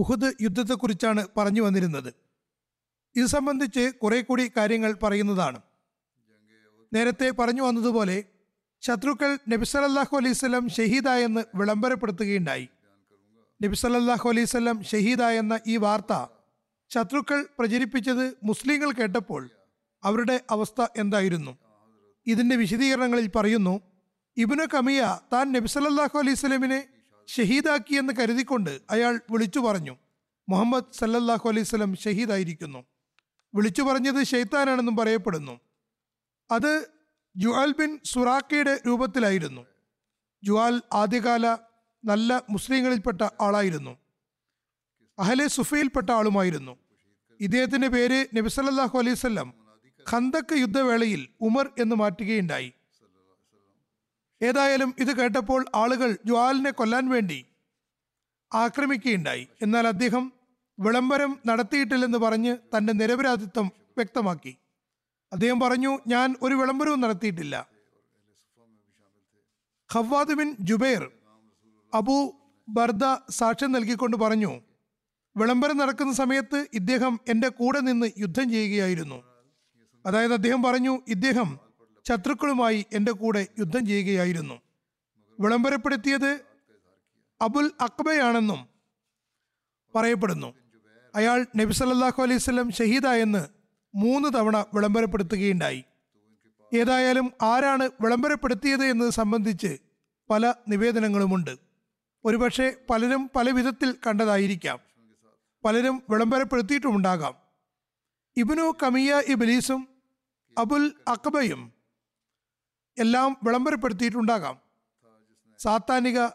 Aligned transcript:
ഉഹുദ് 0.00 0.28
യുദ്ധത്തെക്കുറിച്ചാണ് 0.40 1.22
പറഞ്ഞു 1.36 1.62
വന്നിരുന്നത്. 1.62 2.14
ഇത് 3.16 3.26
സംബന്ധിച്ച് 3.26 3.84
കുറെ 4.02 4.20
കൂടി 4.20 4.50
കാര്യങ്ങൾ 4.56 4.92
പറയുന്നതാണ്. 5.02 5.60
നേരത്തെ 6.94 7.30
പറഞ്ഞു 7.30 7.62
വന്നതുപോലെ 7.62 8.24
ശത്രുക്കൾ 8.80 9.38
നബിസലല്ലാഹു 9.48 10.32
സ്വലം 10.32 10.68
ഷഹീദായെന്ന് 10.68 11.42
വിളംബരപ്പെടുത്തുകയുണ്ടായി. 11.54 12.68
നബിസലല്ലാഹു 13.64 14.44
സ്വലം 14.44 14.84
ഷഹീദായെന്ന 14.84 15.60
ഈ 15.66 15.76
വാർത്ത 15.76 16.14
ശത്രുക്കൾ 16.90 17.46
പ്രചരിപ്പിച്ചത് 17.58 18.24
മുസ്ലിങ്ങൾ 18.42 18.90
കേട്ടപ്പോൾ 18.92 19.42
അവരുടെ 20.04 20.40
അവസ്ഥ 20.50 20.86
എന്തായിരുന്നു? 20.96 21.52
ഇതിന്റെ 22.26 22.56
വിശദീകരണങ്ങളിൽ 22.56 23.28
പറയുന്നു 23.36 23.80
ഇബിനു 24.36 24.64
കമിയ 24.74 25.18
താൻ 25.32 25.52
നബിസലല്ലാഹു 25.52 26.34
സ്വലമിനെ 26.34 26.80
ഷഹീദാക്കിയെന്ന് 27.26 28.12
കരുതിക്കൊണ്ട് 28.12 28.80
അയാൾ 28.90 29.20
വിളിച്ചു 29.30 29.60
പറഞ്ഞു. 29.60 29.96
മുഹമ്മദ് 30.48 30.84
സല്ലല്ലാഹു 30.92 31.48
അലൈഹി 31.48 31.64
സ്വലം 31.64 31.96
ഷഹീദായിരിക്കുന്നു. 31.96 32.84
വിളിച്ചു 33.54 33.82
പറഞ്ഞത് 33.82 34.26
ഷെയ്ത്താനാണെന്നും 34.26 34.96
പറയപ്പെടുന്നു. 34.96 35.60
അത് 36.50 36.88
ജുഹാൽ 37.36 37.74
ബിൻ 37.78 37.98
സുറാക്കയുടെ 38.04 38.80
രൂപത്തിലായിരുന്നു. 38.86 39.66
ജുആൽ 40.44 40.82
ആദ്യകാല 40.92 41.56
നല്ല 42.04 42.42
മുസ്ലിങ്ങളിൽപ്പെട്ട 42.50 43.22
ആളായിരുന്നു. 43.22 43.98
അഹലെ 45.18 45.46
സുഫയിൽപ്പെട്ട 45.46 46.10
ആളുമായിരുന്നു. 46.10 46.76
ഇദ്ദേഹത്തിന്റെ 47.40 47.88
പേര് 47.88 48.26
നബി 48.36 48.48
സല്ലല്ലാഹു 48.48 48.98
അലൈഹി 48.98 49.12
വസല്ലം. 49.12 49.54
ഖന്തക്ക് 50.10 50.54
യുദ്ധവേളയിൽ 50.54 51.28
ഉമർ 51.40 51.70
എന്ന് 51.78 51.96
മാറ്റുകയുണ്ടായി. 51.96 52.72
ഏതായാലും 54.42 54.94
ഇത് 54.98 55.16
കേട്ടപ്പോൾ 55.16 55.66
ആളുകൾ 55.74 56.18
ജ്വാലിനെ 56.26 56.70
കൊല്ലാൻ 56.70 57.08
വേണ്ടി 57.08 57.46
ആക്രമിക്കുകയുണ്ടായി. 58.54 59.48
എന്നാൽ 59.62 59.86
അദ്ദേഹം 59.88 60.32
വിളംബരം 60.78 61.38
നടത്തിയിട്ടില്ലെന്ന് 61.46 62.18
പറഞ്ഞ് 62.18 62.56
തന്റെ 62.76 62.92
നിരപരാധിത്വം 62.92 63.70
വ്യക്തമാക്കി. 63.96 64.56
അദ്ദേഹം 65.32 65.60
പറഞ്ഞു 65.60 65.98
ഞാൻ 66.06 66.36
ഒരു 66.42 66.54
വിളംബരവും 66.54 67.00
നടത്തിയിട്ടില്ല. 67.00 67.68
Khawwat 69.94 70.34
bin 70.34 70.56
Jubair 70.60 71.10
Abu 71.94 72.34
Burda 72.68 73.04
സാക്ഷ്യം 73.30 73.72
നൽകിക്കൊണ്ട് 73.72 74.16
പറഞ്ഞു 74.16 74.60
വിളംബരം 75.36 75.76
നടക്കുന്ന 75.76 76.12
സമയത്ത് 76.12 76.66
ഇദ്ദേഹം 76.74 77.20
എന്റെ 77.28 77.48
കൂടെ 77.48 77.80
നിന്ന് 77.80 78.10
യുദ്ധം 78.18 78.50
ചെയ്യുകയായിരുന്നു. 78.50 79.22
അതായത് 80.06 80.32
അദ്ദേഹം 80.32 80.62
പറഞ്ഞു 80.62 81.02
ഇദ്ദേഹം 81.08 81.69
ശത്രുക്കളുമായി 82.08 82.86
എന്റെ 82.92 83.12
കൂടെ 83.12 83.46
യുദ്ധം 83.58 83.86
ചെയ്യുകയായിരുന്നു. 83.86 84.60
വിളംബരപ്പെടുത്തിയത് 85.40 86.40
അബുൽ 87.40 87.70
അക്ബയാണെന്നും 87.80 88.68
പറയപ്പെടുന്നു. 89.94 90.54
അയാൾ 91.14 91.46
നബി 91.56 91.72
സല്ലാഹു 91.72 92.22
അലൈഹി 92.22 92.36
വസല്ലം 92.36 92.70
ഷഹീദായെന്ന് 92.70 93.48
മൂന്ന് 93.94 94.28
തവണ 94.38 94.64
വിളംബരപ്പെടുത്തുകയുണ്ടായി. 94.74 95.84
ഏതായാലും 96.74 97.32
ആരാണ് 97.42 97.90
വിളംബരപ്പെടുത്തിയത് 98.00 98.84
എന്നത് 98.84 99.10
സംബന്ധിച്ച് 99.10 99.78
പല 100.30 100.54
നിവേദനങ്ങളുമുണ്ട്. 100.68 101.56
ഒരുപക്ഷെ 102.24 102.76
പലരും 102.90 103.30
പല 103.36 103.50
വിധത്തിൽ 103.50 103.94
കണ്ടതായിരിക്കാം. 104.06 104.78
പലരും 105.64 106.02
വിളംബരപ്പെടുത്തിയിട്ടുമുണ്ടാകാം. 106.10 107.34
ഇബിനു 108.36 108.74
കമിയ 108.82 109.22
ഇബലീസും 109.28 109.88
അബുൽ 110.58 110.92
അക്ബയും 111.08 111.79
എല്ലാം 112.98 113.36
വിളംബരപ്പെടുത്തിയിട്ടുണ്ടാകാം. 113.42 114.58
സാത്താനിക 115.58 116.26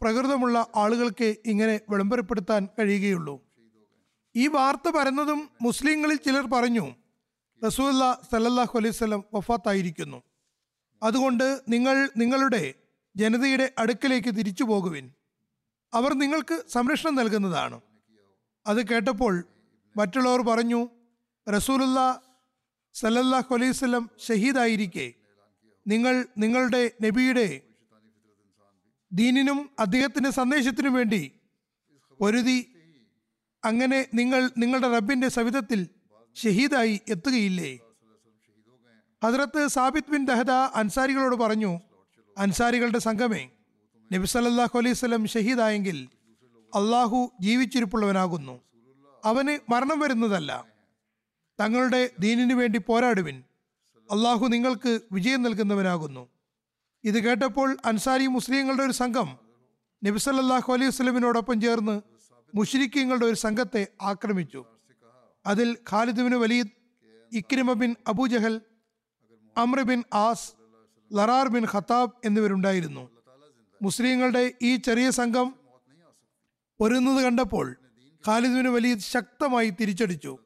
പ്രകൃതമുള്ള 0.00 0.66
ആളുകൾക്ക് 0.76 1.36
ഇങ്ങനെ 1.46 1.80
വിളംബരപ്പെടുത്താൻ 1.90 2.68
കഴിയുകയുള്ളൂ. 2.78 3.42
ഈ 4.36 4.46
വാർത്ത 4.46 4.88
പരന്നതും 4.88 5.50
മുസ്ലിങ്ങളിൽ 5.62 6.16
ചിലർ 6.16 6.46
പറഞ്ഞു 6.46 6.94
റസൂല്ല 7.66 8.20
സല്ലല്ലാഹു 8.32 8.78
അലൈഹി 8.78 8.94
സ്വലം 8.94 9.24
വഫാത്തായിരിക്കുന്നു. 9.34 10.22
അതുകൊണ്ട് 11.02 11.60
നിങ്ങൾ 11.68 12.10
നിങ്ങളുടെ 12.16 12.74
ജനതയുടെ 13.16 13.72
അടുക്കലേക്ക് 13.78 14.28
തിരിച്ചു 14.28 14.64
പോകുവിൻ. 14.64 15.12
അവർ 15.94 16.12
നിങ്ങൾക്ക് 16.14 16.64
സംരക്ഷണം 16.68 17.14
നൽകുന്നതാണ്. 17.14 17.80
അത് 18.66 18.86
കേട്ടപ്പോൾ 18.86 19.44
മറ്റുള്ളവർ 19.96 20.40
പറഞ്ഞു 20.40 20.88
റസൂലുള്ള 21.56 22.22
സല്ലല്ലാഹു 22.94 23.54
അലൈവല്ലം 23.54 24.10
ഷഹീദായിരിക്കെ. 24.18 25.14
നിങ്ങൾ 25.88 26.26
നിങ്ങളുടെ 26.38 26.90
നബിയുടെ 27.02 27.60
ദീനിനും 29.12 29.70
അദ്ദേഹത്തിന്റെ 29.80 30.30
സന്ദേശത്തിനും 30.30 30.92
വേണ്ടി 30.92 31.32
പൊരുതി 32.20 32.74
അങ്ങനെ 33.64 34.06
നിങ്ങൾ 34.14 34.50
നിങ്ങളുടെ 34.58 34.94
റബ്ബിന്റെ 34.94 35.28
സവിധത്തിൽ 35.28 35.88
ഷഹീദായി 36.36 37.00
എത്തുകയില്ലേ? 37.08 37.78
ഹദ്രത്ത് 39.24 39.68
സാബിത് 39.68 40.10
ബിൻ 40.10 40.24
ദഹദ 40.24 40.50
അൻസാരികളോട് 40.50 41.36
പറഞ്ഞു 41.36 41.80
അൻസാരികളുടെ 42.38 42.98
സംഘമേ 42.98 43.50
നബി 44.12 44.26
സല്ലാഹു 44.26 44.78
അലൈഹി 44.78 45.26
ഷഹീദായെങ്കിൽ 45.26 46.08
അള്ളാഹു 46.74 47.32
ജീവിച്ചിരിപ്പുള്ളവനാകുന്നു. 47.40 48.60
അവന് 49.24 49.72
മരണം 49.72 50.00
വരുന്നതല്ല. 50.00 50.64
തങ്ങളുടെ 51.60 52.10
ദീനിനു 52.18 52.54
വേണ്ടി 52.54 52.78
പോരാടുവിൻ. 52.78 53.44
അള്ളാഹു 54.10 54.46
നിങ്ങൾക്ക് 54.46 55.00
വിജയം 55.12 55.42
നൽകുന്നവനാകുന്നു. 55.42 56.28
ഇത് 57.04 57.18
കേട്ടപ്പോൾ 57.24 57.76
അൻസാരി 57.84 58.26
മുസ്ലിങ്ങളുടെ 58.26 58.82
ഒരു 58.82 58.92
സംഘം 58.92 59.28
നബിസല്ലാഹു 60.04 60.72
അലൈഹി 60.72 60.88
വസ്ലമിനോടൊപ്പം 60.88 61.60
ചേർന്ന് 61.60 62.00
മുഷരിക്കങ്ങളുടെ 62.54 63.26
ഒരു 63.26 63.34
സംഘത്തെ 63.34 63.86
ആക്രമിച്ചു. 64.02 64.64
അതിൽ 65.46 65.76
Khalid 65.90 66.22
bin 66.26 66.34
Walid 66.34 66.72
Ikrima 67.32 67.72
bin 67.72 67.94
Abu Jahl 68.06 68.60
Amr 69.56 69.80
bin 69.82 70.02
Aas 70.12 70.52
ലറാർ 71.10 71.48
bin 71.48 71.66
Khattab 71.72 72.12
എന്നിവരുണ്ടായിരുന്നു. 72.24 73.10
മുസ്ലിങ്ങളുടെ 73.82 74.52
ഈ 74.62 74.76
ചെറിയ 74.76 75.10
സംഘം 75.10 75.54
ഒരുങ്ങുന്നത് 76.80 77.24
കണ്ടപ്പോൾ 77.24 77.76
ഖാലിദ് 78.26 78.52
ബിൻ 78.52 78.72
വലീദ് 78.72 78.98
ശക്തമായി 78.98 79.70
തിരിച്ചടിച്ചു. 79.80 80.38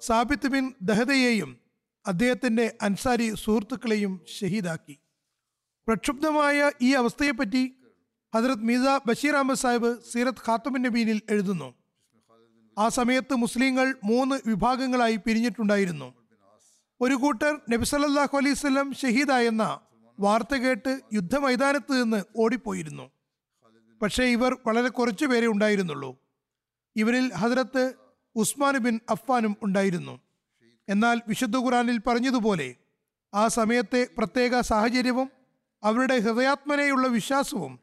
സാബിത്ത് 0.00 0.46
ബിൻ 0.46 0.74
ദഹദയെയും 0.82 1.65
അദ്ദേഹത്തിന്റെ 2.06 2.76
അൻസാരി 2.82 3.34
സുഹൃത്തുക്കളെയും 3.34 4.20
ഷഹീദാക്കി. 4.40 4.98
പ്രക്ഷുബ്ധമായ 5.86 6.70
ഈ 6.82 6.92
അവസ്ഥയെപ്പറ്റി 6.92 7.76
ഹജറത് 8.34 8.64
മീസ 8.64 9.00
ബഷീർ 9.06 9.36
അഹമ്മദ് 9.36 9.58
സാഹിബ് 9.58 10.02
സീറത്ത് 10.12 10.50
ഖാത്തമിൻ 10.50 10.82
നബീനിൽ 10.82 11.22
എഴുതുന്നു. 11.30 11.74
ആ 12.78 12.88
സമയത്ത് 12.88 13.34
മുസ്ലിങ്ങൾ 13.34 13.94
മൂന്ന് 14.04 14.40
വിഭാഗങ്ങളായി 14.46 15.16
പിരിഞ്ഞിട്ടുണ്ടായിരുന്നു. 15.16 16.14
ഒരു 17.00 17.14
കൂട്ടർ 17.14 17.60
നബിസല്ലാഹു 17.70 18.36
അലൈഹി 18.36 18.52
വസല്ലം 18.52 18.94
ഷഹീദായെന്ന 18.94 19.80
വാർത്ത 20.20 20.54
കേട്ട് 20.54 21.00
യുദ്ധമൈതാനത്ത് 21.12 22.02
നിന്ന് 22.02 22.24
ഓടിപ്പോയിരുന്നു. 22.36 23.10
പക്ഷേ 24.02 24.24
ഇവർ 24.24 24.56
വളരെ 24.66 24.88
കുറച്ചു 24.88 25.26
പേരെ 25.26 25.46
ഉണ്ടായിരുന്നുള്ളൂ. 25.46 26.16
ഇവരിൽ 26.96 27.32
ഹജറത്ത് 27.32 27.94
ഉസ്മാൻ 28.34 28.76
ബിൻ 28.76 29.00
അഫ്ഫാനും 29.10 29.56
ഉണ്ടായിരുന്നു. 29.62 30.25
എന്നാൽ 30.88 31.20
വിശുദ്ധ 31.28 31.56
ഖുറാനിൽ 31.56 31.98
പറഞ്ഞതുപോലെ 32.06 32.74
ആ 33.34 33.48
സമയത്തെ 33.48 34.08
പ്രത്യേക 34.18 34.60
സാഹചര്യവും 34.60 35.30
അവരുടെ 35.82 36.18
ഹൃദയാത്മനെയുള്ള 36.18 37.08
വിശ്വാസവും 37.08 37.80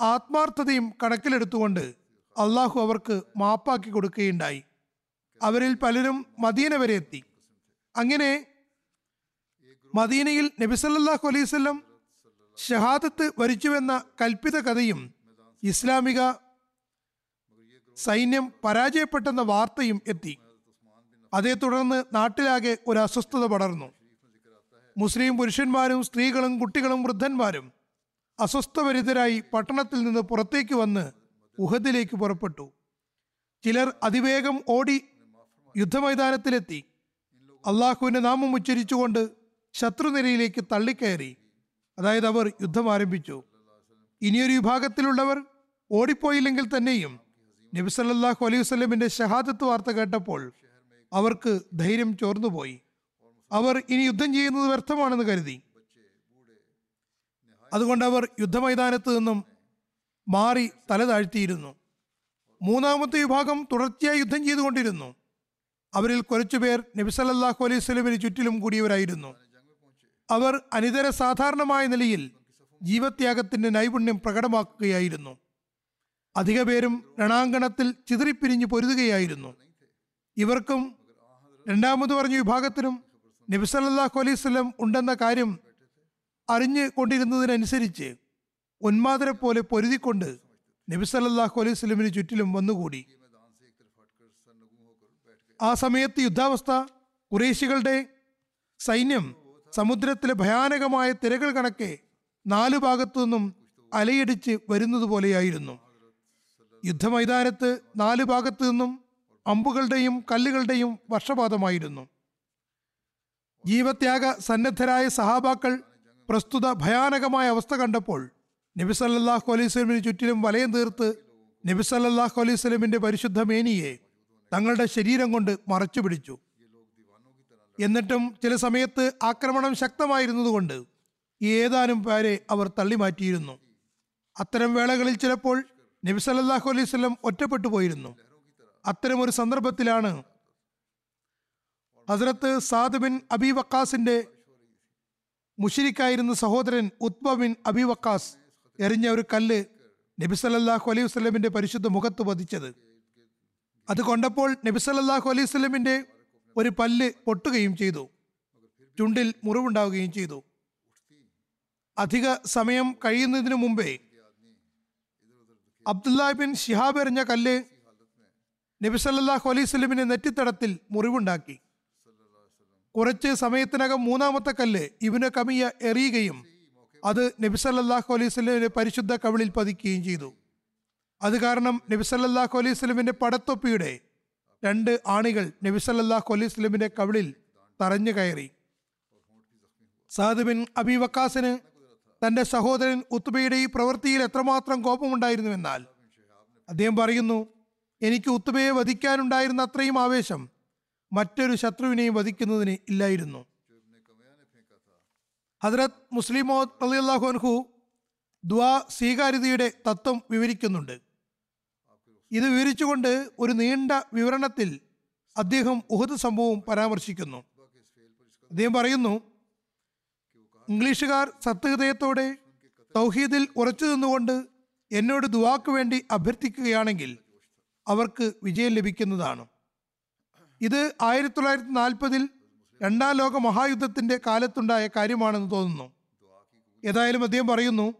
ആത്മാർത്ഥതയും 0.00 0.92
കണക്കിലെടുത്തുകൊണ്ട് 1.02 1.94
അള്ളാഹു 2.36 2.80
അവർക്ക് 2.80 3.22
മാപ്പാക്കി 3.36 3.90
കൊടുക്കുകയുണ്ടായി. 3.90 4.64
അവരിൽ 5.42 5.74
പലരും 5.74 6.26
മദീന 6.38 6.76
വരെ 6.76 6.94
എത്തി. 6.94 7.24
അങ്ങനെ 7.96 8.46
മദീനയിൽ 9.94 10.50
നബിസല്ലാഹു 10.60 11.28
അലൈവല്ലം 11.28 11.82
ഷഹാദത്ത് 12.56 13.32
വരിച്ചുവെന്ന 13.38 14.04
കൽപ്പിത 14.20 14.56
കഥയും 14.60 15.14
ഇസ്ലാമിക 15.62 16.32
സൈന്യം 17.96 18.52
പരാജയപ്പെട്ടെന്ന 18.64 19.42
വാർത്തയും 19.42 20.02
എത്തി. 20.06 20.38
അതേ 21.32 21.54
തുടർന്ന് 21.54 22.04
നാട്ടിലാകെ 22.14 22.78
ഒരു 22.86 22.98
അസ്വസ്ഥത 22.98 23.46
പടർന്നു. 23.46 23.92
മുസ്ലിം 24.98 25.38
പുരുഷന്മാരും 25.38 26.02
സ്ത്രീകളും 26.02 26.58
കുട്ടികളും 26.58 27.02
വൃദ്ധന്മാരും 27.02 27.72
അസ്വസ്ഥഭരിതരായി 28.40 29.42
പട്ടണത്തിൽ 29.52 30.04
നിന്ന് 30.04 30.20
പുറത്തേക്ക് 30.20 30.74
വന്ന് 30.74 31.12
ഉഹദിലേക്ക് 31.58 32.16
പുറപ്പെട്ടു. 32.16 32.72
ചിലർ 33.64 33.94
അതിവേഗം 34.02 34.60
ഓടി 34.68 35.04
യുദ്ധമൈതാനത്തിലെത്തി. 35.76 36.84
അള്ളാഹുവിന്റെ 37.66 38.20
നാമം 38.20 38.54
ഉച്ചരിച്ചുകൊണ്ട് 38.54 39.30
ശത്രുനിരയിലേക്ക് 39.74 40.64
തള്ളിക്കയറി. 40.72 41.36
അതായത് 41.98 42.26
അവർ 42.26 42.52
യുദ്ധം 42.60 42.92
ആരംഭിച്ചു. 42.92 43.42
ഇനിയൊരു 44.22 44.52
വിഭാഗത്തിലുള്ളവർ 44.52 45.44
ഓടിപ്പോയില്ലെങ്കിൽ 45.92 46.76
തന്നെയും 46.76 47.20
നബിസല്ലാഹു 47.74 48.46
അലൈഹി 48.46 48.60
വസ്ലമിന്റെ 48.60 49.08
ഷഹാദത്ത് 49.08 49.64
വാർത്ത 49.64 49.90
കേട്ടപ്പോൾ 49.90 50.52
അവർക്ക് 51.12 51.60
ധൈര്യം 51.74 52.16
ചോർന്നുപോയി. 52.16 52.80
അവർ 53.52 53.82
ഇനി 53.88 54.02
യുദ്ധം 54.02 54.34
ചെയ്യുന്നത് 54.34 54.66
വ്യർത്ഥമാണെന്ന് 54.66 55.24
കരുതി. 55.24 55.62
അതുകൊണ്ട് 57.72 58.04
അവർ 58.04 58.28
യുദ്ധമൈതാനത്ത് 58.40 59.18
നിന്നും 59.18 59.44
മാറി 60.28 60.70
തല 60.90 61.04
താഴ്ത്തിയിരുന്നു. 61.04 61.74
മൂന്നാമത്തെ 62.62 63.18
വിഭാഗം 63.18 63.68
തുടർച്ചയായി 63.72 64.18
യുദ്ധം 64.18 64.44
ചെയ്തുകൊണ്ടിരുന്നു. 64.46 65.14
അവരിൽ 65.94 66.20
കുറച്ചുപേർ 66.20 66.84
നബി 66.96 67.10
സല്ലല്ലാഹു 67.10 67.64
അലൈഹി 67.64 67.80
സ്വലമിന് 67.80 68.20
ചുറ്റിലും 68.20 68.60
കൂടിയവരായിരുന്നു. 68.60 69.34
അവർ 70.30 70.60
അനിതര 70.72 71.08
സാധാരണമായ 71.08 71.86
നിലയിൽ 71.86 72.30
ജീവത്യാഗത്തിന്റെ 72.82 73.68
നൈപുണ്യം 73.68 74.20
പ്രകടമാക്കുകയായിരുന്നു. 74.20 75.38
അധിക 76.36 76.62
പേരും 76.62 77.14
രണാങ്കണത്തിൽ 77.20 77.94
ചിതറിപ്പിരിഞ്ഞ് 78.08 78.66
പൊരുതുകയായിരുന്നു. 78.66 79.56
ഇവർക്കും 80.36 80.94
രണ്ടാമത് 81.70 82.12
പറഞ്ഞ 82.14 82.36
വിഭാഗത്തിനും 82.36 82.94
നബി 83.48 83.66
സല്ലല്ലാഹു 83.66 84.16
അലൈഹി 84.20 84.36
വസല്ലം 84.38 84.74
ഉണ്ടെന്ന 84.80 85.14
കാര്യം 85.14 85.50
അറിഞ്ഞു 86.48 86.84
കൊണ്ടിരുന്നതിനനുസരിച്ച് 86.96 88.08
ഉന്മാദരെ 88.82 89.30
പോലെ 89.30 89.60
പൊരുതിക്കൊണ്ട് 89.60 90.28
നബി 90.88 91.04
സല്ലല്ലാഹു 91.04 91.60
അലൈഹി 91.60 92.08
ചുറ്റിലും 92.08 92.52
വന്നുകൂടി. 92.52 93.00
ആ 95.60 95.74
സമയത്ത് 95.74 96.20
യുദ്ധാവസ്ഥ 96.20 96.70
കുറേശികളുടെ 97.32 97.96
സൈന്യം 98.80 99.24
സമുദ്രത്തിലെ 99.74 100.34
ഭയാനകമായ 100.34 101.12
തിരകൾ 101.12 101.50
കണക്കെ 101.50 101.98
നാലു 102.46 102.78
ഭാഗത്തു 102.78 103.18
നിന്നും 103.20 103.44
അലയടിച്ച് 103.94 104.58
വരുന്നത് 104.70 105.02
പോലെയായിരുന്നു. 105.02 105.74
യുദ്ധമൈതാനത്ത് 106.84 107.70
നാലു 107.96 108.24
ഭാഗത്തു 108.24 108.64
നിന്നും 108.64 108.90
അമ്പുകളുടെയും 109.46 110.24
കല്ലുകളുടെയും 110.32 110.98
വർഷപാതമായിരുന്നു. 111.10 112.08
ജീവത്യാഗ 113.66 114.32
സന്നദ്ധരായ 114.38 115.08
സഹാബാക്കൾ 115.08 115.82
പ്രസ്തുത 116.28 116.72
ഭയാനകമായ 116.72 117.48
അവസ്ഥ 117.48 117.74
കണ്ടപ്പോൾ 117.74 118.30
നബി 118.78 118.92
സല്ലല്ലാഹു 118.92 119.52
അലൈഹി 119.52 119.68
സ്വലമിന് 119.68 120.04
ചുറ്റിലും 120.04 120.42
വലയം 120.42 120.72
തീർത്ത് 120.72 121.08
നബി 121.66 121.82
സല്ലല്ലാഹു 121.82 122.40
അലൈഹി 122.40 122.56
സ്വലമിന്റെ 122.56 122.98
പരിശുദ്ധ 122.98 123.40
മേനിയെ 123.40 123.98
തങ്ങളുടെ 124.54 124.86
ശരീരം 124.86 125.32
കൊണ്ട് 125.32 125.58
മറച്ചു 125.68 126.00
പിടിച്ചു. 126.00 126.38
എന്നിട്ടും 127.80 128.34
ചില 128.42 128.56
സമയത്ത് 128.56 129.12
ആക്രമണം 129.22 129.74
ശക്തമായിരുന്നതുകൊണ്ട് 129.74 130.84
ഏതാനും 131.42 132.04
പേരെ 132.04 132.38
അവർ 132.50 132.68
തള്ളിമാറ്റിയിരുന്നു. 132.68 133.58
അത്തരം 134.40 134.74
വേളകളിൽ 134.74 135.14
ചിലപ്പോൾ 135.14 135.64
നബി 136.04 136.18
സല്ലല്ലാഹു 136.18 136.70
അലൈഹി 136.70 136.86
സ്വലം 136.86 137.16
ഒറ്റപ്പെട്ടു 137.24 137.68
പോയിരുന്നു. 137.68 138.16
അത്തരമൊരു 138.84 139.30
സന്ദർഭത്തിലാണ് 139.30 140.10
ഹസ്രത്ത് 142.08 142.58
സാദ് 142.58 142.96
ബിൻ 142.96 143.20
അബി 143.32 143.50
വക്കാസിന്റെ 143.50 144.16
മുഷിരിക്കായിരുന്ന 145.58 146.32
സഹോദരൻ 146.34 146.90
ഉത്ബ 147.00 147.34
ബിൻ 147.34 147.56
അബി 147.66 147.82
വക്കാസ് 147.82 148.30
എറിഞ്ഞ 148.78 149.08
ഒരു 149.08 149.24
കല്ല് 149.32 149.64
നബി 150.20 150.34
സല്ലല്ലാഹു 150.34 150.90
അലൈഹി 150.90 151.06
വസ്ലമിന്റെ 151.06 151.48
പരിശുദ്ധ 151.48 151.86
മുഖത്ത് 151.86 152.22
പതിച്ചത്. 152.22 152.70
അത് 153.88 154.00
കൊണ്ടപ്പോൾ 154.02 154.56
നബി 154.66 154.78
സല്ലല്ലാഹു 154.78 155.28
അലൈഹി 155.30 155.46
വസ്ലമിന്റെ 155.48 156.04
ഒരു 156.56 156.68
പല്ല് 156.68 157.08
പൊട്ടുകയും 157.26 157.76
ചെയ്തു. 157.76 158.10
ചുണ്ടിൽ 158.98 159.34
മുറിവുണ്ടാവുകയും 159.44 160.12
ചെയ്തു. 160.12 160.38
അധിക 161.98 162.34
സമയം 162.46 162.88
കഴിയുന്നതിനു 163.04 163.54
മുമ്പേ 163.54 163.90
അബ്ദുല്ല 165.86 166.30
ബിൻ 166.32 166.54
ഷിഹാബ് 166.54 167.00
എറിഞ്ഞ 167.00 167.22
കല്ല് 167.22 167.54
നബി 168.80 168.98
സല്ലല്ലാഹു 169.06 169.46
അലൈഹി 169.50 169.66
വസല്ലമിന്റെ 169.68 170.04
നെറ്റിത്തടത്തിൽ 170.10 170.70
മുറിവുണ്ടാക്കി. 170.94 171.56
കുറച്ച് 172.94 173.30
സമയത്തിനകം 173.44 174.00
മൂന്നാമത്തെ 174.08 174.52
കല്ല് 174.60 174.84
ഇവന് 175.08 175.28
കമിയ 175.36 175.70
എറിയുകയും 175.90 176.38
അത് 177.02 177.22
നബി 177.44 177.58
സല്ലല്ലാഹു 177.64 178.08
അലൈഹി 178.14 178.30
വസല്ലമിന്റെ 178.32 178.70
പരിശുദ്ധ 178.78 179.12
കവിളിൽ 179.24 179.50
പതിക്കുകയും 179.58 180.02
ചെയ്തു. 180.08 180.30
അത് 181.20 181.36
കാരണം 181.44 181.76
നബി 181.92 182.04
സല്ലല്ലാഹു 182.12 182.54
അലൈഹി 182.60 182.74
വസല്ലമിന്റെ 182.76 183.14
പടത്തൊപ്പിയുടെ 183.22 183.92
രണ്ട് 184.62 184.92
ആണികൾ 185.16 185.44
നബി 185.66 185.80
സല്ലല്ലാഹു 185.86 186.32
അലൈഹി 186.34 186.50
വസല്ലമിന്റെ 186.52 186.88
കവിളിൽ 186.98 187.28
തറഞ്ഞു 187.80 188.12
കയറി. 188.18 188.48
സാദ് 190.10 190.42
ബിൻ 190.48 190.58
അബി 190.80 190.94
വക്കാസിന് 191.02 191.52
തന്റെ 192.22 192.42
സഹോദരൻ 192.54 192.98
ഉത്തുബയുടെ 193.16 193.56
ഈ 193.64 193.66
പ്രവൃത്തിയിൽ 193.74 194.20
എത്രമാത്രം 194.28 194.78
കോപമുണ്ടായിരുന്നുവെന്നാൽ 194.86 195.82
അദ്ദേഹം 196.68 196.94
പറയുന്നു 197.00 197.38
എനിക്ക് 198.02 198.30
ഉത്തുബയെ 198.30 198.70
വധിക്കാനുണ്ടായിരുന്ന 198.70 199.62
അത്രയും 199.62 199.98
ആവേശം 199.98 200.50
മറ്റൊരു 201.12 201.54
ശത്രുവിനെയും 201.54 202.14
വധിക്കുന്നതിന് 202.14 202.76
ഇല്ലായിരുന്നു. 202.88 203.46
ഹദ്രത് 205.62 205.98
മുസ്ലിമോദ് 206.12 206.84
അള്ളാഹു 206.84 207.26
അൻഹു 207.26 207.64
ദ്വാ 208.44 208.84
സ്വീകാര്യതയുടെ 208.90 209.72
തത്വം 209.88 210.22
വിവരിക്കുന്നുണ്ട്. 210.30 211.00
ഇത് 212.32 212.48
വിവരിച്ചുകൊണ്ട് 212.48 213.30
ഒരു 213.38 213.52
നീണ്ട 213.52 213.92
വിവരണത്തിൽ 214.12 214.80
അദ്ദേഹം 215.36 215.82
ഉഹദ് 215.90 216.16
സംഭവം 216.16 216.62
പരാമർശിക്കുന്നു. 216.68 217.44
അദ്ദേഹം 218.50 218.72
പറയുന്നു 218.72 219.20
ഇംഗ്ലീഷുകാർ 220.68 221.32
സത്യഹൃദയത്തോടെ 221.44 222.36
തൗഹീദിൽ 222.96 223.48
ഉറച്ചു 223.56 223.84
നിന്നുകൊണ്ട് 223.84 224.44
എന്നോട് 224.92 225.26
ദുവാക്ക് 225.26 225.70
വേണ്ടി 225.70 226.04
അഭ്യർത്ഥിക്കുകയാണെങ്കിൽ 226.10 227.18
അവർക്ക് 227.90 228.32
വിജയം 228.42 228.70
ലഭിക്കുന്നതാണ്. 228.70 229.46
ഇത് 230.60 230.94
ആയിരത്തി 231.02 231.34
തൊള്ളായിരത്തി 231.34 231.70
നാൽപ്പതിൽ 231.70 232.28
രണ്ടാം 232.82 233.16
ലോക 233.16 233.36
മഹായുദ്ധത്തിന്റെ 233.36 234.20
കാലത്തുണ്ടായ 234.26 234.88
കാര്യമാണെന്ന് 234.96 235.50
തോന്നുന്നു. 235.50 235.92
ഏതായാലും 236.84 237.24
അദ്ദേഹം 237.24 237.46
പറയുന്നു 237.46 237.94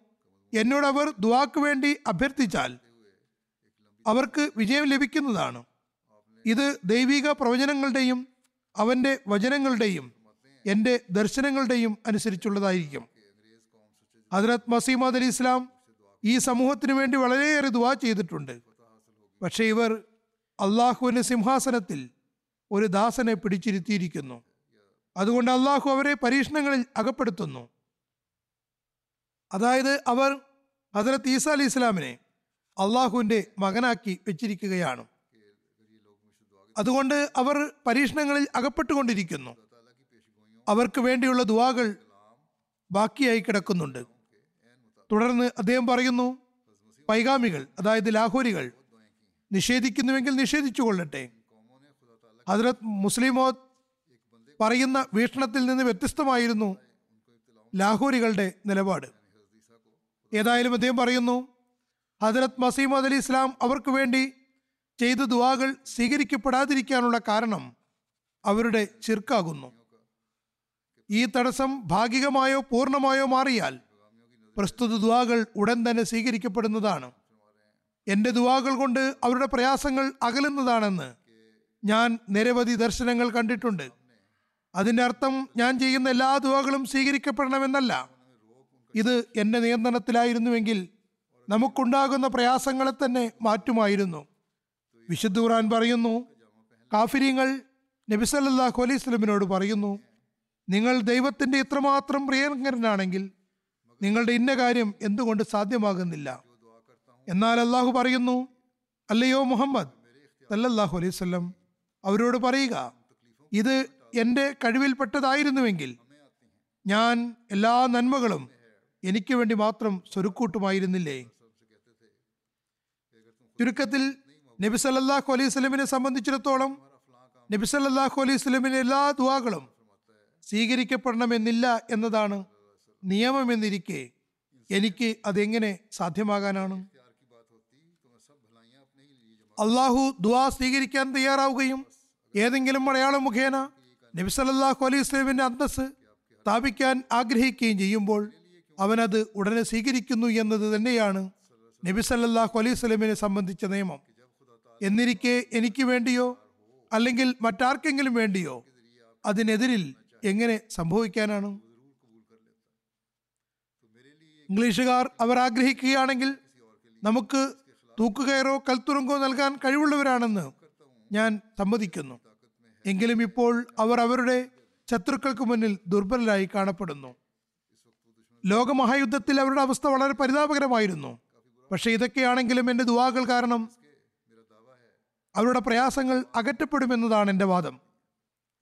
എന്നോട് 0.56 0.86
അവർ 0.86 1.12
ദുവാക്ക് 1.18 1.60
വേണ്ടി 1.60 1.96
അഭ്യർത്ഥിച്ചാൽ 2.06 2.78
അവർക്ക് 4.06 4.50
വിജയം 4.56 4.84
ലഭിക്കുന്നതാണ്. 4.84 5.64
ഇത് 6.46 6.78
ദൈവിക 6.84 7.30
പ്രവചനങ്ങളുടെയും 7.30 8.28
അവന്റെ 8.76 9.18
വചനങ്ങളുടെയും 9.28 10.12
എന്റെ 10.66 11.00
ദർശനങ്ങളുടെയും 11.10 11.98
അനുസരിച്ചുള്ളതായിരിക്കും. 12.06 13.08
ഹജ്രത് 14.32 14.70
മസീമദ് 14.70 15.16
അലി 15.16 15.24
ഇസ്ലാം 15.24 15.72
ഈ 16.24 16.38
സമൂഹത്തിന് 16.38 16.92
വേണ്ടി 16.92 17.18
വളരെയേറെ 17.18 17.68
ദുവാ 17.68 17.92
ചെയ്തിട്ടുണ്ട്. 17.92 18.69
പക്ഷേ 19.42 19.64
ഇവർ 19.64 19.92
അള്ളാഹുവിന്റെ 20.60 21.22
സിംഹാസനത്തിൽ 21.22 22.10
ഒരു 22.70 22.86
ദാസനെ 22.86 23.34
പിടിച്ചിരുത്തിയിരിക്കുന്നു. 23.34 24.42
അതുകൊണ്ട് 25.16 25.50
അള്ളാഹു 25.50 25.90
അവരെ 25.90 26.14
പരീക്ഷണങ്ങളിൽ 26.14 26.84
അകപ്പെടുത്തുന്നു. 26.96 27.68
അതായത് 29.52 30.02
അവർ 30.06 30.40
ഹജറത്ത് 30.96 31.28
ഈസ 31.28 31.48
അലി 31.48 31.64
ഇസ്ലാമിനെ 31.64 32.18
അള്ളാഹുവിന്റെ 32.78 33.46
മകനാക്കി 33.58 34.20
വെച്ചിരിക്കുകയാണ്. 34.28 35.06
അതുകൊണ്ട് 36.78 37.32
അവർ 37.36 37.72
പരീക്ഷണങ്ങളിൽ 37.86 38.46
അകപ്പെട്ടുകൊണ്ടിരിക്കുന്നു. 38.54 39.56
അവർക്ക് 40.68 41.00
വേണ്ടിയുള്ള 41.00 41.42
ദുവാകൾ 41.42 41.96
ബാക്കിയായി 42.92 43.40
കിടക്കുന്നുണ്ട്. 43.40 44.04
തുടർന്ന് 45.12 45.50
അദ്ദേഹം 45.58 45.86
പറയുന്നു 45.86 46.38
പൈഗാമികൾ 47.08 47.66
അതായത് 47.78 48.14
ലാഹോരികൾ 48.14 48.72
നിഷേധിക്കുന്നുവെങ്കിൽ 49.52 50.30
നിഷേധിച്ചു 50.30 50.82
കൊള്ളട്ടെ. 50.82 51.28
ഹജറത് 52.48 52.76
മുസ്ലിമോ 52.82 53.50
പറയുന്ന 54.60 55.06
വീക്ഷണത്തിൽ 55.14 55.66
നിന്ന് 55.66 55.84
വ്യത്യസ്തമായിരുന്നു 55.84 56.76
ലാഹോരികളുടെ 57.74 58.52
നിലപാട്. 58.66 59.06
ഏതായാലും 60.34 60.74
അദ്ദേഹം 60.74 60.96
പറയുന്നു 60.96 61.48
ഹജറത് 62.22 62.60
മസീമദ് 62.60 63.04
അലി 63.04 63.14
ഇസ്ലാം 63.14 63.56
അവർക്ക് 63.62 63.90
വേണ്ടി 63.90 64.32
ചെയ്ത 64.98 65.16
ദുവാകൾ 65.16 65.74
സ്വീകരിക്കപ്പെടാതിരിക്കാനുള്ള 65.86 67.20
കാരണം 67.28 67.76
അവരുടെ 68.44 68.88
ചിർക്കാകുന്നു. 69.02 69.72
ഈ 71.10 71.26
തടസ്സം 71.26 71.88
ഭാഗികമായോ 71.88 72.60
പൂർണമായോ 72.60 73.26
മാറിയാൽ 73.26 73.80
പ്രസ്തുത 74.56 75.00
ദുവാകൾ 75.00 75.46
ഉടൻ 75.56 75.90
തന്നെ 75.90 76.02
സ്വീകരിക്കപ്പെടുന്നതാണ്. 76.02 77.12
എന്റെ 78.12 78.30
ദുവാകൾ 78.30 78.74
കൊണ്ട് 78.74 79.14
അവരുടെ 79.24 79.46
പ്രയാസങ്ങൾ 79.46 80.12
അകലുന്നതാണെന്ന് 80.22 81.08
ഞാൻ 81.82 82.18
നിരവധി 82.30 82.74
ദർശനങ്ങൾ 82.74 83.30
കണ്ടിട്ടുണ്ട്. 83.30 83.86
അതിന്റെ 84.74 85.02
അർത്ഥം 85.02 85.48
ഞാൻ 85.56 85.78
ചെയ്യുന്ന 85.78 86.08
എല്ലാ 86.10 86.36
ദുവാകളും 86.36 86.84
സ്വീകരിക്കപ്പെടണമെന്നല്ല. 86.84 88.10
ഇത് 88.94 89.24
എന്റെ 89.36 89.58
നിയന്ത്രണത്തിലായിരുന്നുവെങ്കിൽ 89.58 90.88
നമുക്കുണ്ടാകുന്ന 91.48 92.26
പ്രയാസങ്ങളെ 92.26 92.90
തന്നെ 92.90 93.32
മാറ്റുമായിരുന്നു. 93.42 94.26
വിശുദ്ധ 95.08 95.38
ഖുറാൻ 95.38 95.70
പറയുന്നു 95.70 96.14
കാഫിര്യങ്ങൾ 96.92 97.48
നബി 98.10 98.24
സല്ലല്ലാഹു 98.24 98.82
അലൈഹി 98.82 98.98
സ്വലമിനോട് 98.98 99.44
പറയുന്നു 99.44 99.92
നിങ്ങൾ 100.68 101.00
ദൈവത്തിന്റെ 101.00 101.58
ഇത്രമാത്രം 101.58 102.26
പ്രിയങ്കരനാണെങ്കിൽ 102.26 103.30
നിങ്ങളുടെ 104.02 104.32
ഇന്ന 104.32 104.54
കാര്യം 104.54 104.94
എന്തുകൊണ്ട് 105.02 105.42
സാധ്യമാകുന്നില്ല? 105.42 106.49
എന്നാൽ 107.28 107.60
അള്ളാഹു 107.60 107.90
പറയുന്നു 107.90 108.36
അല്ലയോ 109.08 109.40
മുഹമ്മദ് 109.44 109.92
സല്ലല്ലാഹു 110.50 110.94
അലൈഹി 110.98 111.14
സ്വല്ലം 111.18 111.44
അവരോട് 112.04 112.38
പറയുക 112.38 112.76
ഇത് 113.52 113.74
എന്റെ 114.14 114.44
കഴിവിൽപ്പെട്ടതായിരുന്നുവെങ്കിൽ 114.64 115.90
ഞാൻ 116.84 117.16
എല്ലാ 117.50 117.74
നന്മകളും 117.86 118.42
എനിക്ക് 119.02 119.34
വേണ്ടി 119.34 119.54
മാത്രം 119.54 119.92
സ്വരുക്കൂട്ടുമായിരുന്നില്ലേ? 120.12 121.18
ചുരുക്കത്തിൽ 123.58 124.02
നബി 124.58 124.76
സല്ലല്ലാഹു 124.76 125.32
അലൈഹി 125.32 125.50
സ്വലമിനെ 125.50 125.84
സംബന്ധിച്ചിടത്തോളം 125.84 126.72
നബി 127.50 127.66
സല്ലല്ലാഹു 127.66 128.16
അലൈഹി 128.20 128.38
സ്വലമിന്റെ 128.38 128.78
എല്ലാ 128.78 129.00
ദുവാകളും 129.12 129.64
സ്വീകരിക്കപ്പെടണമെന്നില്ല 130.46 131.66
എന്നതാണ് 131.90 132.38
നിയമമെന്നിരിക്കെ 133.02 134.00
എനിക്ക് 134.70 135.08
അതെങ്ങനെ 135.24 135.70
സാധ്യമാകാനാണ്? 135.92 136.76
അള്ളാഹു 139.60 140.02
ദുവാ 140.20 140.42
സ്വീകരിക്കാൻ 140.48 141.06
തയ്യാറാവുകയും 141.14 141.80
ഏതെങ്കിലും 142.34 142.84
മലയാളം 142.84 143.24
മുഖേന 143.24 143.56
നബിസലല്ലാഹു 144.14 144.82
അലൈഹി 144.86 145.02
സ്വലമിന്റെ 145.02 145.44
അന്തസ് 145.44 145.84
സ്ഥാപിക്കാൻ 146.40 146.96
ആഗ്രഹിക്കുകയും 147.12 147.78
ചെയ്യുമ്പോൾ 147.78 148.22
അവനത് 148.78 149.20
ഉടനെ 149.34 149.62
സ്വീകരിക്കുന്നു 149.62 150.26
എന്നത് 150.42 150.66
തന്നെയാണ് 150.74 151.22
നബി 151.82 152.00
സല്ലല്ലാഹു 152.00 152.54
അലൈഹി 152.58 152.74
സ്വലമിനെ 152.74 153.14
സംബന്ധിച്ച 153.14 153.64
നിയമം. 153.64 154.00
എന്നിരിക്കെ 154.80 155.34
എനിക്ക് 155.52 155.82
വേണ്ടിയോ 155.82 156.26
അല്ലെങ്കിൽ 156.92 157.28
മറ്റാർക്കെങ്കിലും 157.40 158.14
വേണ്ടിയോ 158.14 158.56
അതിനെതിരിൽ 159.24 159.82
എങ്ങനെ 160.22 160.56
സംഭവിക്കാനാണ്? 160.70 161.50
ഇംഗ്ലീഷുകാർ 164.48 165.04
അവർ 165.20 165.38
ആഗ്രഹിക്കുകയാണെങ്കിൽ 165.38 166.30
നമുക്ക് 167.02 167.42
തൂക്കുകയറോ 168.00 168.58
കൽത്തുറങ്കോ 168.58 169.18
നൽകാൻ 169.18 169.56
കഴിവുള്ളവരാണെന്ന് 169.56 170.52
ഞാൻ 171.12 171.40
സമ്മതിക്കുന്നു. 171.58 172.20
എങ്കിലും 172.86 173.22
ഇപ്പോൾ 173.22 173.66
അവർ 173.78 174.00
അവരുടെ 174.00 174.48
ശത്രുക്കൾക്ക് 174.90 175.42
മുന്നിൽ 175.42 175.78
ദുർബലരായി 175.86 176.48
കാണപ്പെടുന്നു. 176.54 177.14
ലോകമഹായുദ്ധത്തിൽ 178.46 179.40
അവരുടെ 179.40 179.60
അവസ്ഥ 179.60 179.86
വളരെ 179.86 180.12
പരിതാപകരമായിരുന്നു. 180.12 181.18
പക്ഷേ 181.72 181.90
ഇതൊക്കെയാണെങ്കിലും 181.90 182.70
എന്റെ 182.70 182.84
ദുവാകൾ 182.84 183.28
കാരണം 183.28 183.70
അവരുടെ 185.36 185.58
പ്രയാസങ്ങൾ 185.58 186.24
അകറ്റപ്പെടുമെന്നതാണ് 186.34 187.30
എന്റെ 187.30 187.44
വാദം. 187.44 187.80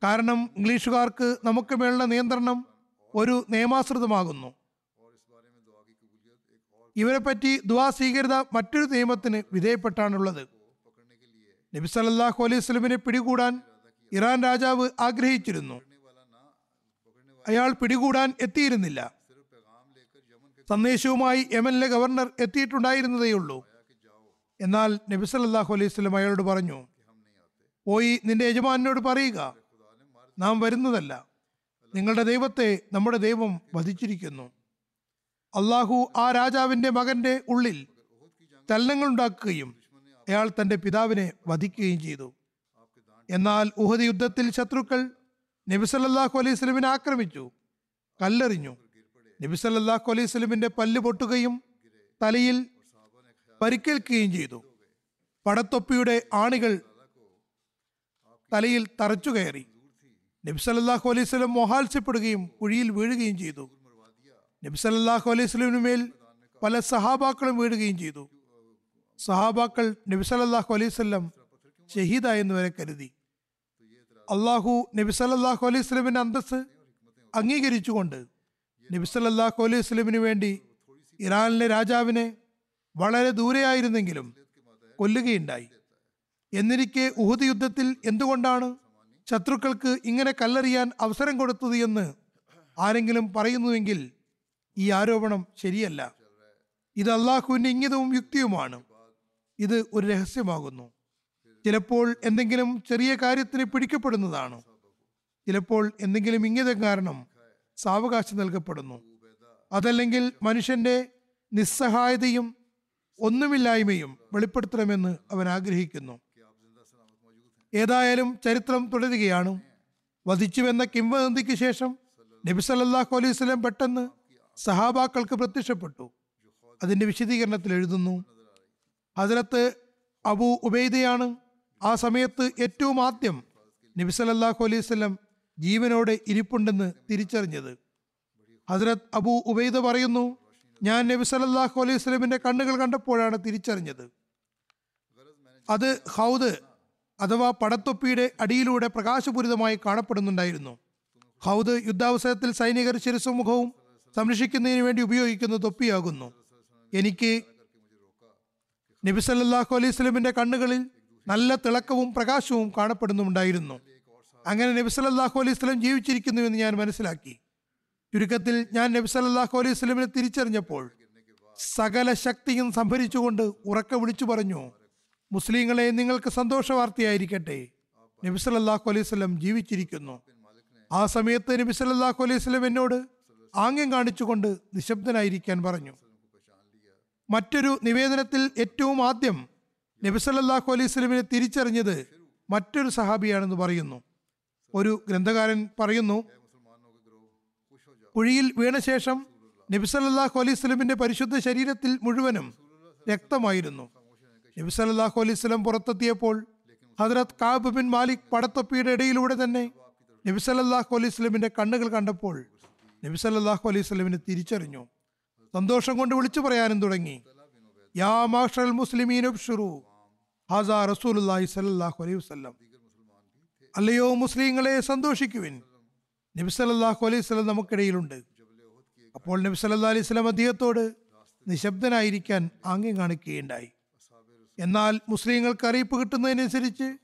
കാരണം 0.03 0.51
ഇംഗ്ലീഷുകാർക്ക് 0.57 1.37
നമുക്ക് 1.45 1.75
മേലുള്ള 1.75 2.05
നിയന്ത്രണം 2.05 2.67
ഒരു 3.15 3.47
നിയമാശ്രിതമാകുന്നു. 3.51 4.55
ഇവരെ 6.99 7.19
പറ്റി 7.19 7.61
ദുവാ 7.67 7.91
സ്വീകൃത 7.91 8.35
മറ്റൊരു 8.35 8.85
നിയമത്തിന് 8.85 9.43
വിധേയപ്പെട്ടാണുള്ളത്. 9.53 10.49
നബി 11.75 11.87
സല്ലല്ലാഹു 11.87 12.45
അലൈഹി 12.45 12.61
സ്വലമിനെ 12.61 12.97
പിടികൂടാൻ 12.97 13.63
ഇറാൻ 14.13 14.43
രാജാവ് 14.43 14.91
ആഗ്രഹിച്ചിരുന്നു. 15.01 15.81
അയാൾ 17.49 17.73
പിടികൂടാൻ 17.73 18.35
എത്തിയിരുന്നില്ല. 18.41 19.15
സന്ദേശവുമായി 20.69 21.47
യമനിലെ 21.53 21.87
ഗവർണർ 21.87 22.31
എത്തിയിട്ടുണ്ടായിരുന്നതേയുള്ളൂ. 22.41 23.67
എന്നാൽ 24.61 25.01
നബി 25.11 25.27
സല്ലല്ലാഹു 25.27 25.75
അലൈഹി 25.75 25.89
സ്വലം 25.89 26.17
അയാളോട് 26.17 26.43
പറഞ്ഞു 26.43 26.89
പോയി 27.87 28.21
നിന്റെ 28.25 28.45
യജമാനോട് 28.45 29.01
പറയുക. 29.01 29.55
നാം 30.39 30.61
വരുന്നതല്ല. 30.61 31.27
നിങ്ങളുടെ 31.95 32.23
ദൈവത്തെ 32.23 32.79
നമ്മുടെ 32.93 33.17
ദൈവം 33.17 33.61
വധിച്ചിരിക്കുന്നു. 33.75 34.58
അള്ളാഹു 35.55 36.13
ആ 36.17 36.31
രാജാവിന്റെ 36.31 36.91
മകന്റെ 36.91 37.41
ഉള്ളിൽ 37.49 37.87
ചലനങ്ങൾ 38.71 39.07
ഉണ്ടാക്കുകയും 39.09 39.77
അയാൾ 40.29 40.49
തന്റെ 40.49 40.77
പിതാവിനെ 40.77 41.33
വധിക്കുകയും 41.49 42.01
ചെയ്തു. 42.01 42.35
എന്നാൽ 43.31 43.71
ഉഹദ് 43.77 44.01
യുദ്ധത്തിൽ 44.01 44.51
ശത്രുക്കൾ 44.51 45.11
നബിസല്ലാഹു 45.69 46.39
അലൈഹി 46.39 46.55
സ്വലമിനെ 46.55 46.89
ആക്രമിച്ചു 46.89 47.51
കല്ലെറിഞ്ഞു. 48.23 48.77
നബിസല്ലാഹു 49.43 50.11
അലൈഹി 50.11 50.27
സ്വലമിന്റെ 50.27 50.69
പല്ല് 50.69 51.01
പൊട്ടുകയും 51.01 51.63
തലയിൽ 52.23 52.67
പരിക്കേൽക്കുകയും 53.63 54.33
ചെയ്തു. 54.33 54.65
പടത്തൊപ്പിയുടെ 55.47 56.23
ആണികൾ 56.35 56.81
തലയിൽ 58.53 58.87
തറച്ചു 59.01 59.31
കയറി. 59.31 59.67
നബി 60.47 60.59
സല്ലല്ലാഹു 60.59 61.11
അലൈഹി 61.11 61.25
സ്വലം 61.25 61.55
മോഹാത്സ്യപ്പെടുകയും 61.55 62.51
കുഴിയിൽ 62.61 62.91
വീഴുകയും 62.91 63.39
ചെയ്തു. 63.39 63.71
നബി 64.63 64.79
സല്ലല്ലാഹു 64.85 65.27
അലൈഹി 65.33 65.49
സ്വലമിന് 65.53 65.81
മേൽ 65.87 66.01
പല 66.63 66.75
സഹാബാക്കളും 66.93 67.55
വീഴുകയും 67.61 67.97
ചെയ്തു. 68.03 68.25
സഹാബാക്കൾ 69.19 69.87
നബി 70.13 70.25
സല്ലല്ലാഹു 70.31 70.71
അലൈഹി 70.77 70.93
സ്വലം 70.97 71.25
ഷഹീദായെന്ന് 71.91 72.55
വരെ 72.59 72.71
കരുതി. 72.79 73.09
അള്ളാഹു 74.29 74.73
നബി 74.99 75.13
സല്ലല്ലാഹു 75.21 75.63
അലൈഹി 75.69 75.87
സ്വലമിന്റെ 75.91 76.21
അന്തസ് 76.27 76.59
അംഗീകരിച്ചുകൊണ്ട് 77.35 78.19
നബി 78.91 79.07
സല്ലല്ലാഹു 79.15 79.61
അലൈഹി 79.69 79.87
സ്വലമിന് 79.89 80.21
വേണ്ടി 80.27 80.53
ഇറാനിലെ 81.21 81.67
രാജാവിനെ 81.77 82.27
വളരെ 82.97 83.31
ദൂരെയായിരുന്നെങ്കിലും 83.41 84.27
കൊല്ലുകയുണ്ടായി. 84.99 85.67
എന്നിരിക്കെ 86.53 87.07
ഉഹുദ് 87.23 87.49
യുദ്ധത്തിൽ 87.51 87.89
എന്തുകൊണ്ടാണ് 88.11 88.69
ശത്രുക്കൾക്ക് 89.27 89.91
ഇങ്ങനെ 90.11 90.33
കല്ലെറിയാൻ 90.41 90.87
അവസരം 91.05 91.35
കൊടുത്തത് 91.41 91.77
എന്ന് 91.87 92.07
ആരെങ്കിലും 92.77 93.25
പറയുന്നുവെങ്കിൽ 93.37 93.99
ഈ 94.79 94.91
ആരോപണം 94.91 95.47
ശരിയല്ല. 95.57 96.15
ഇത് 96.97 97.11
അള്ളാഹുവിന്റെ 97.11 97.71
ഇംഗിതവും 97.71 98.15
യുക്തിയുമാണ്. 98.15 98.83
ഇത് 99.59 99.85
ഒരു 99.93 100.07
രഹസ്യമാകുന്നു. 100.07 100.93
ചിലപ്പോൾ 101.65 102.17
എന്തെങ്കിലും 102.25 102.83
ചെറിയ 102.89 103.15
കാര്യത്തിന് 103.15 103.65
പിടിക്കപ്പെടുന്നതാണ്. 103.65 104.63
ചിലപ്പോൾ 105.47 105.93
എന്തെങ്കിലും 106.01 106.47
ഇംഗിതം 106.47 106.83
കാരണം 106.83 107.27
സാവകാശം 107.77 108.37
നൽകപ്പെടുന്നു. 108.37 109.03
അതല്ലെങ്കിൽ 109.73 110.33
മനുഷ്യന്റെ 110.43 111.09
നിസ്സഹായതയും 111.53 112.57
ഒന്നുമില്ലായ്മയും 113.19 114.19
വെളിപ്പെടുത്തണമെന്ന് 114.33 115.17
അവൻ 115.31 115.49
ആഗ്രഹിക്കുന്നു. 115.49 116.21
ഏതായാലും 117.75 118.39
ചരിത്രം 118.45 118.87
തുടരുകയാണ്. 118.87 119.61
വധിച്ചുവെന്ന 120.27 120.85
കിംവദന്തിക്ക് 120.85 121.55
ശേഷം 121.55 121.99
നബി 122.49 122.61
സല്ലല്ലാഹു 122.61 123.17
അലൈഹി 123.17 123.33
സ്വലം 123.33 123.63
പെട്ടെന്ന് 123.63 124.18
സഹാബാക്കൾക്ക് 124.65 125.35
പ്രത്യക്ഷപ്പെട്ടു. 125.35 126.07
അതിന്റെ 126.83 127.07
വിശദീകരണത്തിൽ 127.07 127.73
എഴുതുന്നു 127.73 128.25
ഹജരത്ത് 129.17 129.63
അബു 130.27 130.49
ഉബൈദയാണ് 130.63 131.37
ആ 131.83 131.95
സമയത്ത് 131.95 132.51
ഏറ്റവും 132.61 133.01
ആദ്യം 133.07 133.45
നബി 133.99 134.11
സല്ലല്ലാഹു 134.11 134.65
അലൈഹി 134.65 134.83
വസല്ലം 134.85 135.19
ജീവനോടെ 135.59 136.19
ഇരിപ്പുണ്ടെന്ന് 136.27 136.93
തിരിച്ചറിഞ്ഞത്. 137.11 137.79
ഹസരത് 138.71 139.07
അബു 139.15 139.43
ഉബൈദ 139.47 139.77
പറയുന്നു 139.79 140.37
ഞാൻ 140.83 141.09
നബി 141.09 141.25
സല്ലല്ലാഹു 141.25 141.81
അലൈഹി 141.81 141.99
സ്വലമിന്റെ 141.99 142.39
കണ്ണുകൾ 142.47 142.77
കണ്ടപ്പോഴാണ് 142.77 143.37
തിരിച്ചറിഞ്ഞത്. 143.47 144.05
അത് 145.71 145.89
ഹൗദ് 146.09 146.51
അഥവാ 147.21 147.51
പടത്തൊപ്പിയുടെ 147.63 148.31
അടിയിലൂടെ 148.41 148.87
പ്രകാശപൂരിതമായി 148.87 149.79
കാണപ്പെടുന്നുണ്ടായിരുന്നു. 149.87 150.79
ഹൗദ് 151.43 151.75
യുദ്ധാവസരത്തിൽ 151.87 152.51
സൈനികർ 152.53 152.97
ശിരസുമുഖവും 152.99 153.69
സംരക്ഷിക്കുന്നതിന് 154.17 154.83
വേണ്ടി 154.87 155.01
ഉപയോഗിക്കുന്ന 155.09 155.57
തൊപ്പിയാകുന്നു. 155.65 156.29
എനിക്ക് 156.93 157.33
നബി 159.03 159.21
സല്ലല്ലാഹു 159.27 159.73
അലൈഹി 159.79 159.95
സ്വലമിന്റെ 159.97 160.31
കണ്ണുകളിൽ 160.39 160.81
നല്ല 161.27 161.51
തിളക്കവും 161.65 162.09
പ്രകാശവും 162.17 162.69
കാണപ്പെടുന്നുണ്ടായിരുന്നു 162.77 163.77
അങ്ങനെ 164.45 164.71
നബി 164.79 164.91
സല്ലല്ലാഹു 164.95 165.37
അലൈഹി 165.41 165.57
സ്വലം 165.59 165.79
ജീവിച്ചിരിക്കുന്നുവെന്ന് 165.85 166.59
ഞാൻ 166.65 166.75
മനസ്സിലാക്കി. 166.81 167.35
ചുരുക്കത്തിൽ 168.13 168.57
ഞാൻ 168.77 168.89
നബി 168.97 169.09
സല്ലല്ലാഹു 169.15 169.55
അലൈഹി 169.61 169.77
സ്വലമിനെ 169.81 170.09
തിരിച്ചറിഞ്ഞപ്പോൾ 170.17 170.85
സകല 171.59 172.09
ശക്തിയും 172.27 172.69
സംഭരിച്ചുകൊണ്ട് 172.79 173.45
ഉറക്കെ 173.71 173.97
വിളിച്ചു 174.03 174.25
പറഞ്ഞു 174.31 174.63
മുസ്ലിങ്ങളെ 175.31 175.87
നിങ്ങൾക്ക് 175.99 176.31
സന്തോഷ 176.39 176.67
വാർത്തയായിരിക്കട്ടെ 176.79 177.59
നബി 178.23 178.39
സല്ലല്ലാഹു 178.45 178.85
അലൈഹി 178.91 179.07
സ്വലം 179.11 179.33
ജീവിച്ചിരിക്കുന്നു. 179.45 180.15
ആ 180.91 181.01
സമയത്ത് 181.15 181.53
നബി 181.61 181.75
സല്ലല്ലാഹു 181.81 182.23
അലൈഹി 182.27 182.43
സ്വലം 182.45 182.65
എന്നോട് 182.71 182.99
ആംഗ്യം 183.55 183.93
കാണിച്ചുകൊണ്ട് 183.93 184.59
നിശബ്ദനായിരിക്കാൻ 184.75 185.63
പറഞ്ഞു. 185.63 185.93
മറ്റൊരു 187.31 187.79
നിവേദനത്തിൽ 187.85 188.51
ഏറ്റവും 188.59 189.07
ആദ്യം 189.07 189.49
നബിസല്ലാഹു 190.05 190.73
അലൈഹി 190.73 190.89
സ്വലമിനെ 190.89 191.21
തിരിച്ചറിഞ്ഞത് 191.21 192.07
മറ്റൊരു 192.51 192.89
സഹാബിയാണെന്ന് 192.89 193.57
പറയുന്നു. 193.57 194.03
ഒരു 194.75 195.03
ഗ്രന്ഥകാരൻ 195.09 195.69
പറയുന്നു 195.79 196.25
കുഴിയിൽ 198.17 198.53
വീണ 198.59 198.79
ശേഷം 198.79 199.27
നബിസല്ലാഹു 199.73 200.41
അലൈഹി 200.41 200.55
സ്വലമിന്റെ 200.55 200.95
പരിശുദ്ധ 200.95 201.39
ശരീരത്തിൽ 201.39 201.99
മുഴുവനും 202.03 202.55
രക്തമായിരുന്നു. 203.09 203.91
നബിസല്ലാഹു 204.59 205.21
അലൈഹി 205.21 205.35
സ്വലം 205.35 205.65
പുറത്തെത്തിയപ്പോൾ 205.65 206.47
ഹദ്രത് 207.01 207.35
കാബ് 207.43 207.69
ബിൻ 207.69 207.91
മാലിക് 207.91 208.31
പടത്തൊപ്പിയുടെ 208.33 208.91
ഇടയിലൂടെ 208.91 209.45
തന്നെ 209.45 209.71
നബിസല്ലാഹു 210.27 210.97
അലൈഹി 210.97 211.11
സ്വലമിന്റെ 211.11 211.51
കണ്ണുകൾ 211.59 211.89
കണ്ടപ്പോൾ 211.89 212.47
നബി 213.05 213.17
സല്ലല്ലാഹു 213.17 213.69
അലൈഹി 213.69 213.83
സ്വലമിനെ 213.83 214.19
തിരിച്ചറിഞ്ഞു. 214.29 214.89
സന്തോഷം 215.55 215.99
കൊണ്ട് 215.99 216.15
വിളിച്ചു 216.15 216.41
പറയാനും 216.41 216.83
തുടങ്ങി. 216.83 217.23
യാ 217.97 218.27
മാഷൽ 218.27 218.71
മുസ്ലിമീൻ 218.71 219.37
ഷുറു 219.37 219.83
ഹാസാ 220.51 220.87
റസൂലുള്ളാഹി 220.87 221.45
സ്വല്ലല്ലാഹു 221.45 222.03
അലൈഹി 222.03 222.17
വസല്ലം. 222.17 222.55
അല്ലയോ 223.77 224.15
മുസ്ലിങ്ങളെ 224.15 224.81
സന്തോഷിക്കുവിൻ. 224.81 225.63
നബി 226.37 226.51
സല്ലല്ലാഹു 226.51 227.07
അലൈഹി 227.07 227.21
വസല്ലം 227.21 227.47
നമുക്കിടയിലുണ്ട്. 227.47 228.23
അപ്പോൾ 229.15 229.43
നബി 229.43 229.55
സല്ലല്ലാഹു 229.55 229.93
അലൈഹി 229.95 230.07
സ്വലം 230.07 230.29
അദ്ദേഹത്തോട് 230.29 230.95
നിശബ്ദനായിരിക്കാൻ 231.49 232.51
ആംഗ്യം 232.65 232.97
കാണിക്കുകയുണ്ടായി. 232.97 233.69
എന്നാൽ 234.59 235.01
മുസ്ലിങ്ങൾക്ക് 235.09 235.67
അറിയിപ്പ് 235.67 236.01
കിട്ടുന്നതിനനുസരിച്ച് 236.01 236.99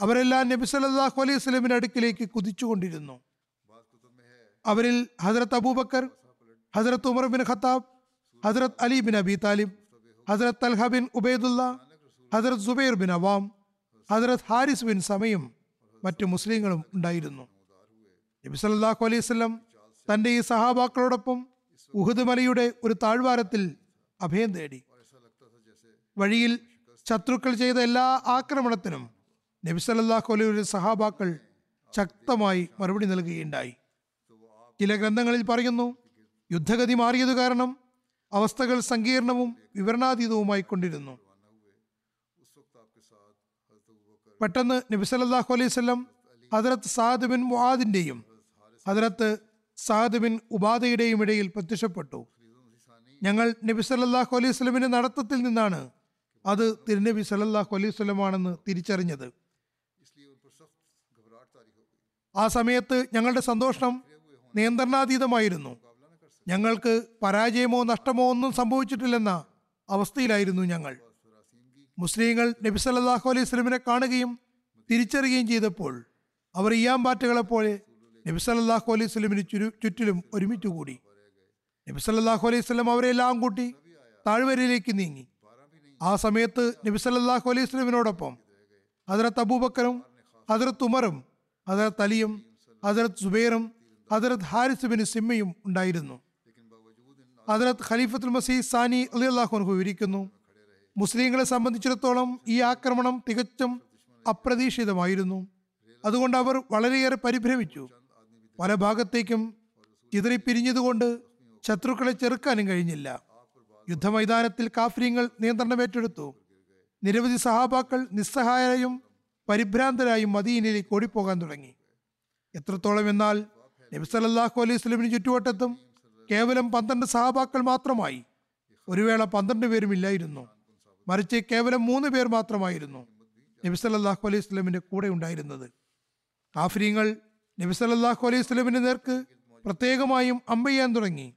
അവരെല്ലാം 0.00 0.48
നബി 0.48 0.64
സല്ലല്ലാഹു 0.64 1.20
അലൈഹി 1.20 1.38
സ്വലമിന്റെ 1.38 1.74
അടുക്കിലേക്ക് 1.74 2.28
കുതിച്ചുകൊണ്ടിരുന്നു. 2.28 3.20
അവരിൽ 4.64 5.08
ഹസരത്ത് 5.24 5.54
അബൂബക്കർ 5.54 6.04
ഹസരത്ത് 6.74 7.08
ഉമർ 7.08 7.26
ബിൻ 7.26 7.42
ഖത്താബ് 7.50 7.84
ഹസരത് 8.44 8.76
അലി 8.80 9.00
ബിൻ 9.00 9.16
അബി 9.16 9.34
താലിബ് 9.44 9.72
ഹസരത് 10.28 10.60
തൽഹ 10.64 10.86
ബിൻ 10.86 11.08
ഉബൈദുല്ല 11.14 11.62
ഹസരത് 12.34 12.60
സുബൈർ 12.60 12.94
ബിൻ 12.94 13.12
അവാം 13.12 13.42
ഹസരത് 14.10 14.44
ഹാരിസ് 14.46 14.84
ബിൻ 14.84 15.00
സമയും 15.00 15.42
മറ്റു 16.04 16.24
മുസ്ലിങ്ങളും 16.24 16.84
ഉണ്ടായിരുന്നു. 16.94 17.44
നബി 18.44 18.56
സല്ലല്ലാഹു 18.56 19.04
അലൈഹി 19.04 19.22
വസല്ലം 19.24 19.52
തന്റെ 20.08 20.30
ഈ 20.30 20.40
സഹാബാക്കളോടൊപ്പം 20.40 21.38
ഉഹുദ് 21.94 22.24
മലയുടെ 22.28 22.72
ഒരു 22.84 22.94
താഴ്വാരത്തിൽ 23.02 23.62
അഭയം 24.20 24.52
തേടി. 24.52 24.82
വഴിയിൽ 26.18 26.52
ശത്രുക്കൾ 27.06 27.54
ചെയ്ത 27.54 27.78
എല്ലാ 27.78 28.06
ആക്രമണത്തിനും 28.26 29.10
നബി 29.64 29.78
സല്ലല്ലാഹു 29.78 30.32
അലൈഹി 30.32 30.62
സഹാബാക്കൾ 30.62 31.28
ശക്തമായി 31.92 32.68
മറുപടി 32.80 33.06
നൽകുകയുണ്ടായി. 33.06 33.72
ചില 34.80 34.92
ഗ്രന്ഥങ്ങളിൽ 35.00 35.42
പറയുന്നു 35.50 35.86
യുദ്ധഗതി 36.50 36.94
മാറിയത് 37.00 37.32
കാരണം 37.40 37.70
അവസ്ഥകൾ 38.32 38.80
സങ്കീർണവും 38.90 39.50
വിവരണാതീതവുമായി 39.76 40.62
കൊണ്ടിരുന്നു. 40.70 41.14
പെട്ടെന്ന് 44.40 44.76
നബി 44.92 45.04
സല്ലല്ലാഹു 45.10 45.50
അലൈഹി 45.54 45.70
സാദ് 46.96 47.26
ബിൻ 47.32 47.40
മുആദിന്റെയും 47.52 48.18
ഹദരത്ത് 48.86 49.28
സാദ് 49.78 50.18
ബിൻ 50.24 50.32
ഉബാദയുടെയും 50.56 51.18
ഇടയിൽ 51.24 51.48
പ്രത്യക്ഷപ്പെട്ടു. 51.56 52.20
ഞങ്ങൾ 53.22 53.46
നബി 53.70 53.82
സല്ലാഹു 53.88 54.36
അലൈഹി 54.36 54.88
നടത്തത്തിൽ 54.96 55.38
നിന്നാണ് 55.46 55.80
അത് 56.44 56.64
തിരുനബി 56.86 57.22
സല്ലാഹു 57.30 57.72
അലൈഹി 57.76 57.94
സ്വലമാണെന്ന് 57.98 58.52
തിരിച്ചറിഞ്ഞത്. 58.68 59.26
ആ 62.34 62.44
സമയത്ത് 62.56 62.96
ഞങ്ങളുടെ 63.14 63.42
സന്തോഷം 63.50 63.92
നിയന്ത്രണാതീതമായിരുന്നു. 64.56 65.72
ഞങ്ങൾക്ക് 66.48 66.92
പരാജയമോ 67.22 67.80
നഷ്ടമോ 67.82 68.30
ഒന്നും 68.30 68.52
സംഭവിച്ചിട്ടില്ലെന്ന 68.52 69.32
അവസ്ഥയിലായിരുന്നു 69.88 70.62
ഞങ്ങൾ. 70.62 70.94
മുസ്ലിങ്ങൾ 71.98 72.46
നബി 72.64 72.78
സല്ലാഹു 72.78 73.26
അലൈഹി 73.30 73.46
സ്വലമിനെ 73.50 73.78
കാണുകയും 73.88 74.30
തിരിച്ചറിയുകയും 74.90 75.46
ചെയ്തപ്പോൾ 75.46 76.04
അവർ 76.54 76.72
ഇയാമ്പാറ്റകളെ 76.72 77.40
പോലെ 77.40 77.72
നബി 78.26 78.38
സല്ലാഹു 78.38 78.92
അലൈഹി 78.92 79.10
സ്വലമിന് 79.10 79.42
ചുരു 79.50 79.66
ചുറ്റിലും 79.82 80.18
ഒരുമിച്ച് 80.34 80.68
കൂടി 80.68 80.96
നബി 81.86 82.00
സല്ലാഹു 82.00 82.46
അലൈഹി 82.48 82.64
സ്വലം 82.66 82.90
അവരെല്ലാം 82.90 83.40
കൂട്ടി 83.40 83.66
താഴ്വരയിലേക്ക് 84.26 84.98
നീങ്ങി. 84.98 85.24
ആ 86.02 86.16
സമയത്ത് 86.16 86.64
നബി 86.86 86.98
സല്ലാഹു 86.98 87.50
അലൈഹി 87.50 87.66
സ്വലമിനോടൊപ്പം 87.70 88.32
ഹജറത്ത് 89.08 89.40
അബൂബക്കറും 89.40 89.96
ഹജറത്ത് 90.48 90.84
ഉമറും 90.84 91.16
ഹജറത്ത് 91.66 92.02
അലിയും 92.02 92.32
ഹജറത്ത് 92.84 93.22
സുബൈറും 93.24 93.64
ഹജറത്ത് 94.12 94.42
ഹാരിസ് 94.42 94.86
ബിൻ 94.86 95.04
സിമ്മയും 95.04 95.54
ഉണ്ടായിരുന്നു. 95.66 96.20
ഹജറത് 97.48 97.84
ഖലീഫത്തുൽ 97.88 98.28
മസീ 98.28 98.60
സാനി 98.60 99.08
അലി 99.14 99.26
അള്ളാഹുൻഹു 99.26 99.72
വിവരിക്കുന്നു 99.72 100.30
മുസ്ലിങ്ങളെ 100.96 101.44
സംബന്ധിച്ചിടത്തോളം 101.44 102.40
ഈ 102.48 102.60
ആക്രമണം 102.60 103.22
തികച്ചും 103.28 103.82
അപ്രതീക്ഷിതമായിരുന്നു. 104.28 105.48
അതുകൊണ്ട് 106.04 106.36
അവർ 106.36 106.62
വളരെയേറെ 106.70 107.18
പരിഭ്രമിച്ചു. 107.24 107.88
പല 108.58 108.74
ഭാഗത്തേക്കും 108.74 109.54
ചിതറിപ്പിരിഞ്ഞതുകൊണ്ട് 110.14 111.18
ശത്രുക്കളെ 111.66 112.12
ചെറുക്കാനും 112.12 112.68
കഴിഞ്ഞില്ല. 112.68 113.22
യുദ്ധമൈതാനത്തിൽ 113.88 114.68
കാഫര്യങ്ങൾ 114.68 115.30
നിയന്ത്രണം 115.40 115.82
ഏറ്റെടുത്തു. 115.82 116.34
നിരവധി 117.04 117.36
സഹാബാക്കൾ 117.36 118.06
നിസ്സഹായരായും 118.12 119.02
പരിഭ്രാന്തരായും 119.48 120.32
മദീനയിലേക്ക് 120.32 120.94
ഓടിപ്പോകാൻ 120.94 121.42
തുടങ്ങി. 121.42 121.74
എത്രത്തോളം 122.54 123.08
എന്നാൽ 123.08 123.44
നബി 123.94 124.04
സല്ലല്ലാഹു 124.04 124.60
അലൈഹി 124.60 124.78
സ്വലമിന് 124.78 125.12
ചുറ്റുവട്ടത്തും 125.12 125.78
കേവലം 126.30 126.72
പന്ത്രണ്ട് 126.72 127.06
സഹാബാക്കൾ 127.06 127.60
മാത്രമായി. 127.60 128.24
ഒരു 128.88 129.02
വേള 129.02 129.24
പന്ത്രണ്ട് 129.24 129.66
പേരും 129.66 129.92
ഇല്ലായിരുന്നു. 129.92 130.48
മറിച്ച് 131.08 131.40
കേവലം 131.52 131.86
മൂന്ന് 131.86 132.08
പേർ 132.08 132.28
മാത്രമായിരുന്നു 132.28 133.06
നബി 133.66 133.76
സല്ലല്ലാഹു 133.76 134.26
അലൈഹി 134.26 134.42
സ്വലമിന്റെ 134.42 134.78
കൂടെ 134.78 135.08
ഉണ്ടായിരുന്നത്. 135.08 135.70
കാഫര്യങ്ങൾ 136.56 137.16
നബി 137.60 137.72
സല്ലല്ലാഹു 137.72 138.26
അലൈഹി 138.26 138.42
സ്വലമിന്റെ 138.42 138.80
നേർക്ക് 138.80 139.24
പ്രത്യേകമായും 139.64 140.42
അമ്പെയ്യാൻ 140.48 140.94
തുടങ്ങി. 140.94 141.34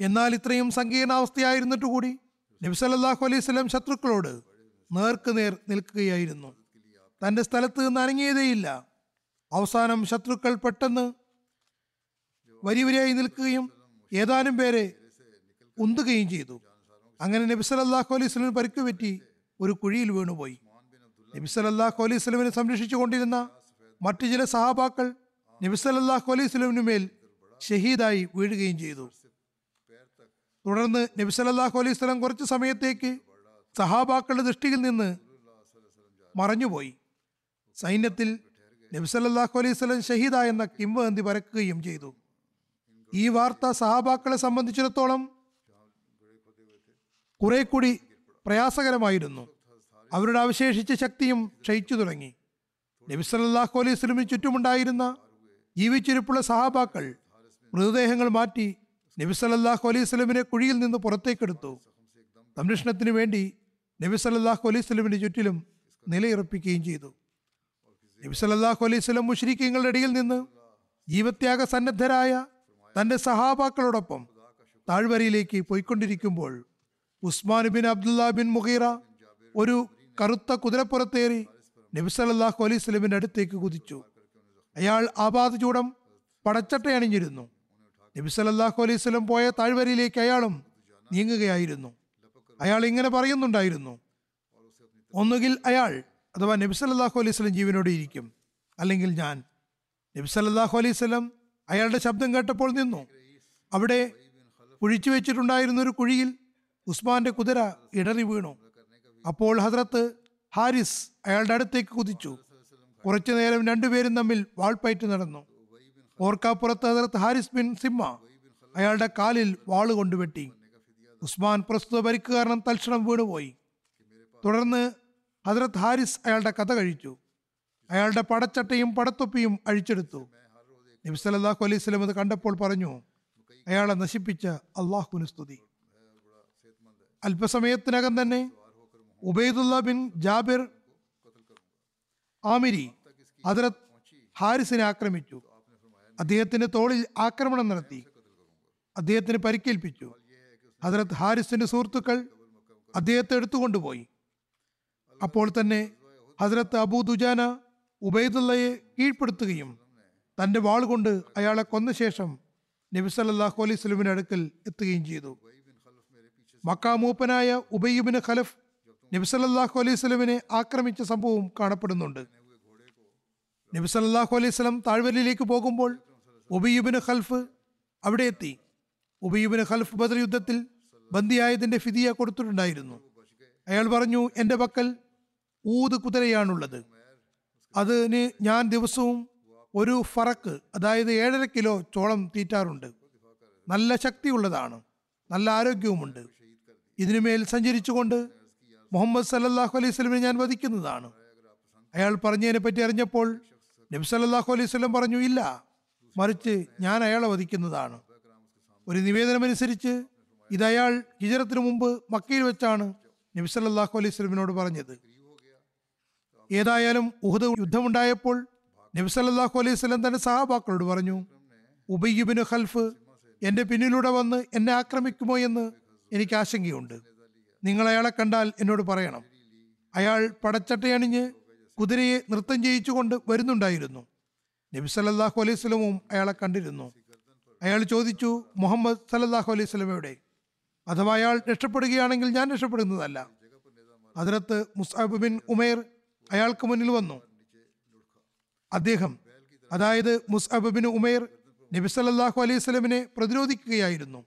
എന്നാൽ 0.00 0.34
ഇത്രയും 0.34 0.70
സങ്കീർണാവസ്ഥയായിരുന്നിട്ട് 0.70 1.86
കൂടി 1.86 2.18
നബി 2.64 2.74
സല്ലല്ലാഹു 2.74 3.24
അലൈഹി 3.24 3.40
സ്വലം 3.40 3.68
ശത്രുക്കളോട് 3.68 4.40
നേർക്ക് 4.92 5.36
നേർ 5.36 5.56
നിൽക്കുകയായിരുന്നു. 5.68 6.56
തന്റെ 7.26 7.42
സ്ഥലത്ത് 7.42 7.88
നിന്ന് 7.88 8.00
അനങ്ങിയതേയില്ല. 8.00 8.86
അവസാനം 9.52 10.06
ശത്രുക്കൾ 10.06 10.54
പെട്ടെന്ന് 10.54 11.17
വരി 12.66 12.82
വരിയായി 12.86 13.12
നിൽക്കുകയും 13.18 13.64
ഏതാനും 14.12 14.54
പേരെ 14.60 14.84
ഉന്തുകയും 15.78 16.26
ചെയ്തു. 16.34 16.56
അങ്ങനെ 17.20 17.44
നബി 17.52 17.64
സല്ലല്ലാഹു 17.68 18.10
അലൈഹി 18.16 18.30
സ്വലമിന് 18.32 18.56
പരിക്ക് 18.58 18.80
പറ്റി 18.88 19.10
ഒരു 19.60 19.72
കുഴിയിൽ 19.82 20.10
വീണുപോയി. 20.16 20.56
നബി 21.34 21.48
സല്ലല്ലാഹു 21.54 22.00
അലൈഹി 22.06 22.20
സ്വലമിനെ 22.24 22.50
സംരക്ഷിച്ചു 22.58 22.96
കൊണ്ടിരുന്ന 22.96 23.36
മറ്റു 24.00 24.24
ചില 24.32 24.42
സഹാബാക്കൾ 24.54 25.06
നബി 25.60 25.76
സല്ലല്ലാഹു 25.84 26.28
അലൈഹി 26.34 26.50
സ്വലമിന് 26.54 26.82
മേൽ 26.88 27.04
ഷഹീദായി 27.68 28.20
വീഴുകയും 28.36 28.76
ചെയ്തു. 28.84 29.06
തുടർന്ന് 30.64 31.02
നബി 31.20 31.32
സല്ലല്ലാഹു 31.38 31.76
അലൈഹി 31.80 31.96
സ്വലം 32.00 32.20
കുറച്ച് 32.20 32.44
സമയത്തേക്ക് 32.54 33.10
സഹാബാക്കളുടെ 33.74 34.44
ദൃഷ്ടിയിൽ 34.48 34.80
നിന്ന് 34.86 35.08
മറഞ്ഞുപോയി. 36.34 36.92
സൈന്യത്തിൽ 37.76 38.28
നബി 38.92 39.06
സല്ലല്ലാഹു 39.14 39.54
അലൈഹി 39.60 39.76
സ്വലം 39.80 40.00
ഷഹീദായെന്ന 40.08 40.64
കിംവന്തി 40.76 41.22
പരക്കുകയും 41.28 41.78
ചെയ്തു. 41.86 42.10
ഈ 43.12 43.28
വാർത്ത 43.28 43.70
സഹാബാക്കളെ 43.70 44.36
സംബന്ധിച്ചിടത്തോളം 44.36 45.20
കുറെ 47.40 47.62
കൂടി 47.62 47.92
പ്രയാസകരമായിരുന്നു. 48.46 49.48
അവരുടെ 50.12 50.38
അവശേഷിച്ച 50.38 50.92
ശക്തിയും 50.92 51.46
ക്ഷയിച്ചു 51.62 51.94
തുടങ്ങി. 51.94 52.34
നബി 53.08 53.22
സല്ലല്ലാഹു 53.22 53.78
അലൈഹി 53.80 53.96
സ്വലമിന് 53.96 54.28
ചുറ്റുമുണ്ടായിരുന്ന 54.28 55.04
ജീവിച്ചിരിപ്പുള്ള 55.76 56.40
സഹാബാക്കൾ 56.40 57.14
മൃതദേഹങ്ങൾ 57.74 58.28
മാറ്റി 58.28 58.76
നബി 59.18 59.32
സല്ലല്ലാഹു 59.32 59.88
അലൈഹി 59.88 60.04
സ്വലമിനെ 60.04 60.42
കുഴിയിൽ 60.42 60.78
നിന്ന് 60.78 60.98
പുറത്തേക്കെടുത്തു. 60.98 61.72
സംരക്ഷണത്തിന് 62.56 63.10
വേണ്ടി 63.10 63.42
നബി 64.02 64.16
സല്ലല്ലാഹു 64.16 64.68
അലൈഹി 64.68 64.84
വസല്ലമിന്റെ 64.84 65.18
ചുറ്റിലും 65.18 65.56
നിലയുറപ്പിക്കുകയും 66.08 66.82
ചെയ്തു. 66.84 67.10
നബി 68.22 68.34
സല്ലല്ലാഹു 68.34 68.84
അലൈഹി 68.84 69.02
വസല്ലം 69.04 69.26
മുശ്രിക്കങ്ങളുടെ 69.26 69.88
ഇടയിൽ 69.88 70.12
നിന്ന് 70.12 70.38
ജീവത്യാഗ 71.08 71.64
സന്നദ്ധരായ 71.64 72.32
തന്റെ 72.96 73.16
സഹാബാക്കളോടൊപ്പം 73.16 74.26
താഴ്വരയിലേക്ക് 74.88 75.60
പോയിക്കൊണ്ടിരിക്കുമ്പോൾ 75.60 76.64
Usman 77.22 77.68
bin 77.68 77.86
Abdullah 77.86 78.30
bin 78.30 78.52
Mughira 78.52 78.84
ഒരു 79.56 79.86
കറുത്ത 80.20 80.52
കുതിരപ്പുറത്തേറി 80.52 81.46
നബി 81.96 82.08
സല്ലല്ലാഹു 82.08 82.64
അലൈഹി 82.64 82.78
സ്വലമിന്റെ 82.78 83.16
അടുത്തേക്ക് 83.16 83.56
കുതിച്ചു. 83.56 84.04
അയാൾ 84.76 85.08
ആപാത 85.18 85.56
ചൂടം 85.56 85.96
പടച്ചട്ട 86.46 86.88
അണിഞ്ഞിരുന്നു 86.88 87.50
നബി 88.18 88.28
സല്ലല്ലാഹു 88.28 88.82
അലൈഹി 88.82 88.98
സ്വലം 88.98 89.26
പോയ 89.26 89.50
താഴ്വരയിലേക്ക് 89.58 90.20
അയാളും 90.20 90.64
നീങ്ങുകയായിരുന്നു. 91.12 91.94
അയാൾ 92.60 92.86
ഇങ്ങനെ 92.86 93.08
പറയുന്നുണ്ടായിരുന്നു 93.08 94.00
ഒന്നുകിൽ 95.14 95.58
അയാൾ 95.66 96.02
അഥവാ 96.36 96.56
നബി 96.56 96.72
സല്ലല്ലാഹു 96.72 97.20
അലൈഹി 97.20 97.36
സ്വലം 97.36 97.54
ജീവനോടെ 97.54 97.90
ഇരിക്കും. 97.90 98.32
അല്ലെങ്കിൽ 98.78 99.10
ഞാൻ. 99.10 99.42
നബി 100.16 100.26
സല്ലല്ലാഹു 100.26 100.78
അലൈഹി 100.78 100.92
സ്വലം 100.92 101.32
അയാളുടെ 101.70 101.98
ശബ്ദം 101.98 102.34
കേട്ടപ്പോൾ 102.34 102.72
നിന്നു. 102.72 103.06
അവിടെ 103.72 104.12
കുഴിച്ചു 104.82 105.10
വെച്ചിട്ടുണ്ടായിരുന്ന 105.10 105.82
ഒരു 105.82 105.88
കുഴിയിൽ 105.88 106.34
ഉസ്മാന്റെ 106.86 107.30
കുതിര 107.30 107.72
ഇടറി 107.94 108.22
വീണു. 108.22 108.58
അപ്പോൾ 109.28 109.60
ഹസ്രത്ത് 109.60 110.12
ഹാരിസ് 110.56 111.10
അയാളുടെ 111.26 111.54
അടുത്തേക്ക് 111.54 111.88
കുതിച്ചു. 111.88 112.38
കുറച്ചു 113.06 113.32
നേരം 113.32 113.66
രണ്ടുപേരും 113.66 114.16
തമ്മിൽ 114.16 114.46
വാൾപ്പയറ്റ് 114.58 115.06
നടന്നു. 115.06 115.46
ഓർക്കാപ്പുറത്ത് 116.20 116.86
ഹസ്രത്ത് 116.86 117.16
ഹാരിസ് 117.16 117.50
ബിൻ 117.54 117.74
സിമ്മ 117.74 118.18
അയാളുടെ 118.76 119.08
കാലിൽ 119.18 119.56
വാൾ 119.68 119.92
കൊണ്ടുവെട്ടി. 119.92 120.52
ഉസ്മാൻ 121.22 121.64
പ്രസ്തുത 121.70 122.00
പരിക്ക് 122.00 122.32
കാരണം 122.32 122.62
തൽക്ഷണം 122.68 123.04
വീണുപോയി. 123.04 123.56
തുടർന്ന് 124.44 124.92
ഹദ്രത്ത് 125.46 125.78
ഹാരിസ് 125.78 126.20
അയാളുടെ 126.26 126.50
കഥ 126.50 126.72
കഴിച്ചു. 126.72 127.16
അയാളുടെ 127.90 128.20
പടച്ചട്ടയും 128.20 128.94
പടത്തൊപ്പിയും 128.94 129.58
അഴിച്ചെടുത്തു. 129.66 130.28
നബി 131.08 131.16
സലാഹു 131.16 131.64
അലൈഹി 131.64 131.80
സ്വലം 131.80 132.02
അത് 132.02 132.14
കണ്ടപ്പോൾ 132.14 132.56
പറഞ്ഞു 132.56 133.02
അയാളെ 133.66 133.94
നശിപ്പിച്ച 133.94 134.46
അള്ളാഹുവിന് 134.46 135.26
സ്തുതി. 135.26 135.58
അല്പസമയത്തിനകം 137.24 138.22
തന്നെ 138.22 138.52
ഉബൈദുല്ല 139.22 139.80
ബിൻ 139.80 140.12
ജാബിർ 140.16 140.68
ആമിരി 142.44 142.90
ഹദ്രത്ത് 143.46 143.88
ഹാരിസിനെ 144.38 144.84
ആക്രമിച്ചു. 144.84 145.42
അദ്ദേഹത്തിന്റെ 146.20 146.66
തോളിൽ 146.66 147.06
ആക്രമണം 147.18 147.68
നടത്തി. 147.68 148.06
അദ്ദേഹത്തിന് 148.96 149.38
പരിക്കേൽപ്പിച്ചു. 149.38 150.14
ഹദ്രത്ത് 150.84 151.14
ഹാരിസിന്റെ 151.14 151.66
സുഹൃത്തുക്കൾ 151.66 152.28
അദ്ദേഹത്തെ 152.96 153.34
എടുത്തുകൊണ്ടുപോയി. 153.34 154.06
അപ്പോൾ 155.22 155.50
തന്നെ 155.50 155.90
ഹദ്രത്ത് 156.40 156.76
അബൂ 156.76 157.02
ദുജാന 157.02 157.58
ഉബൈദുള്ളയെ 158.02 158.74
കീഴ്പ്പെടുത്തുകയും 158.98 159.87
തന്റെ 160.38 160.60
വാൾ 160.60 160.84
കൊണ്ട് 160.84 161.22
അയാളെ 161.36 161.62
കൊന്ന 161.62 161.92
ശേഷം 161.92 162.38
നബി 162.94 163.08
സല്ലാഹു 163.08 163.62
അലൈഹി 163.62 163.78
സ്വലമിന്റെ 163.80 164.10
അടുക്കൽ 164.10 164.50
എത്തുകയും 164.66 165.04
ചെയ്തു. 165.04 165.38
മക്ക 166.64 166.88
മൂപ്പനായ 166.88 167.62
ഉബയ്യബിന് 167.72 168.20
ഖലഫ് 168.28 168.54
നബി 169.14 169.24
സല്ലാഹു 169.24 169.80
അലൈഹി 169.80 169.96
സ്വലമിനെ 169.96 170.40
ആക്രമിച്ച 170.52 171.02
സംഭവം 171.02 171.50
കാണപ്പെടുന്നുണ്ട്. 171.60 172.26
നബി 173.74 173.86
സല്ലാഹു 173.86 174.36
അലൈഹി 174.36 174.50
സ്വലം 174.50 174.82
താഴ്വരയിലേക്ക് 174.86 175.44
പോകുമ്പോൾ 175.44 175.98
ഉബയ്യുബിന് 176.50 177.00
ഖൽഫ് 177.08 177.46
അവിടെ 178.04 178.22
എത്തി. 178.22 178.58
ഉബയ്യുബിന് 179.22 179.64
ഖൽഫ് 179.70 179.96
ബദർ 179.96 180.18
യുദ്ധത്തിൽ 180.18 180.66
ബന്ദിയായതിന്റെ 181.12 181.78
ഫിതിയ 181.78 182.10
കൊടുത്തിട്ടുണ്ടായിരുന്നു. 182.10 183.00
അയാൾ 183.68 183.86
പറഞ്ഞു 183.88 184.30
എന്റെ 184.36 184.56
പക്കൽ 184.56 184.96
ഊത് 185.66 185.96
കുതിരയാണുള്ളത്. 185.96 186.84
അതിന് 187.76 188.30
ഞാൻ 188.42 188.68
ദിവസവും 188.68 189.28
ഒരു 189.74 190.02
ഫറക്ക് 190.12 190.60
അതായത് 190.74 191.12
ഏഴര 191.12 191.44
കിലോ 191.44 191.84
ചോളം 191.94 192.32
തീറ്റാറുണ്ട്. 192.36 192.86
നല്ല 193.68 193.96
ശക്തിയുള്ളതാണ് 193.96 194.80
നല്ല 195.30 195.50
ആരോഗ്യവുമുണ്ട്. 195.50 196.22
ഇതിനുമേൽ 196.98 197.44
സഞ്ചരിച്ചുകൊണ്ട് 197.44 198.28
മുഹമ്മദ് 198.92 199.24
സല്ലാഹു 199.24 199.78
അലൈഹി 199.78 199.92
സ്വലമിനെ 199.92 200.20
ഞാൻ 200.20 200.38
വധിക്കുന്നതാണ്. 200.38 201.12
അയാൾ 201.94 202.14
പറഞ്ഞതിനെ 202.24 202.58
പറ്റി 202.58 202.80
അറിഞ്ഞപ്പോൾ 202.80 203.40
നബി 203.92 204.02
സല്ലാഹു 204.02 204.52
അലൈഹി 204.52 204.68
സ്വലം 204.68 204.92
പറഞ്ഞു 204.92 205.16
ഇല്ല 205.16 205.40
മറിച്ച് 206.16 206.66
ഞാൻ 206.80 207.04
അയാളെ 207.04 207.28
വധിക്കുന്നതാണ്. 207.28 208.00
ഒരു 208.88 208.98
നിവേദനമനുസരിച്ച് 208.98 210.04
ഇത് 210.50 210.64
അയാൾ 210.64 211.04
ഹിജറത്തിന് 211.22 211.60
മുമ്പ് 211.60 212.02
മക്കയിൽ 212.12 212.42
വെച്ചാണ് 212.42 212.94
നബി 213.36 213.46
സല്ലല്ലാഹു 213.46 213.98
അലൈഹി 213.98 214.14
സ്വലമിനോട് 214.16 214.52
പറഞ്ഞത്. 214.52 214.94
ഏതായാലും 216.52 217.12
ഉഹദ് 217.22 217.44
യുദ്ധമുണ്ടായപ്പോൾ 217.44 218.46
നബി 218.94 219.08
സല്ലാഹു 219.08 219.58
അലൈഹി 219.60 219.74
സ്വലം 219.74 220.06
തന്റെ 220.06 220.18
സഹാബാക്കളോട് 220.18 220.84
പറഞ്ഞു 220.84 221.16
ഉബയ്യുബിന് 221.88 222.44
ഖൽഫ് 222.50 222.84
എന്റെ 223.42 223.62
പിന്നിലൂടെ 223.62 224.08
വന്ന് 224.08 224.44
എന്നെ 224.54 224.72
ആക്രമിക്കുമോ 224.72 225.38
എന്ന് 225.38 225.64
എനിക്ക് 226.12 226.34
ആശങ്കയുണ്ട്. 226.34 226.96
നിങ്ങൾ 227.64 227.88
അയാളെ 227.88 228.10
കണ്ടാൽ 228.10 228.52
എന്നോട് 228.60 228.82
പറയണം. 228.82 229.24
അയാൾ 229.94 230.20
പടച്ചട്ടയണിഞ്ഞ് 230.44 231.32
കുതിരയെ 231.78 232.22
നൃത്തം 232.30 232.62
ചെയ്യിച്ചുകൊണ്ട് 232.62 233.14
വരുന്നുണ്ടായിരുന്നു. 233.28 234.06
നബി 234.74 234.86
സല്ലാഹു 234.86 235.40
അലൈഹി 235.40 235.58
സ്വലമും 235.58 236.00
അയാളെ 236.12 236.34
കണ്ടിരുന്നു. 236.42 236.86
അയാൾ 237.62 237.82
ചോദിച്ചു 237.82 238.44
മുഹമ്മദ് 238.56 238.98
സല്ലാഹു 239.12 239.52
അലൈഹി 239.52 239.68
സ്വലമയുടെ 239.70 240.16
അഥവാ 240.86 241.14
അയാൾ 241.14 241.40
രക്ഷപ്പെടുകയാണെങ്കിൽ 241.50 242.28
ഞാൻ 242.28 242.46
രക്ഷപ്പെടുന്നതല്ല. 242.52 243.18
അതിനകത്ത് 244.16 244.66
മുസ്അബ് 244.76 245.16
ബിൻ 245.24 245.40
ഉമേർ 245.48 245.84
അയാൾക്ക് 246.30 246.66
മുന്നിൽ 246.66 246.90
വന്നു. 246.90 247.16
അദ്ദേഹം 248.72 249.12
അതായത് 249.72 250.12
മുസ്അബ് 250.30 250.68
ബിൻ 250.76 250.86
ഉമേർ 250.86 251.28
നബി 251.72 251.88
സല്ലാഹു 251.88 252.40
അലൈഹി 252.42 252.58
സ്വലമിനെ 252.58 253.06
പ്രതിരോധിക്കുകയായിരുന്നു. 253.16 254.24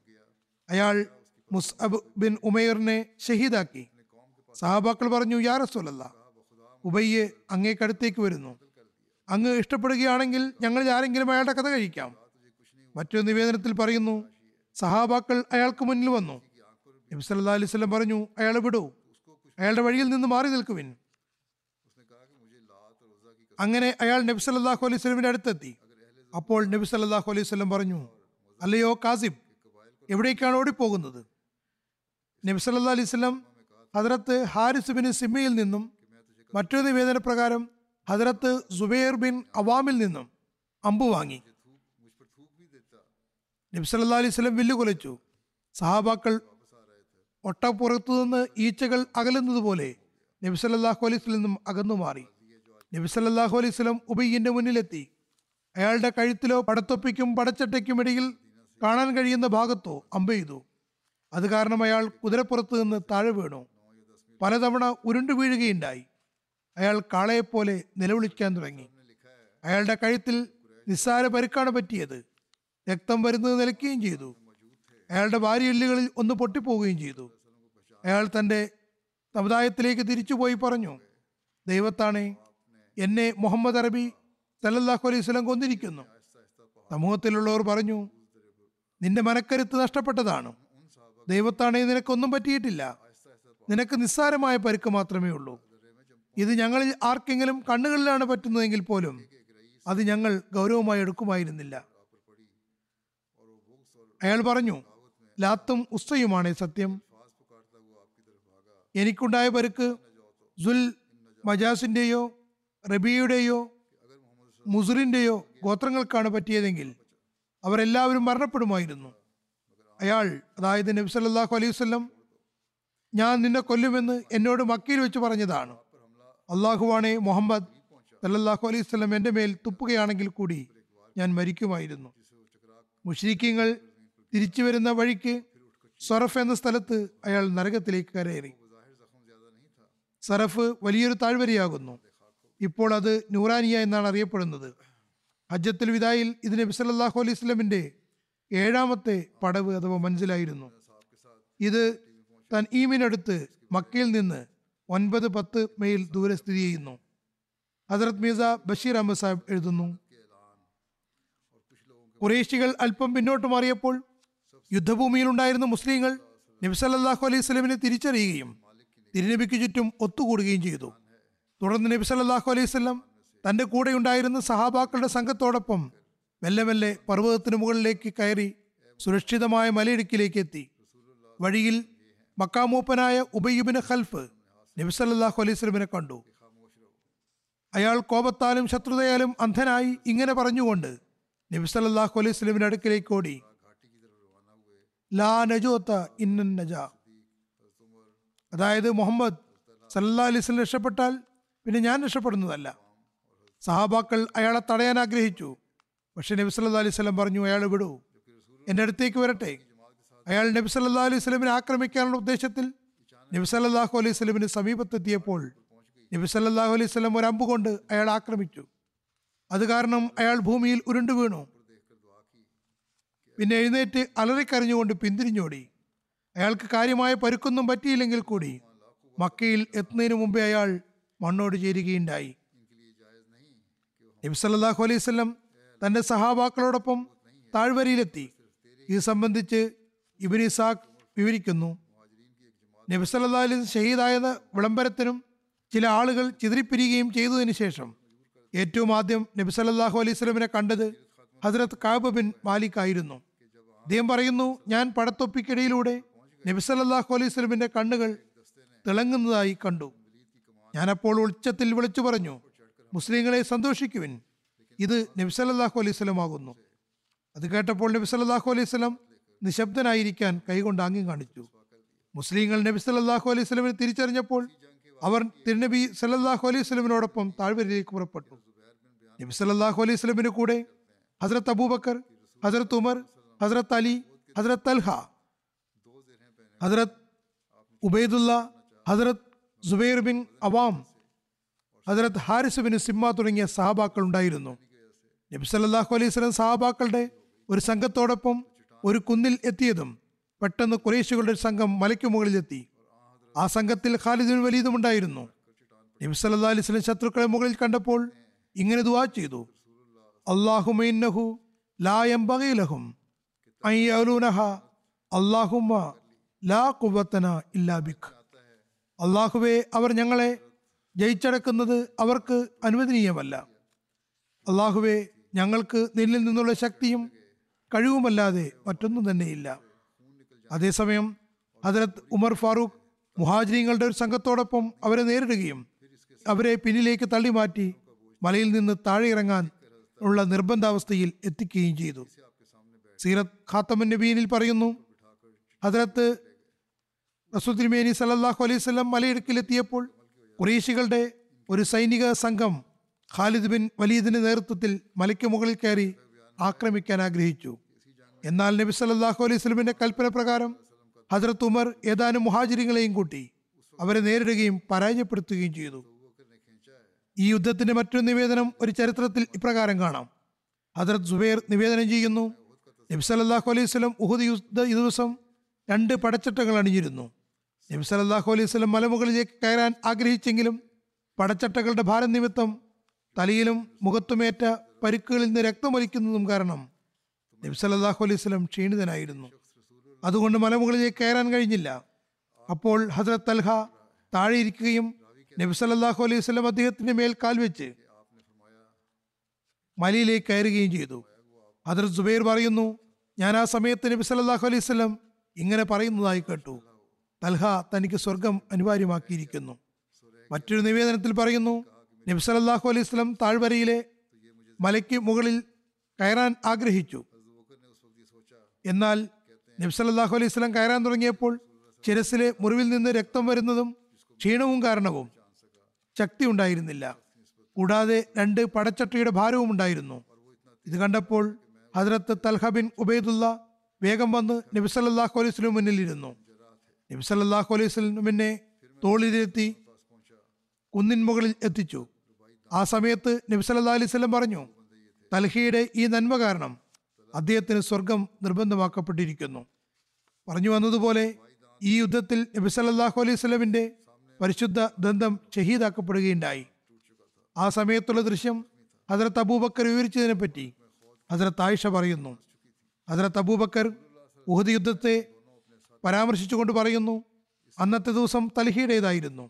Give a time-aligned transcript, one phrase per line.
[0.70, 1.06] അയാൾ
[1.52, 3.84] മുസ്അബ് ബിൻ ഉമേറിനെ ഷഹീദാക്കി.
[4.60, 6.04] സഹാബാക്കൾ പറഞ്ഞു യാ റസൂലല്ല
[6.86, 8.60] ഉബയ്യെ അങ്ങേക്കടുത്തേക്ക് വരുന്നു.
[9.30, 12.16] അങ്ങ് ഇഷ്ടപ്പെടുകയാണെങ്കിൽ ഞങ്ങൾ ആരെങ്കിലും അയാളുടെ കഥ കഴിക്കാം.
[12.96, 14.16] മറ്റൊരു നിവേദനത്തിൽ പറയുന്നു
[14.76, 16.42] സഹാബാക്കൾ അയാൾക്ക് മുന്നിൽ വന്നു.
[17.12, 18.84] നബി സല്ലല്ലാഹു അലൈഹി വസല്ലം പറഞ്ഞു അയാളെ വിടൂ.
[19.58, 20.88] അയാളുടെ വഴിയിൽ നിന്ന് മാറി നിൽക്കുവിൻ.
[23.60, 25.72] അങ്ങനെ അയാൾ നബി സല്ലല്ലാഹു അലൈഹി വസല്ലമിന്റെ അടുത്തെത്തി.
[26.34, 28.00] അപ്പോൾ നബി സല്ലല്ലാഹു അലൈഹി വസല്ലം പറഞ്ഞു
[28.62, 29.40] അല്ലയോ കാസിബ്
[30.10, 31.22] എവിടേക്കാണ് ഓടിപ്പോകുന്നത്?
[32.44, 33.36] നബി സല്ലാ അലൈഹി സ്വലം
[33.94, 35.84] ഹദ്രത്ത് ഹാരിസ് ബിൻ സിമ്മയിൽ നിന്നും
[36.54, 37.62] മറ്റൊരു നിവേദന പ്രകാരം
[38.08, 40.26] ഹദ്രത്ത് സുബൈർ ബിൻ അവാമിൽ നിന്നും
[40.84, 41.40] അമ്പു വാങ്ങി.
[43.74, 45.12] നബി സല്ലാ അലൈഹി സ്വലം വില്ലു കൊലച്ചു.
[45.76, 46.34] സഹാബാക്കൾ
[47.44, 49.90] ഒട്ടപ്പുറത്തു നിന്ന് ഈച്ചകൾ അകലുന്നത് പോലെ
[50.42, 52.26] നബി സല്ലല്ലാഹു അലൈഹി സ്വലം അകന്നു മാറി.
[52.94, 55.08] നബി സല്ലല്ലാഹു അലൈഹി വസല്ലം ഉബയ്യന്റെ മുന്നിലെത്തി.
[55.76, 58.34] അയാളുടെ കഴുത്തിലോ പടത്തൊപ്പിക്കും പടച്ചട്ടയ്ക്കും ഇടയിൽ
[58.84, 60.66] കാണാൻ കഴിയുന്ന ഭാഗത്തോ അമ്പെയ്തു
[61.34, 63.68] അത് കാരണം അയാൾ കുതിരപ്പുറത്ത് നിന്ന് താഴെ വീണു.
[64.42, 66.06] പലതവണ ഉരുണ്ടു വീഴുകയുണ്ടായി.
[66.78, 68.88] അയാൾ കാളയെപ്പോലെ നിലവിളിക്കാൻ തുടങ്ങി.
[69.64, 70.48] അയാളുടെ കഴുത്തിൽ
[70.88, 72.26] നിസ്സാര പരുക്കാണ് പറ്റിയത്.
[72.90, 74.36] രക്തം വരുന്നത് നിലയ്ക്കുകയും ചെയ്തു.
[75.12, 77.32] അയാളുടെ വാരിയെല്ലുകളിൽ ഒന്ന് പൊട്ടിപ്പോവുകയും ചെയ്തു.
[78.06, 78.70] അയാൾ തന്റെ
[79.36, 81.00] സമുദായത്തിലേക്ക് തിരിച്ചുപോയി പറഞ്ഞു
[81.68, 82.36] ദൈവത്താണേ
[82.98, 84.10] എന്നെ മുഹമ്മദ് അറബി
[84.64, 86.04] സല്ലല്ലാഹു അലൈഹി സ്വലം കൊന്നിരിക്കുന്നു.
[86.92, 88.10] സമൂഹത്തിലുള്ളവർ പറഞ്ഞു
[89.02, 90.54] നിന്റെ മനക്കരുത്ത് നഷ്ടപ്പെട്ടതാണ്.
[91.30, 92.98] ദൈവത്താണെങ്കിൽ നിനക്കൊന്നും പറ്റിയിട്ടില്ല.
[93.70, 95.60] നിനക്ക് നിസ്സാരമായ പരുക്ക് മാത്രമേ ഉള്ളൂ.
[96.38, 99.26] ഇത് ഞങ്ങളിൽ ആർക്കെങ്കിലും കണ്ണുകളിലാണ് പറ്റുന്നതെങ്കിൽ പോലും
[99.88, 101.88] അത് ഞങ്ങൾ ഗൗരവമായി എടുക്കുമായിരുന്നില്ല.
[104.24, 104.84] അയാൾ പറഞ്ഞു
[105.40, 107.02] ലാത്തും ഉസ്തയുമാണ് സത്യം.
[108.96, 109.98] എനിക്കുണ്ടായ പരുക്ക്
[116.70, 116.94] സുൽ
[117.64, 119.14] അവരെല്ലാവരും മരണപ്പെടുമായിരുന്നു.
[120.02, 122.12] അയാൾ അതായത് നബി സല്ലല്ലാഹു അലൈഹി വല്ലം
[123.16, 125.78] ഞാൻ നിന്നെ കൊല്ലുമെന്ന് എന്നോട് മക്കയിൽ വെച്ച് പറഞ്ഞതാണ്.
[126.50, 127.66] അള്ളാഹുവാണെ മുഹമ്മദ്
[128.24, 130.68] സല്ലാഹു അലൈഹി വസല്ലം എന്റെ മേൽ തുപ്പുകയാണെങ്കിൽ കൂടി
[131.18, 132.14] ഞാൻ മരിക്കുമായിരുന്നു.
[133.06, 133.80] മുഷ്രീഖ്യങ്ങൾ
[134.34, 135.44] തിരിച്ചു വരുന്ന വഴിക്ക്
[136.00, 138.54] സറഫ് എന്ന സ്ഥലത്ത് അയാൾ നരകത്തിലേക്ക് കരയേറി.
[140.22, 142.00] സറഫ് വലിയൊരു താഴ്വരയാകുന്നു.
[142.62, 144.70] ഇപ്പോൾ അത് നൂറാനിയ എന്നാണ് അറിയപ്പെടുന്നത്.
[145.52, 147.82] ഹജ്ജത്തുൽ വിദായിൽ ഇത് നബി സല്ലല്ലാഹു അലൈഹി സ്വലമിന്റെ
[148.52, 150.72] ഏഴാമത്തെ പടവ് അഥവാ മനസ്സിലായിരുന്നു
[151.60, 151.84] ഇത്
[152.54, 154.46] തൻ ഈമിനടുത്ത് മക്കയിൽ നിന്ന്
[154.90, 157.00] ഒൻപത് പത്ത് മൈൽ ദൂരെ സ്ഥിതി ചെയ്യുന്നു.
[157.90, 159.98] ഹസരത് മീസ ബഷീർ അഹമ്മദ് സാഹിബ് എഴുതുന്നു
[162.22, 163.96] കുറേശികൾ അല്പം പിന്നോട്ട് മാറിയപ്പോൾ
[164.72, 166.12] യുദ്ധഭൂമിയിലുണ്ടായിരുന്ന മുസ്ലിങ്ങൾ
[166.64, 168.50] നബി സല്ലല്ലാഹു അലൈഹി സ്വലമിനെ തിരിച്ചറിയുകയും
[169.14, 170.90] തിരുനബിക്ക് ചുറ്റും ഒത്തുകൂടുകയും ചെയ്തു.
[171.62, 173.04] തുടർന്ന് നബി സല്ലാഹു അലൈഹി വസല്ലം
[173.48, 175.82] തന്റെ കൂടെ ഉണ്ടായിരുന്ന സഹാബാക്കളുടെ സംഘത്തോടൊപ്പം
[176.44, 178.54] മെല്ലെ മെല്ലെ പർവതത്തിന് മുകളിലേക്ക് കയറി
[179.00, 180.64] സുരക്ഷിതമായ മലയിടുക്കിലേക്ക് എത്തി.
[181.42, 181.86] വഴിയിൽ
[182.40, 184.24] മക്കാമൂപ്പനായ ഉബയ്യുബിന് ഖൽഫ്
[184.78, 186.18] നബി സല്ലാഹു അലൈഹി സ്വലമിനെ കണ്ടു.
[187.74, 190.92] അയാൾ കോപത്താലും ശത്രുതയാലും അന്ധനായി ഇങ്ങനെ പറഞ്ഞുകൊണ്ട്
[191.52, 193.42] നബി സല്ലാഹു അലൈഹി വസല്ലമിന്റെ അടുക്കിലേക്ക് ഓടി.
[195.12, 196.74] ലാ നജോത്ത ഇന്നൻ നജ.
[198.54, 199.38] അതായത് മുഹമ്മദ്
[199.90, 201.14] സല്ലാ അലൈഹി സ്വലം രക്ഷപ്പെട്ടാൽ
[201.66, 202.78] പിന്നെ ഞാൻ രക്ഷപ്പെടുന്നതല്ല.
[203.62, 205.58] സഹാബാക്കൾ അയാളെ തടയാൻ ആഗ്രഹിച്ചു.
[206.18, 208.02] പക്ഷെ നബി സല്ലാ അലൈഹി സ്വലം പറഞ്ഞു അയാൾ വിടൂ.
[208.68, 209.58] എന്റെ അടുത്തേക്ക് വരട്ടെ.
[210.28, 212.74] അയാൾ നബി സല്ലാ അലൈഹി സ്വലമിനെ ആക്രമിക്കാനുള്ള ഉദ്ദേശത്തിൽ
[213.34, 215.52] നബി സല്ലല്ലാഹു അലൈഹി സ്വലമിന് സമീപത്തെത്തിയപ്പോൾ
[216.14, 218.68] നബി സല്ലല്ലാഹു അലൈഹി സ്വലം ഒരു അമ്പ് കൊണ്ട് അയാൾ ആക്രമിച്ചു.
[219.52, 221.48] അത് കാരണം അയാൾ ഭൂമിയിൽ ഉരുണ്ടു വീണു.
[223.40, 225.70] പിന്നെ എഴുന്നേറ്റ് അലറിക്കരഞ്ഞുകൊണ്ട് പിന്തിരിഞ്ഞോടി.
[226.38, 228.62] അയാൾക്ക് കാര്യമായ പരുക്കൊന്നും പറ്റിയില്ലെങ്കിൽ കൂടി
[229.20, 230.82] മക്കയിൽ എത്തുന്നതിന് മുമ്പേ അയാൾ
[231.22, 232.32] മണ്ണോട് ചേരുകയുണ്ടായി.
[234.24, 235.30] നബി സല്ലല്ലാഹു അലൈഹി വസല്ലം
[235.82, 237.00] തന്റെ സഹാബാക്കളോടൊപ്പം
[237.56, 238.26] താഴ്വരയിലെത്തി.
[238.90, 239.62] ഇത് സംബന്ധിച്ച്
[240.20, 240.84] ഇബിൻ ഇസാഖ്
[241.18, 241.70] വിവരിക്കുന്നു.
[242.88, 244.14] നബി സല്ലല്ലാഹു അലൈഹി വസല്ലം ഷഹീദായ
[244.58, 245.18] വിളംബരത്തിനും
[245.72, 247.90] ചില ആളുകൾ ചിതറിപ്പിരിയുകയും ചെയ്തതിനു ശേഷം
[248.54, 250.88] ഏറ്റവും ആദ്യം നബി സല്ലല്ലാഹു അലൈഹി വസല്ലമിനെ കണ്ടത്
[251.44, 253.18] ഹസ്രത്ത് കാബ് ബിൻ മാലിക് ആയിരുന്നു.
[253.86, 255.96] അദ്ദേഹം പറയുന്നു ഞാൻ പടത്തൊപ്പിക്കിടയിലൂടെ
[256.48, 258.12] നബി സല്ലല്ലാഹു അലൈഹി വസല്ലമിന്റെ കണ്ണുകൾ
[258.88, 259.88] തിളങ്ങുന്നതായി കണ്ടു.
[260.76, 262.34] ഞാനപ്പോൾ ഉച്ചത്തിൽ വിളിച്ചു പറഞ്ഞു
[262.94, 264.14] മുസ്ലിങ്ങളെ സന്തോഷിക്കുവിൻ.
[264.80, 266.54] ഇത് നബി സല്ലല്ലാഹു അലൈഹി വസല്ലം ആകുന്നു.
[267.36, 268.94] അത് കേട്ടപ്പോൾ നബി സല്ലല്ലാഹു അലൈഹി വസല്ലം
[269.42, 271.44] നിശബ്ദനായിരിക്കാൻ കൈകൊണ്ട് ആംഗ്യം കാണിച്ചു.
[272.16, 274.44] മുസ്ലിങ്ങൾ നബി സല്ലാഹു അലൈഹി സ്വലമിനെ തിരിച്ചറിഞ്ഞപ്പോൾ
[275.02, 278.36] അവർ തിരുനബി സല്ലാഹു അലൈഹി സ്വലമിനോടൊപ്പം താഴ്വരയിലേക്ക് പുറപ്പെട്ടു.
[279.20, 280.58] നബി സല്ലാഹു അലൈഹി സ്വലമിന് കൂടെ
[281.22, 281.98] ഹസ്രത്ത് അബൂബക്കർ
[282.44, 282.98] ഹസ്രത്ത് ഉമർ
[283.42, 283.96] ഹസ്രത്ത് അലി
[284.38, 284.90] ഹസ്രത്ത് അൽഹ
[286.62, 286.98] ഹസ്രത്ത്
[287.84, 288.32] ഉബൈദുല്ല
[288.86, 289.28] ഹസ്രത്ത്
[289.64, 290.76] സുബൈർ ബിൻ അവാം
[291.88, 294.54] ഹസ്രത്ത് ഹാരിസ് ബിൻ സിമ്മ തുടങ്ങിയ സഹാബാക്കൾ ഉണ്ടായിരുന്നു.
[295.32, 297.04] നബി സല്ലാഹു അലൈഹി സ്വലം സഹാബാക്കളുടെ
[297.50, 298.38] ഒരു സംഘത്തോടൊപ്പം
[298.84, 299.90] ഒരു കുന്നിൽ എത്തിയതും
[300.42, 302.62] പെട്ടെന്ന് കുറേശുകളുടെ ഒരു സംഘം മലയ്ക്ക് മുകളിലെത്തി.
[303.36, 305.24] ആ സംഘത്തിൽ ഖാലിദിൻ വലീദും ഉണ്ടായിരുന്നു.
[306.02, 308.02] നബി സല്ലാ അലൈഹി സ്വലം ശത്രുക്കളെ മുകളിൽ കണ്ടപ്പോൾ
[308.56, 309.42] ഇങ്ങനെ ദുവാ ചെയ്തു.
[310.28, 310.72] അള്ളാഹു
[311.80, 312.82] ലായം യംബഗി ലഹും
[313.64, 314.40] അൻ യഅലൂനഹ
[315.12, 315.74] അല്ലാഹുമ്മ
[316.44, 318.10] ലാ കുബത്തന ഇല്ലാ ബിക്
[319.02, 320.38] അള്ളാഹുവെ അവർ ഞങ്ങളെ
[320.96, 323.48] ജയിച്ചടക്കുന്നത് അവർക്ക് അനുവദനീയമല്ല.
[324.48, 327.12] അള്ളാഹുവെ ഞങ്ങൾക്ക് നിന്നിൽ നിന്നുള്ള ശക്തിയും
[327.76, 329.60] കഴിവുമല്ലാതെ മറ്റൊന്നും തന്നെയില്ല.
[330.52, 331.18] അതേസമയം
[331.66, 332.78] ഹജരത് ഉമർ ഫാറൂഖ്
[333.20, 335.68] മുഹാജിരിങ്ങളുടെ ഒരു സംഘത്തോടൊപ്പം അവരെ നേരിടുകയും
[336.28, 337.74] അവരെ പിന്നിലേക്ക് തള്ളി മാറ്റി
[338.24, 339.50] മലയിൽ നിന്ന് താഴെ ഇറങ്ങാൻ
[340.02, 342.08] ഉള്ള നിർബന്ധാവസ്ഥയിൽ എത്തിക്കുകയും ചെയ്തു.
[343.00, 344.70] സീറത്ത് ഖാത്തമൻ നബീനിൽ പറയുന്നു
[345.64, 346.31] ഹജരത്ത്
[347.34, 349.84] റസൂദ്രിമേനി സലല്ലാഹു അലൈഹി സ്വലം മലയിടുക്കിലെത്തിയപ്പോൾ
[350.40, 351.02] കുറേശികളുടെ
[351.50, 352.54] ഒരു സൈനിക സംഘം
[353.12, 355.88] ഖാലിദ് ബിൻ വലീദിന്റെ നേതൃത്വത്തിൽ മലയ്ക്ക് മുകളിൽ കയറി
[356.40, 357.52] ആക്രമിക്കാൻ ആഗ്രഹിച്ചു.
[358.24, 360.52] എന്നാൽ നബി സല്ലല്ലാഹു അലൈഹി സ്വലമിന്റെ കൽപ്പന പ്രകാരം
[361.12, 363.24] ഹജ്രത്ത് ഉമർ ഏതാനും മുഹാജിരികളെയും കൂട്ടി
[363.80, 365.80] അവരെ നേരിടുകയും പരാജയപ്പെടുത്തുകയും ചെയ്തു.
[367.18, 370.06] ഈ യുദ്ധത്തിന്റെ മറ്റൊരു നിവേദനം ഒരു ചരിത്രത്തിൽ ഇപ്രകാരം കാണാം.
[370.76, 372.26] ഹജ്രത് സുബൈർ നിവേദനം ചെയ്യുന്നു
[372.90, 375.10] നബി സല്ലല്ലാഹു അലൈഹി സ്വലം ഉഹുദ് യുദ്ധ ദിവസം
[375.70, 377.06] രണ്ട് പടച്ചട്ടകൾ അണിഞ്ഞിരുന്നു.
[377.72, 380.56] നബി സല്ലല്ലാഹു അലൈഹി വസല്ലം മലമുകളിലേക്ക് കയറാൻ ആഗ്രഹിച്ചെങ്കിലും
[381.18, 382.50] പടച്ചട്ടകളുടെ ഭാരം നിമിത്തം
[383.18, 384.44] തലയിലും മുഖത്തുമേറ്റ
[384.84, 386.60] പരുക്കുകളിൽ നിന്ന് രക്തമൊലിക്കുന്നതും കാരണം
[387.44, 389.28] നബി സല്ലല്ലാഹു അലൈഹി വസല്ലം ക്ഷീണിതനായിരുന്നു.
[390.04, 391.70] അതുകൊണ്ട് മലമുകളിലേക്ക് കയറാൻ കഴിഞ്ഞില്ല.
[392.50, 393.50] അപ്പോൾ ഹസരത് അൽഹ
[394.14, 394.88] താഴെ ഇരിക്കുകയും
[395.42, 397.68] നബി സല്ലല്ലാഹു അലൈഹി വസല്ലം അദ്ദേഹത്തിന്റെ മേൽ കാൽ വെച്ച്
[399.78, 401.00] മലയിലേക്ക് കയറുകയും ചെയ്തു.
[401.66, 402.68] ഹദർ സുബൈർ പറയുന്നു
[403.18, 404.92] ഞാൻ ആ സമയത്ത് നബി സല്ലല്ലാഹു അലൈഹി വസല്ലം
[405.38, 406.56] ഇങ്ങനെ പറയുന്നതായി കേട്ടു.
[407.24, 409.58] തൽഹ തനിക്ക് സ്വർഗം അനിവാര്യമാക്കിയിരിക്കുന്നു.
[410.32, 411.66] മറ്റൊരു നിവേദനത്തിൽ പറയുന്നു
[412.10, 413.86] നബി സല്ലല്ലാഹു അലൈഹി സ്വലം താഴ്വരയിലെ
[414.62, 415.44] മലയ്ക്ക് മുകളിൽ
[416.02, 417.04] കയറാൻ ആഗ്രഹിച്ചു.
[418.66, 419.08] എന്നാൽ
[419.62, 421.40] നബ്സല്ലാഹു അലൈഹി സ്വലം കയറാൻ തുടങ്ങിയപ്പോൾ
[421.86, 423.76] ചിരസിലെ മുറിവിൽ നിന്ന് രക്തം വരുന്നതും
[424.20, 425.12] ക്ഷീണവും കാരണവും
[425.98, 426.98] ശക്തി ഉണ്ടായിരുന്നില്ല.
[427.58, 430.04] കൂടാതെ രണ്ട് പടച്ചട്ടയുടെ ഭാരവും ഉണ്ടായിരുന്നു.
[430.68, 431.38] ഇത് കണ്ടപ്പോൾ
[431.76, 433.48] ഹജ്രത്ത് തൽഹ ബിൻ ഉബൈദുള്ള
[433.84, 436.21] വേഗം വന്ന് നബിസല്ലാഹു അലൈഹി സ്വലം മുന്നിലിരുന്നു
[436.94, 438.40] നബിസല്ലാഹു അലൈഹി സ്വലമിനെ
[438.84, 439.56] തോളിലെത്തി
[440.76, 441.88] കുന്നിൻ മുകളിൽ എത്തിച്ചു.
[442.54, 444.48] ആ സമയത്ത് നബി നബിസല്ലാ അലൈഹി സ്വലം പറഞ്ഞു
[445.14, 446.58] തൽഹയുടെ ഈ നന്മ കാരണം
[447.16, 449.46] അദ്ദേഹത്തിന് സ്വർഗം നിർബന്ധമാക്കപ്പെട്ടിരിക്കുന്നു.
[450.30, 451.16] പറഞ്ഞു വന്നതുപോലെ
[451.64, 453.72] ഈ യുദ്ധത്തിൽ നബി സല്ലല്ലാഹു അലൈഹി സ്വലമിന്റെ
[454.22, 456.46] പരിശുദ്ധ ദന്തം ഷഹീദാക്കപ്പെടുകയുണ്ടായി.
[457.38, 458.46] ആ സമയത്തുള്ള ദൃശ്യം
[458.92, 460.54] ഹസരത്ത് അബൂബക്കർ വിവരിച്ചതിനെ പറ്റി
[461.12, 462.18] ഹസരത്ത് ആയിഷ പറയുന്നു.
[462.90, 463.74] ഹസരത്ത് അബൂബക്കർ
[464.28, 465.11] ഉഹദ് യുദ്ധത്തെ
[465.84, 466.96] പരാമർശിച്ചുകൊണ്ട് പറയുന്നു
[467.58, 469.26] അന്നത്തെ ദിവസം തൽഹിയുടേതായിരുന്നു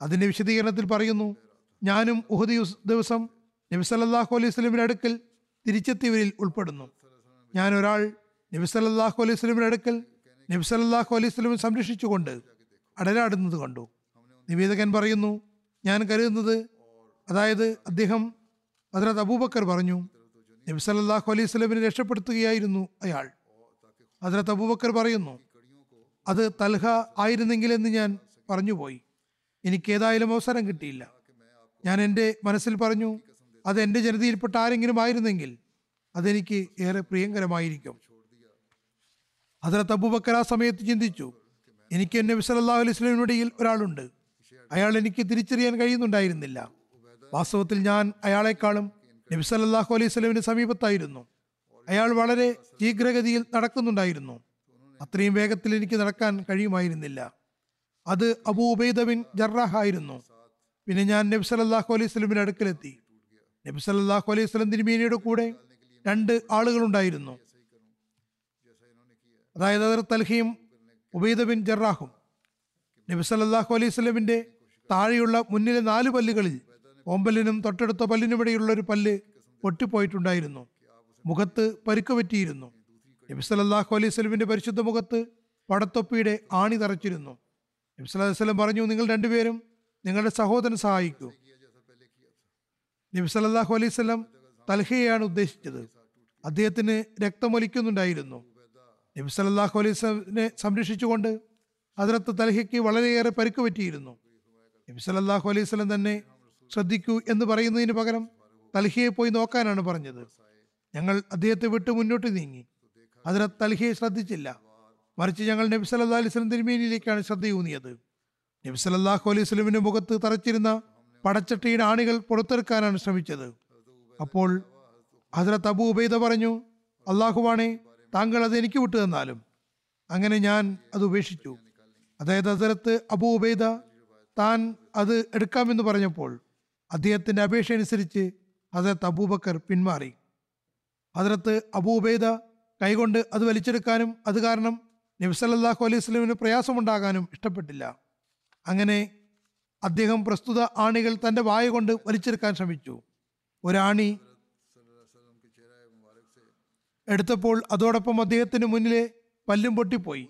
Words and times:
അതിന്റെ 0.00 0.26
വിശദീകരണത്തിൽ 0.26 0.86
പറയുന്നു 0.92 1.28
ഞാനും 1.82 2.24
ഉഹദ് 2.30 2.56
ദിവസം 2.86 3.20
നബി 3.70 3.82
സല്ലല്ലാഹു 3.82 4.32
അലൈഹി 4.36 4.52
സ്വലമിന്റെ 4.56 4.82
അടുക്കൽ 4.82 5.12
തിരിച്ചെത്തിയവരിൽ 5.66 6.32
ഉൾപ്പെടുന്നു. 6.38 6.86
ഞാൻ 7.54 7.70
ഒരാൾ 7.74 8.00
നബി 8.52 8.66
സല്ലല്ലാഹു 8.72 9.22
അലൈഹി 9.22 9.38
സ്വലമിന്റെ 9.40 9.66
അടുക്കൽ 9.66 9.96
നബി 10.48 10.64
സല്ലല്ലാഹു 10.70 11.12
അലൈഹി 11.16 11.32
സ്വലമിനെ 11.34 11.60
സംരക്ഷിച്ചുകൊണ്ട് 11.64 12.34
അടരാടുന്നത് 12.96 13.56
കണ്ടു. 13.62 13.84
നിവേദകൻ 14.48 14.88
പറയുന്നു 14.92 15.30
ഞാൻ 15.84 16.00
കരുതുന്നത് 16.10 16.56
അതായത് 17.28 17.66
അദ്ദേഹം 17.90 18.22
അതിനകത്ത് 18.94 19.20
അബൂബക്കർ 19.20 19.64
പറഞ്ഞു 19.64 19.98
നബി 20.66 20.80
സല്ലല്ലാഹു 20.88 21.28
അലൈഹി 21.32 21.48
സ്വലമിനെ 21.52 21.80
രക്ഷപ്പെടുത്തുകയായിരുന്നു 21.86 22.82
അയാൾ. 23.02 23.26
അതിനകത്ത് 24.22 24.50
അബൂബക്കർ 24.50 24.90
പറയുന്നു 24.90 25.34
അത് 26.28 26.52
തൽഹ 26.60 26.86
ആയിരുന്നെങ്കിലെന്ന് 27.18 27.88
ഞാൻ 27.88 28.18
പറഞ്ഞുപോയി. 28.50 29.00
എനിക്ക് 29.64 29.92
ഏതായാലും 29.92 30.32
അവസരം 30.32 30.68
കിട്ടിയില്ല. 30.68 31.10
ഞാൻ 31.84 32.00
എന്റെ 32.00 32.34
മനസ്സിൽ 32.44 32.74
പറഞ്ഞു 32.74 33.20
അത് 33.66 33.80
എന്റെ 33.80 34.00
ജനതയിൽപ്പെട്ട 34.00 34.56
ആരെങ്കിലും 34.56 35.00
ആയിരുന്നെങ്കിൽ 35.00 35.58
അതെനിക്ക് 36.16 36.68
ഏറെ 36.80 37.00
പ്രിയങ്കരമായിരിക്കും. 37.00 38.00
ഹസരത്ത് 39.64 39.92
അബൂബക്കർ 39.92 40.34
ആ 40.36 40.42
സമയത്ത് 40.42 40.78
ചിന്തിച്ചു 40.78 41.32
എനിക്ക് 41.92 42.18
എന്നെ 42.18 42.40
സല്ലല്ലാഹു 42.40 42.80
അലൈഹി 42.80 42.90
വസല്ലമിനിടയിൽ 42.90 43.50
ഒരാളുണ്ട്. 43.60 44.10
അയാൾ 44.72 44.98
എനിക്ക് 44.98 45.30
തിരിച്ചറിയാൻ 45.30 45.80
കഴിയുന്നുണ്ടായിരുന്നില്ല. 45.80 46.70
വാസ്തവത്തിൽ 47.34 47.78
ഞാൻ 47.78 48.12
അയാളെക്കാളും 48.24 48.92
നബി 49.32 49.42
സല്ലല്ലാഹു 49.42 49.94
അലൈഹി 49.94 50.08
സ്വലമിന് 50.08 50.40
സമീപത്തായിരുന്നു. 50.40 51.26
അയാൾ 51.88 52.12
വളരെ 52.12 52.52
ശീഘ്രഗതിയിൽ 52.52 53.44
നടക്കുന്നുണ്ടായിരുന്നു. 53.54 54.40
അത്രയും 55.04 55.34
വേഗത്തിൽ 55.34 55.70
എനിക്ക് 55.78 55.96
നടക്കാൻ 56.02 56.32
കഴിയുമായിരുന്നില്ല. 56.50 57.20
അത് 58.06 58.26
അബൂ 58.50 58.64
ഉബൈദ 58.72 59.00
ബിൻ 59.10 59.24
ജറാഹ് 59.40 59.76
ആയിരുന്നു. 59.76 60.16
പിന്നെ 60.86 61.02
ഞാൻ 61.12 61.30
നബി 61.30 61.44
സല്ലല്ലാഹു 61.50 61.90
അലൈഹി 61.94 62.10
സ്വലമിന്റെ 62.14 62.40
അടുക്കലെത്തി. 62.40 62.92
നബി 63.66 63.80
സല്ലല്ലാഹു 63.86 64.32
അലൈഹി 64.32 64.48
സ്വലം 64.52 64.70
തിരുമേനിയുടെ 64.70 65.18
കൂടെ 65.26 65.46
രണ്ട് 66.04 66.34
ആളുകളുണ്ടായിരുന്നു. 66.50 67.34
അതായത് 69.56 69.84
അതർ 69.88 70.00
തൽഹിയും 70.12 70.48
ഉബൈദ 71.14 71.42
ബിൻ 71.42 71.58
ജറാഹും 71.64 72.10
നബി 73.10 73.22
സല്ലല്ലാഹു 73.22 73.74
അലൈഹി 73.74 73.92
സ്വലമിന്റെ 73.96 74.38
താഴെയുള്ള 74.90 75.44
മുന്നിലെ 75.50 75.80
നാല് 75.80 76.10
പല്ലുകളിൽ 76.10 76.56
ഓമ്പലിനും 77.06 77.56
തൊട്ടടുത്ത 77.60 78.02
പല്ലിനുമിടയിലുള്ള 78.10 78.72
ഒരു 78.72 78.80
പല്ല് 78.80 79.14
പൊട്ടിപ്പോയിട്ടുണ്ടായിരുന്നു. 79.62 80.62
മുഖത്ത് 81.26 81.64
പരുക്ക് 81.86 82.12
നബി 83.30 83.42
സല്ലല്ലാഹു 83.48 83.90
അലൈഹി 83.96 84.12
സ്വലമിന്റെ 84.14 84.46
പരിശുദ്ധ 84.50 84.80
മുഖത്ത് 84.80 85.18
പടത്തൊപ്പിയുടെ 85.68 86.34
ആണി 86.52 86.76
തറച്ചിരുന്നു 86.76 87.32
നബി 87.98 88.08
അലൈഹി 88.14 88.34
വസല്ലം 88.36 88.58
പറഞ്ഞു 88.62 88.82
നിങ്ങൾ 88.90 89.06
രണ്ടുപേരും 89.14 89.56
നിങ്ങളുടെ 90.04 90.32
സഹോദരൻ 90.38 90.76
സഹായിക്കൂ. 90.76 91.28
നബി 93.12 93.28
സല്ലല്ലാഹു 93.34 93.72
അലൈഹി 93.74 93.92
സ്വലം 93.98 94.20
തൽഹയാണ് 94.70 95.24
ഉദ്ദേശിച്ചത്. 95.24 95.82
അദ്ദേഹത്തിന് 96.44 96.96
രക്തമൊലിക്കുന്നുണ്ടായിരുന്നു 97.24 98.38
നബി 99.16 99.28
സല്ലല്ലാഹു 99.28 99.78
അലൈഹി 99.80 99.96
സ്വലിനെ 100.02 100.46
സംരക്ഷിച്ചുകൊണ്ട് 100.62 101.30
അതിനകത്ത് 101.98 102.32
തൽഹയ്ക്ക് 102.40 102.78
വളരെയേറെ 102.86 103.32
പരുക്ക് 103.38 103.60
പറ്റിയിരുന്നു. 103.66 104.12
നബി 104.88 105.00
സല്ലല്ലാഹു 105.06 105.46
അലൈഹി 105.50 105.66
സ്വലം 105.72 105.94
തന്നെ 105.94 106.14
ശ്രദ്ധിക്കൂ 106.70 107.14
എന്ന് 107.32 107.44
പറയുന്നതിന് 107.46 107.92
പകരം 107.92 108.24
തൽഹയെ 108.74 109.08
പോയി 109.08 109.30
നോക്കാനാണ് 109.30 109.82
പറഞ്ഞത്. 109.88 110.22
ഞങ്ങൾ 110.94 111.22
അദ്ദേഹത്തെ 111.32 111.66
വിട്ട് 111.74 111.90
മുന്നോട്ട് 111.90 112.28
നീങ്ങി. 112.36 112.62
ഹദ്രത്ത് 113.26 113.54
തൽഹിയെ 113.62 113.92
ശ്രദ്ധിച്ചില്ല. 113.92 114.60
മറിച്ച് 115.18 115.42
ഞങ്ങൾ 115.42 115.66
നബി 115.68 115.84
സല്ലല്ലാഹു 115.84 116.14
അലൈഹി 116.14 116.28
വസല്ലം 116.28 116.50
തിരുമേനിയിലേക്കാണ് 116.50 117.20
ശ്രദ്ധയൂന്നിയത്. 117.20 117.92
നബി 118.66 118.76
സല്ലല്ലാഹു 118.76 119.30
അലൈഹി 119.30 119.42
വസല്ലമിന്റെ 119.42 119.80
മുഖത്ത് 119.80 120.20
തറച്ചിരുന്ന 120.24 120.82
പടച്ചട്ടിയുടെ 121.24 121.82
ആണികൾ 121.82 122.18
പുറത്തെടുക്കാനാണ് 122.18 122.96
ശ്രമിച്ചത്. 122.96 123.54
അപ്പോൾ 124.20 124.62
ഹസ്രത്ത് 125.34 125.68
അബു 125.68 125.84
ഉബൈദ 125.84 126.14
പറഞ്ഞു 126.16 126.62
അള്ളാഹുവാണെ 127.08 127.78
താങ്കൾ 128.14 128.44
അത് 128.44 128.58
എനിക്ക് 128.58 128.78
വിട്ടു 128.78 128.96
തന്നാലും. 128.96 129.42
അങ്ങനെ 130.10 130.38
ഞാൻ 130.38 130.78
അത് 130.94 131.04
ഉപേക്ഷിച്ചു. 131.04 131.56
അതായത് 132.20 132.48
ഹസരത്ത് 132.54 133.00
അബു 133.12 133.26
ഉബൈദ 133.26 133.64
താൻ 134.38 134.74
അത് 134.96 135.24
എടുക്കാമെന്ന് 135.34 135.82
പറഞ്ഞപ്പോൾ 135.82 136.40
അദ്ദേഹത്തിന്റെ 136.92 137.42
അപേക്ഷ 137.42 137.72
അനുസരിച്ച് 137.72 138.32
ഹസരത്ത് 138.74 139.06
അബൂബക്കർ 139.06 139.56
പിന്മാറി. 139.56 140.12
ഹസരത്ത് 141.16 141.62
അബു 141.74 141.90
ഉബൈദ 141.90 142.24
കൈകൊണ്ട് 142.82 143.18
അത് 143.32 143.44
വലിച്ചെടുക്കാനും 143.48 144.16
അത് 144.26 144.38
കാരണം 144.42 144.74
നബി 145.20 145.32
സല്ലല്ലാഹു 145.32 145.84
അലൈഹി 145.84 146.00
സ്വലമിന് 146.00 146.32
പ്രയാസമുണ്ടാകാനും 146.32 147.28
ഇഷ്ടപ്പെട്ടില്ല. 147.32 147.98
അങ്ങനെ 148.66 148.98
അദ്ദേഹം 149.84 150.24
പ്രസ്തുത 150.24 150.60
ആണികൾ 150.76 151.14
തന്റെ 151.14 151.42
വായ 151.42 151.68
കൊണ്ട് 151.68 151.92
വലിച്ചെടുക്കാൻ 151.92 152.54
ശ്രമിച്ചു. 152.54 153.02
ഒരാണി 153.64 154.18
എടുത്തപ്പോൾ 157.08 157.62
അതോടൊപ്പം 157.72 158.20
അദ്ദേഹത്തിന് 158.20 158.66
മുന്നിലെ 158.66 159.10
പല്ലും 159.48 159.76
പൊട്ടിപ്പോയി. 159.76 160.28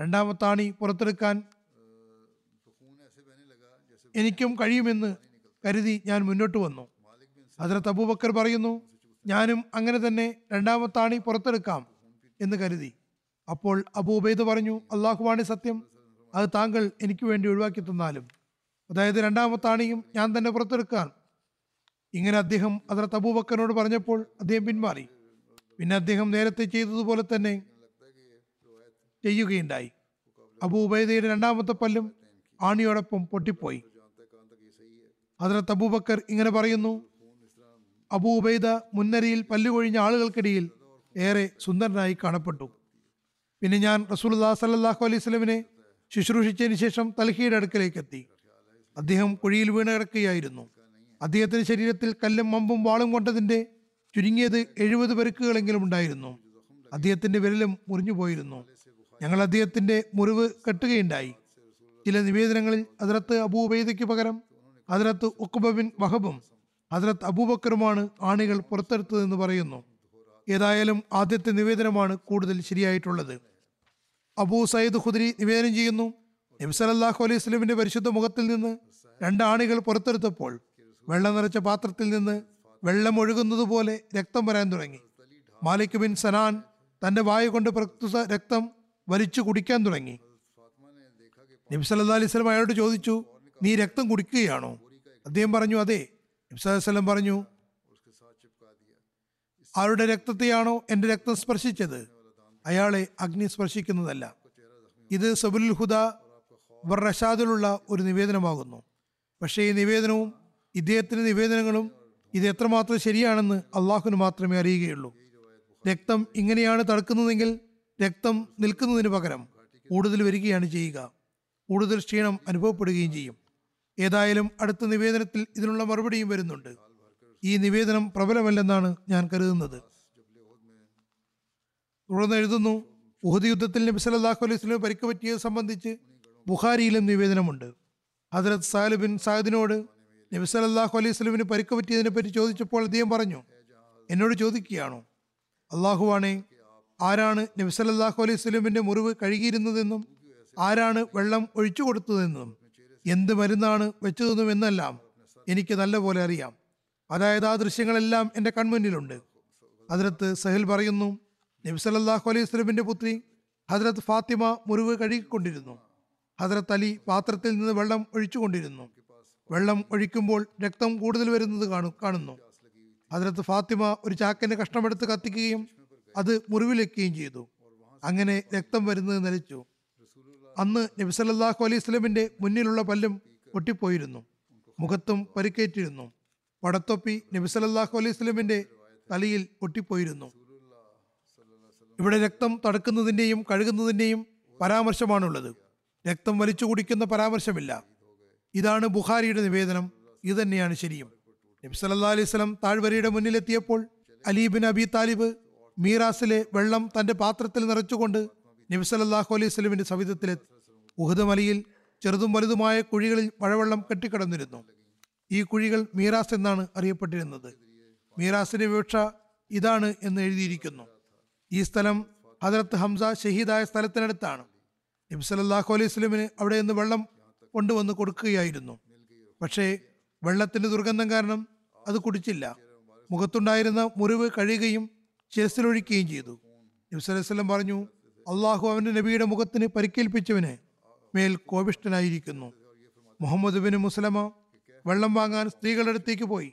രണ്ടാമത്തെ 0.00 0.44
ആണി 0.44 0.70
പുറത്തെടുക്കാൻ 0.70 1.42
എനിക്കും 4.16 4.56
കഴിയുമെന്ന് 4.60 5.16
കരുതി 5.64 6.02
ഞാൻ 6.06 6.20
മുന്നോട്ട് 6.24 6.58
വന്നു. 6.58 6.84
ഹസ്രത്ത് 7.60 7.88
അബൂബക്കർ 7.88 8.30
പറയുന്നു 8.32 8.72
ഞാനും 9.26 9.64
അങ്ങനെ 9.74 9.98
തന്നെ 10.06 10.34
രണ്ടാമത്താണി 10.52 11.18
പുറത്തെടുക്കാം 11.18 11.86
എന്ന് 12.40 12.56
കരുതി. 12.56 12.92
അപ്പോൾ 13.50 13.84
അബൂബൈദ് 13.96 14.42
പറഞ്ഞു 14.42 14.80
അള്ളാഹുവാണി 14.92 15.42
സത്യം. 15.42 15.82
അത് 16.34 16.48
താങ്കൾ 16.54 16.90
എനിക്ക് 17.02 17.26
വേണ്ടി 17.26 17.48
ഒഴിവാക്കി 17.48 17.80
തന്നാലും. 17.80 18.28
അതായത് 18.90 19.14
രണ്ടാമത്താണിയും 19.14 20.04
ഞാൻ 20.14 20.38
തന്നെ 20.38 20.50
പുറത്തെടുക്കാൻ. 20.50 21.10
ഇങ്ങനെ 22.14 22.38
അദ്ദേഹം 22.38 22.80
ഹസ്രത്ത് 22.90 23.16
അബൂബക്കറിനോട് 23.16 23.72
പറഞ്ഞപ്പോൾ 23.72 24.26
അദ്ദേഹം 24.40 24.66
പിന്മാറി 24.66 25.08
പിന്നെ 25.78 25.96
അദ്ദേഹം 25.96 26.30
നേരത്തെ 26.30 26.64
ചെയ്തതുപോലെ 26.64 27.22
തന്നെ 27.22 27.62
ചെയ്യുകയുണ്ടായി. 29.24 29.90
അബൂബൈദയുടെ 30.62 31.28
രണ്ടാമത്തെ 31.28 31.72
പല്ലും 31.72 32.12
ആണിയോടൊപ്പം 32.60 33.26
പൊട്ടിപ്പോയി. 33.26 33.82
ഹദ്രത്ത് 35.40 35.72
അബൂബക്കർ 35.72 36.22
ഇങ്ങനെ 36.30 36.50
പറയുന്നു 36.50 36.92
അബൂ 38.12 38.36
ഉബൈദ 38.36 38.66
മുന്നരിയിൽ 38.66 39.42
പല്ലുകൊഴിഞ്ഞ 39.42 39.98
ആളുകൾക്കിടയിൽ 39.98 40.70
ഏറെ 41.16 41.50
സുന്ദരനായി 41.60 42.16
കാണപ്പെട്ടു. 42.24 42.70
പിന്നെ 43.62 43.78
ഞാൻ 43.78 44.06
റസൂലുല്ലാ 44.12 44.54
സല്ലാഹു 44.54 45.04
അലൈഹി 45.04 45.18
സ്വലമിനെ 45.18 45.64
ശുശ്രൂഷിച്ചതിന് 46.10 46.74
ശേഷം 46.74 47.14
തൽഹിയുടെ 47.20 47.56
അടുക്കലേക്ക് 47.56 47.98
എത്തി 47.98 48.26
അദ്ദേഹം 48.96 49.34
കുഴിയിൽ 49.34 49.70
വീണ് 49.70 49.88
കിടക്കുകയായിരുന്നു. 49.88 50.70
അദ്ദേഹത്തിന്റെ 51.22 51.66
ശരീരത്തിൽ 51.66 52.14
കല്ലും 52.24 52.50
മമ്പും 52.50 52.84
വാളും 52.84 53.12
കൊണ്ടതിന്റെ 53.12 53.66
ചുരുങ്ങിയത് 54.14 54.66
എഴുപത് 54.78 55.14
പരുക്കുകളെങ്കിലും 55.14 55.82
ഉണ്ടായിരുന്നു. 55.82 56.38
അദ്ദേഹത്തിന്റെ 56.92 57.38
വിരലും 57.38 57.78
മുറിഞ്ഞു 57.88 58.12
പോയിരുന്നു. 58.12 58.66
ഞങ്ങൾ 59.22 59.42
അദ്ദേഹത്തിന്റെ 59.42 60.04
മുറിവ് 60.14 60.50
കെട്ടുകയുണ്ടായി. 60.68 61.34
ചില 62.06 62.20
നിവേദനങ്ങളിൽ 62.20 62.86
അതിരത്ത് 63.00 63.34
അബൂബൈദയ്ക്ക് 63.38 64.04
പകരം 64.04 64.42
അതിരത്ത് 64.90 65.26
ഉക്കുബബിൻ 65.40 65.90
വഹബും 66.00 66.55
ഹദ്രത്ത് 66.92 67.24
അബൂബക്കറുമാണ് 67.24 68.08
ആണികൾ 68.22 68.58
പുറത്തെടുത്തതെന്ന് 68.58 69.36
പറയുന്നു. 69.36 69.84
ഏതായാലും 70.48 71.02
ആദ്യത്തെ 71.12 71.50
നിവേദനമാണ് 71.50 72.18
കൂടുതൽ 72.18 72.60
ശരിയായിട്ടുള്ളത്. 72.60 73.40
അബൂ 74.38 74.64
സയ്യിദ് 74.64 74.96
ഖുദ്രി 74.96 75.34
നിവേദനം 75.40 75.74
ചെയ്യുന്നു 75.74 76.12
നബി 76.62 76.72
സല്ലല്ലാഹു 76.72 77.24
അലൈഹി 77.24 77.38
സ്വലമിന്റെ 77.38 77.74
പരിശുദ്ധ 77.74 78.08
മുഖത്തിൽ 78.08 78.46
നിന്ന് 78.46 78.78
രണ്ട് 79.22 79.44
ആണികൾ 79.44 79.78
പുറത്തെടുത്തപ്പോൾ 79.78 80.60
വെള്ളം 81.08 81.36
നിറച്ച 81.36 81.58
പാത്രത്തിൽ 81.58 82.10
നിന്ന് 82.10 82.42
വെള്ളം 82.84 83.20
ഒഴുകുന്നത് 83.20 83.60
പോലെ 83.60 84.00
രക്തം 84.18 84.46
വരാൻ 84.46 84.72
തുടങ്ങി. 84.72 85.00
മാലിക് 85.64 85.98
ബിൻ 85.98 86.14
സനാൻ 86.14 86.62
തന്റെ 87.08 87.22
വായു 87.22 87.48
കൊണ്ട് 87.48 87.70
പ്രസ്തുത 87.70 88.32
രക്തം 88.34 88.70
വലിച്ചു 89.08 89.40
കുടിക്കാൻ 89.40 89.86
തുടങ്ങി. 89.86 90.18
നബി 91.72 91.82
സല്ലാ 91.82 92.14
അലൈഹി 92.14 92.30
സ്വലം 92.30 92.50
അയാളോട് 92.50 92.72
ചോദിച്ചു 92.72 93.24
നീ 93.62 93.74
രക്തം 93.74 94.08
കുടിക്കുകയാണോ? 94.08 94.80
അദ്ദേഹം 95.26 95.52
പറഞ്ഞു 95.52 95.76
അതെ. 95.76 96.06
വസല്ലം 96.52 97.06
പറഞ്ഞു 97.06 97.44
ആരുടെ 99.76 100.06
രക്തത്തെയാണോ 100.06 100.84
എന്റെ 100.90 101.08
രക്തം 101.08 101.36
സ്പർശിച്ചത്? 101.36 102.08
അയാളെ 102.66 103.06
അഗ്നി 103.20 103.46
സ്പർശിക്കുന്നതല്ല. 103.46 104.34
ഇത് 105.10 105.34
സബുൽ 105.34 105.72
ഹുദ 105.72 105.94
റഷാദിലുള്ള 106.94 107.80
ഒരു 107.90 108.02
നിവേദനമാകുന്നു. 108.02 108.82
പക്ഷേ 109.42 109.62
ഈ 109.62 109.72
നിവേദനവും 109.72 110.34
ഇദ്ദേഹത്തിന്റെ 110.74 111.24
നിവേദനങ്ങളും 111.24 111.90
ഇത് 112.34 112.48
എത്രമാത്രം 112.48 112.98
ശരിയാണെന്ന് 112.98 113.54
അള്ളാഹുവിന് 113.54 114.16
മാത്രമേ 114.16 114.58
അറിയുകയുള്ളൂ. 114.58 115.14
രക്തം 115.88 116.26
ഇങ്ങനെയാണ് 116.36 116.82
തടുക്കുന്നതെങ്കിൽ 116.82 117.60
രക്തം 118.02 118.48
നിൽക്കുന്നതിന് 118.60 119.08
പകരം 119.08 119.48
കൂടുതൽ 119.90 120.22
വരികയാണ് 120.22 120.66
ചെയ്യുക. 120.66 121.12
കൂടുതൽ 121.68 121.98
ക്ഷീണം 121.98 122.40
അനുഭവപ്പെടുകയും 122.48 123.12
ചെയ്യും. 123.12 123.45
ഏതായാലും 123.98 124.50
അടുത്ത 124.60 124.84
നിവേദനത്തിൽ 124.84 125.46
ഇതിനുള്ള 125.56 125.84
മറുപടിയും 125.84 126.28
വരുന്നുണ്ട്. 126.28 126.72
ഈ 127.42 127.56
നിവേദനം 127.56 128.12
പ്രബലമല്ലെന്നാണ് 128.16 128.96
ഞാൻ 129.08 129.28
കരുതുന്നത്. 129.32 129.78
തുടർന്ന് 132.10 132.36
എഴുതുന്നു 132.36 132.74
ഉഹദ് 133.22 133.44
യുദ്ധത്തിൽ 133.44 133.86
നബി 133.88 133.98
സല്ലല്ലാഹു 133.98 134.44
അലൈഹി 134.44 134.60
സ്വലം 134.60 134.82
പരിക്ക് 134.82 135.06
പറ്റിയത് 135.06 135.36
സംബന്ധിച്ച് 135.36 135.92
ബുഖാരിയിലും 136.46 137.06
നിവേദനമുണ്ട്. 137.06 137.68
ഹജറത് 138.34 138.68
സാലിബിൻ 138.72 139.00
ബിൻ 139.00 139.18
സാദിനോട് 139.18 139.76
നബി 140.32 140.44
സല്ലല്ലാഹു 140.44 140.98
അലൈഹി 140.98 141.12
സ്വലമിന് 141.12 141.42
പരിക്ക് 141.42 141.74
പറ്റിയതിനെ 141.74 142.10
പറ്റി 142.10 142.28
ചോദിച്ചപ്പോൾ 142.28 142.84
അദ്ദേഹം 142.84 143.10
പറഞ്ഞു 143.10 143.40
എന്നോട് 144.10 144.34
ചോദിക്കുകയാണോ? 144.34 145.00
അള്ളാഹുവാണേ 145.72 146.44
ആരാണ് 147.00 147.46
നബി 147.60 147.70
സല്ലല്ലാഹു 147.70 148.22
അലൈഹി 148.22 148.38
വസല്ലമിന്റെ 148.38 148.80
മുറിവ് 148.80 149.14
കഴുകിയിരുന്നതെന്നും 149.22 150.02
ആരാണ് 150.58 151.06
വെള്ളം 151.14 151.48
ഒഴിച്ചു 151.56 151.82
കൊടുത്തതെന്നും 151.82 152.65
എന്ത് 153.06 153.32
മരുന്നാണ് 153.32 153.92
വെച്ചതെന്നും 154.02 154.50
എന്നെല്ലാം 154.50 155.00
എനിക്ക് 155.48 155.74
നല്ലപോലെ 155.74 156.22
അറിയാം. 156.22 156.52
അതായത് 157.10 157.46
ആ 157.46 157.54
ദൃശ്യങ്ങളെല്ലാം 157.54 158.30
എന്റെ 158.36 158.52
കൺമുന്നിലുണ്ട്. 158.58 159.20
ഹദ്രത്ത് 159.90 160.34
സഹിൽ 160.34 160.64
പറയുന്നു 160.64 161.18
നബി 161.66 161.76
സല്ലല്ലാഹു 161.76 162.30
അലൈഹി 162.30 162.44
സ്വലമിന്റെ 162.44 162.82
പുത്രി 162.82 163.22
ഹദ്രത്ത് 163.70 163.98
ഫാത്തിമ 163.98 164.58
മുറിവ് 164.66 164.98
കഴുകിക്കൊണ്ടിരുന്നു. 164.98 165.78
ഹദ്രത്ത് 166.40 166.72
അലി 166.72 166.98
പാത്രത്തിൽ 167.08 167.50
നിന്ന് 167.50 167.72
വെള്ളം 167.72 168.06
ഒഴിച്ചുകൊണ്ടിരുന്നു. 168.14 168.88
വെള്ളം 169.50 169.84
ഒഴിക്കുമ്പോൾ 169.92 170.46
രക്തം 170.64 170.98
കൂടുതൽ 170.98 171.30
വരുന്നത് 171.30 171.68
കാണു 171.68 171.92
കാണുന്നു. 172.02 172.38
ഹദ്രത്ത് 173.12 173.40
ഫാത്തിമ 173.40 173.96
ഒരു 174.04 174.14
ചാക്കിന്റെ 174.14 174.56
കഷ്ണമെടുത്ത് 174.56 175.04
കത്തിക്കുകയും 175.08 175.68
അത് 176.16 176.40
മുറിവിലെക്കുകയും 176.50 177.14
ചെയ്തു. 177.14 177.48
അങ്ങനെ 178.04 178.42
രക്തം 178.54 178.84
വരുന്നത് 178.86 179.26
നിലച്ചു 179.26 179.64
അന്ന് 180.58 180.88
നബി 181.00 181.10
സല്ലല്ലാഹു 181.10 181.64
അലൈഹി 181.64 181.80
സ്വലമിന്റെ 181.80 182.30
മുന്നിലുള്ള 182.40 182.82
പല്ലും 182.82 183.22
പൊട്ടിപ്പോയിരുന്നു. 183.54 184.26
മുഖത്തും 184.80 185.28
പരിക്കേറ്റിരുന്നു. 185.36 186.12
പടത്തൊപ്പി 186.64 187.22
നബി 187.34 187.46
സല്ലല്ലാഹു 187.46 187.98
അലൈഹി 187.98 188.12
സ്വലമിന്റെ 188.12 188.64
തലയിൽ 189.10 189.46
പൊട്ടിപ്പോയിരുന്നു. 189.60 190.32
ഇവിടെ 192.00 192.24
രക്തം 192.24 192.60
തടുക്കുന്നതിന്റെയും 192.66 193.42
കഴുകുന്നതിന്റെയും 193.50 194.26
പരാമർശമാണുള്ളത്. 194.60 195.56
രക്തം 196.08 196.38
വലിച്ചു 196.38 196.64
കുടിക്കുന്ന 196.64 197.04
പരാമർശമില്ല. 197.04 197.84
ഇതാണ് 198.54 198.86
ബുഖാരിയുടെ 198.86 199.42
നിവേദനം. 199.42 199.92
ഇത് 200.24 200.42
തന്നെയാണ് 200.42 200.74
ശരിയും. 200.74 201.12
നബി 201.64 201.74
സല്ലല്ലാഹു 201.74 202.12
അലൈഹി 202.12 202.28
സ്വലം 202.28 202.58
താഴ്വരയുടെ 202.64 203.08
മുന്നിലെത്തിയപ്പോൾ 203.08 203.86
അലീബിൻ 204.26 204.66
അബി 204.66 204.84
താലിബ് 204.94 205.34
മീറാസിലെ 205.78 206.46
വെള്ളം 206.54 206.90
തന്റെ 207.00 207.12
പാത്രത്തിൽ 207.12 207.66
നിറച്ചുകൊണ്ട് 207.66 208.35
നബി 208.72 208.84
സല്ലല്ലാഹു 208.84 209.34
അലൈഹി 209.34 209.48
സ്വലമിന്റെ 209.48 209.84
സവിധത്തിൽ 209.84 210.36
ഉഹദ് 210.98 211.22
മലയിൽ 211.22 211.64
ചെറുതും 212.02 212.32
വലുതുമായ 212.32 212.80
കുഴികളിൽ 212.80 213.32
മഴവെള്ളം 213.40 213.84
കെട്ടിക്കിടന്നിരുന്നു. 213.90 214.64
ഈ 215.32 215.42
കുഴികൾ 215.42 215.86
മീറാസ് 215.94 216.34
എന്നാണ് 216.34 216.66
അറിയപ്പെട്ടിരുന്നത്. 216.76 217.54
മീറാസിന്റെ 218.18 218.66
വിവക്ഷ 218.66 218.96
ഇതാണ് 219.50 219.94
എന്ന് 220.02 220.22
എഴുതിയിരിക്കുന്നു. 220.22 220.82
ഈ 221.52 221.62
സ്ഥലം 221.62 222.06
ഹജറത്ത് 222.44 222.76
ഹംസ 222.76 223.00
ഷഹീദായ 223.22 223.64
സ്ഥലത്തിനടുത്താണ്. 223.64 224.44
നബി 225.12 225.22
സല്ലല്ലാഹു 225.22 225.74
അലൈഹി 225.74 225.88
സ്വലമിന് 225.88 226.28
അവിടെ 226.40 226.60
നിന്ന് 226.60 226.74
വെള്ളം 226.74 227.06
കൊണ്ടുവന്ന് 227.54 227.92
കൊടുക്കുകയായിരുന്നു. 227.92 228.80
പക്ഷേ 229.42 229.78
വെള്ളത്തിന്റെ 230.24 230.68
ദുർഗന്ധം 230.68 231.10
കാരണം 231.10 231.48
അത് 231.88 231.98
കുടിച്ചില്ല. 231.98 232.56
മുഖത്തുണ്ടായിരുന്ന 233.10 233.90
മുറിവ് 233.96 234.30
കഴിയുകയും 234.38 234.90
ശിരസിലൊഴിക്കുകയും 235.34 236.08
ചെയ്തു. 236.08 236.30
നബി 236.30 237.00
സല്ലല്ലാഹു 237.00 237.10
അലൈഹി 237.10 237.26
വസല്ലം 237.26 237.48
പറഞ്ഞു 237.48 237.88
അള്ളാഹു 238.26 238.68
അവന്റെ 238.68 238.90
നബിയുടെ 238.90 239.24
മുഖത്തിന് 239.24 239.66
പരിക്കേൽപ്പിച്ചവന് 239.66 240.52
മേൽ 241.14 241.36
കോപിഷ്ടനായിരിക്കുന്നു 241.36 242.52
മുഹമ്മദ് 243.20 243.58
ബിൻ 243.64 243.76
മുസ്ലമ 243.76 244.32
വെള്ളം 244.86 245.14
വാങ്ങാൻ 245.14 245.48
സ്ത്രീകളുടെ 245.48 245.90
അടുത്തേക്ക് 245.90 246.24
പോയി. 246.24 246.52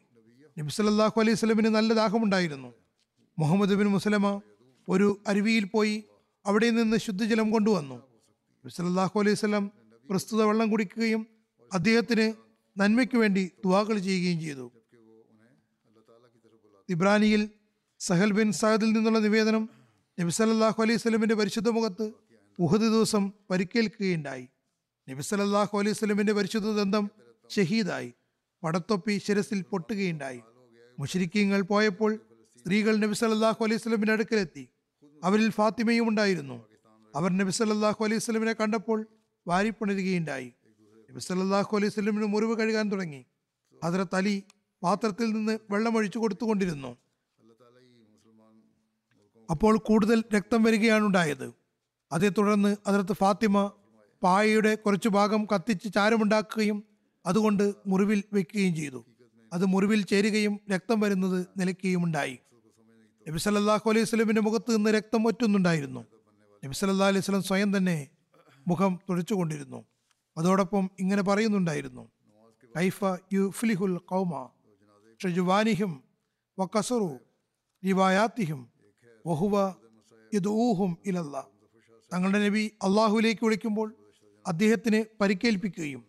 നബി 0.57 0.69
സല്ലല്ലാഹു 0.69 1.21
അലൈഹി 1.21 1.37
സ്വലമിന് 1.37 1.67
നല്ല 1.67 1.93
ദാഹമുണ്ടായിരുന്നു. 1.93 2.73
മുഹമ്മദ് 3.39 3.73
ബിൻ 3.79 3.87
മുസ്ലമ 3.87 4.41
ഒരു 4.89 5.07
അരുവിയിൽ 5.27 5.65
പോയി 5.65 6.03
അവിടെ 6.45 6.69
നിന്ന് 6.69 6.97
ശുദ്ധജലം 6.97 7.51
കൊണ്ടുവന്നു. 7.51 7.97
നബി 8.63 8.69
സല്ലാഹു 8.69 9.19
അലൈഹി 9.19 9.35
സ്വലം 9.35 9.71
പ്രസ്തുത 10.09 10.41
വെള്ളം 10.43 10.71
കുടിക്കുകയും 10.71 11.27
അദ്ദേഹത്തിന് 11.73 12.33
നന്മയ്ക്ക് 12.77 13.17
വേണ്ടി 13.17 13.51
ദുവാകൾ 13.63 13.99
ചെയ്യുകയും 13.99 14.39
ചെയ്തു. 14.41 14.71
ഇബ്രാനിയിൽ 16.89 17.49
സഹൽ 17.99 18.31
ബിൻ 18.31 18.51
സഹദിൽ 18.51 18.89
നിന്നുള്ള 18.91 19.19
നിവേദനം 19.19 19.69
നബി 20.19 20.31
സല്ലല്ലാഹു 20.31 20.81
അലൈഹി 20.83 20.97
സ്വലമിന്റെ 20.97 21.35
പരിശുദ്ധ 21.35 21.69
മുഖത്ത് 21.69 22.11
ഉഹദ് 22.59 22.81
ദിവസം 22.81 23.31
പരിക്കേൽക്കുകയുണ്ടായി. 23.51 24.47
നബി 25.09 25.21
സല്ലല്ലാഹു 25.21 25.77
അലൈഹി 25.77 25.95
സ്വലമിന്റെ 25.95 26.33
പരിശുദ്ധ 26.33 26.71
ദന്തം 26.71 27.09
ഷഹീദായി. 27.49 28.13
പടത്തൊപ്പി 28.63 29.21
ശിരസിൽ 29.27 29.61
പൊട്ടുകയുണ്ടായി. 29.61 30.41
മുഷരിക്കീങ്ങൾ 30.99 31.61
പോയപ്പോൾ 31.61 32.19
സ്ത്രീകൾ 32.59 32.95
നബി 32.95 33.13
സല്ലല്ലാഹു 33.13 33.63
അലൈഹി 33.63 33.81
സ്വലമിന്റെ 33.81 34.13
അടുക്കലെത്തി. 34.13 34.69
അവരിൽ 35.23 35.49
ഫാത്തിമയും 35.49 36.07
ഉണ്ടായിരുന്നു. 36.07 36.67
അവർ 37.15 37.37
നബി 37.37 37.51
സല്ലല്ലാഹു 37.51 38.03
അലൈഹി 38.03 38.19
സ്വലമിനെ 38.19 38.53
കണ്ടപ്പോൾ 38.53 39.07
വാരിപ്പണരുകയുണ്ടായി 39.47 40.53
നബി 41.11 41.19
സല്ലല്ലാഹു 41.19 41.77
അലൈഹി 41.77 41.93
സ്വലമിന് 41.93 42.25
മുറിവ് 42.25 42.57
കഴുകാൻ 42.57 42.91
തുടങ്ങി. 42.91 43.25
ഹദ്രത്ത് 43.83 44.15
അലി 44.15 44.43
പാത്രത്തിൽ 44.83 45.31
നിന്ന് 45.31 45.59
വെള്ളം 45.71 45.95
ഒഴിച്ചു 45.97 46.19
കൊടുത്തുകൊണ്ടിരുന്നു. 46.19 46.97
അപ്പോൾ 49.53 49.77
കൂടുതൽ 49.77 50.19
രക്തം 50.35 50.63
വരികയാണ് 50.63 51.03
ഉണ്ടായത് 51.05 51.47
അതേ 52.11 52.29
തുടർന്ന് 52.37 52.71
അതിർത്ത് 52.87 53.13
ഫാത്തിമ 53.13 53.57
പായയുടെ 54.21 54.71
കുറച്ചു 54.75 55.09
ഭാഗം 55.09 55.41
കത്തിച്ച് 55.51 55.87
ചാരമുണ്ടാക്കുകയും 55.93 56.77
അതുകൊണ്ട് 57.25 57.65
മുറിവിൽ 57.87 58.23
വെക്കുകയും 58.33 58.73
ചെയ്തു. 58.75 58.99
അത് 59.53 59.65
മുറിവിൽ 59.73 60.01
ചേരുകയും 60.11 60.53
രക്തം 60.71 60.97
വരുന്നത് 60.99 61.37
നിലയ്ക്കുകയും 61.59 62.03
ഉണ്ടായി 62.03 62.37
നബി 63.27 63.37
സല്ലല്ലാഹു 63.37 63.89
അലൈഹി 63.89 64.07
സ്വലമിന്റെ 64.11 64.41
മുഖത്ത് 64.41 64.69
നിന്ന് 64.75 64.89
രക്തം 64.89 65.27
ഒറ്റുന്നുണ്ടായിരുന്നു. 65.27 66.01
നബി 66.63 66.75
സല്ലല്ലാഹു 66.79 67.11
അലൈഹി 67.13 67.25
സ്വലം 67.25 67.43
സ്വയം 67.49 67.69
തന്നെ 67.77 67.97
മുഖം 68.67 68.99
തുഴച്ചുകൊണ്ടിരുന്നു 69.09 69.79
അതോടൊപ്പം 70.37 70.83
ഇങ്ങനെ 70.99 71.21
പറയുന്നുണ്ടായിരുന്നു. 71.21 72.03
കൈഫ 72.77 72.99
യു 73.33 73.43
ഫിലിഹുൽ 73.59 73.97
കൗമ 74.11 74.33
ഷജുവാനിഹിം 75.19 75.91
വക്കസറു 76.59 77.11
വഹുവ 79.25 79.75
യദൂഹും 80.33 80.97
ഇലല്ല. 81.05 81.47
തങ്ങളുടെ 82.13 82.45
നബി 82.45 82.71
അള്ളാഹുവിലേക്ക് 82.83 83.45
വിളിക്കുമ്പോൾ 83.45 83.95
അദ്ദേഹത്തിന് 84.47 85.05
പരിക്കേൽപ്പിക്കുകയും 85.21 86.05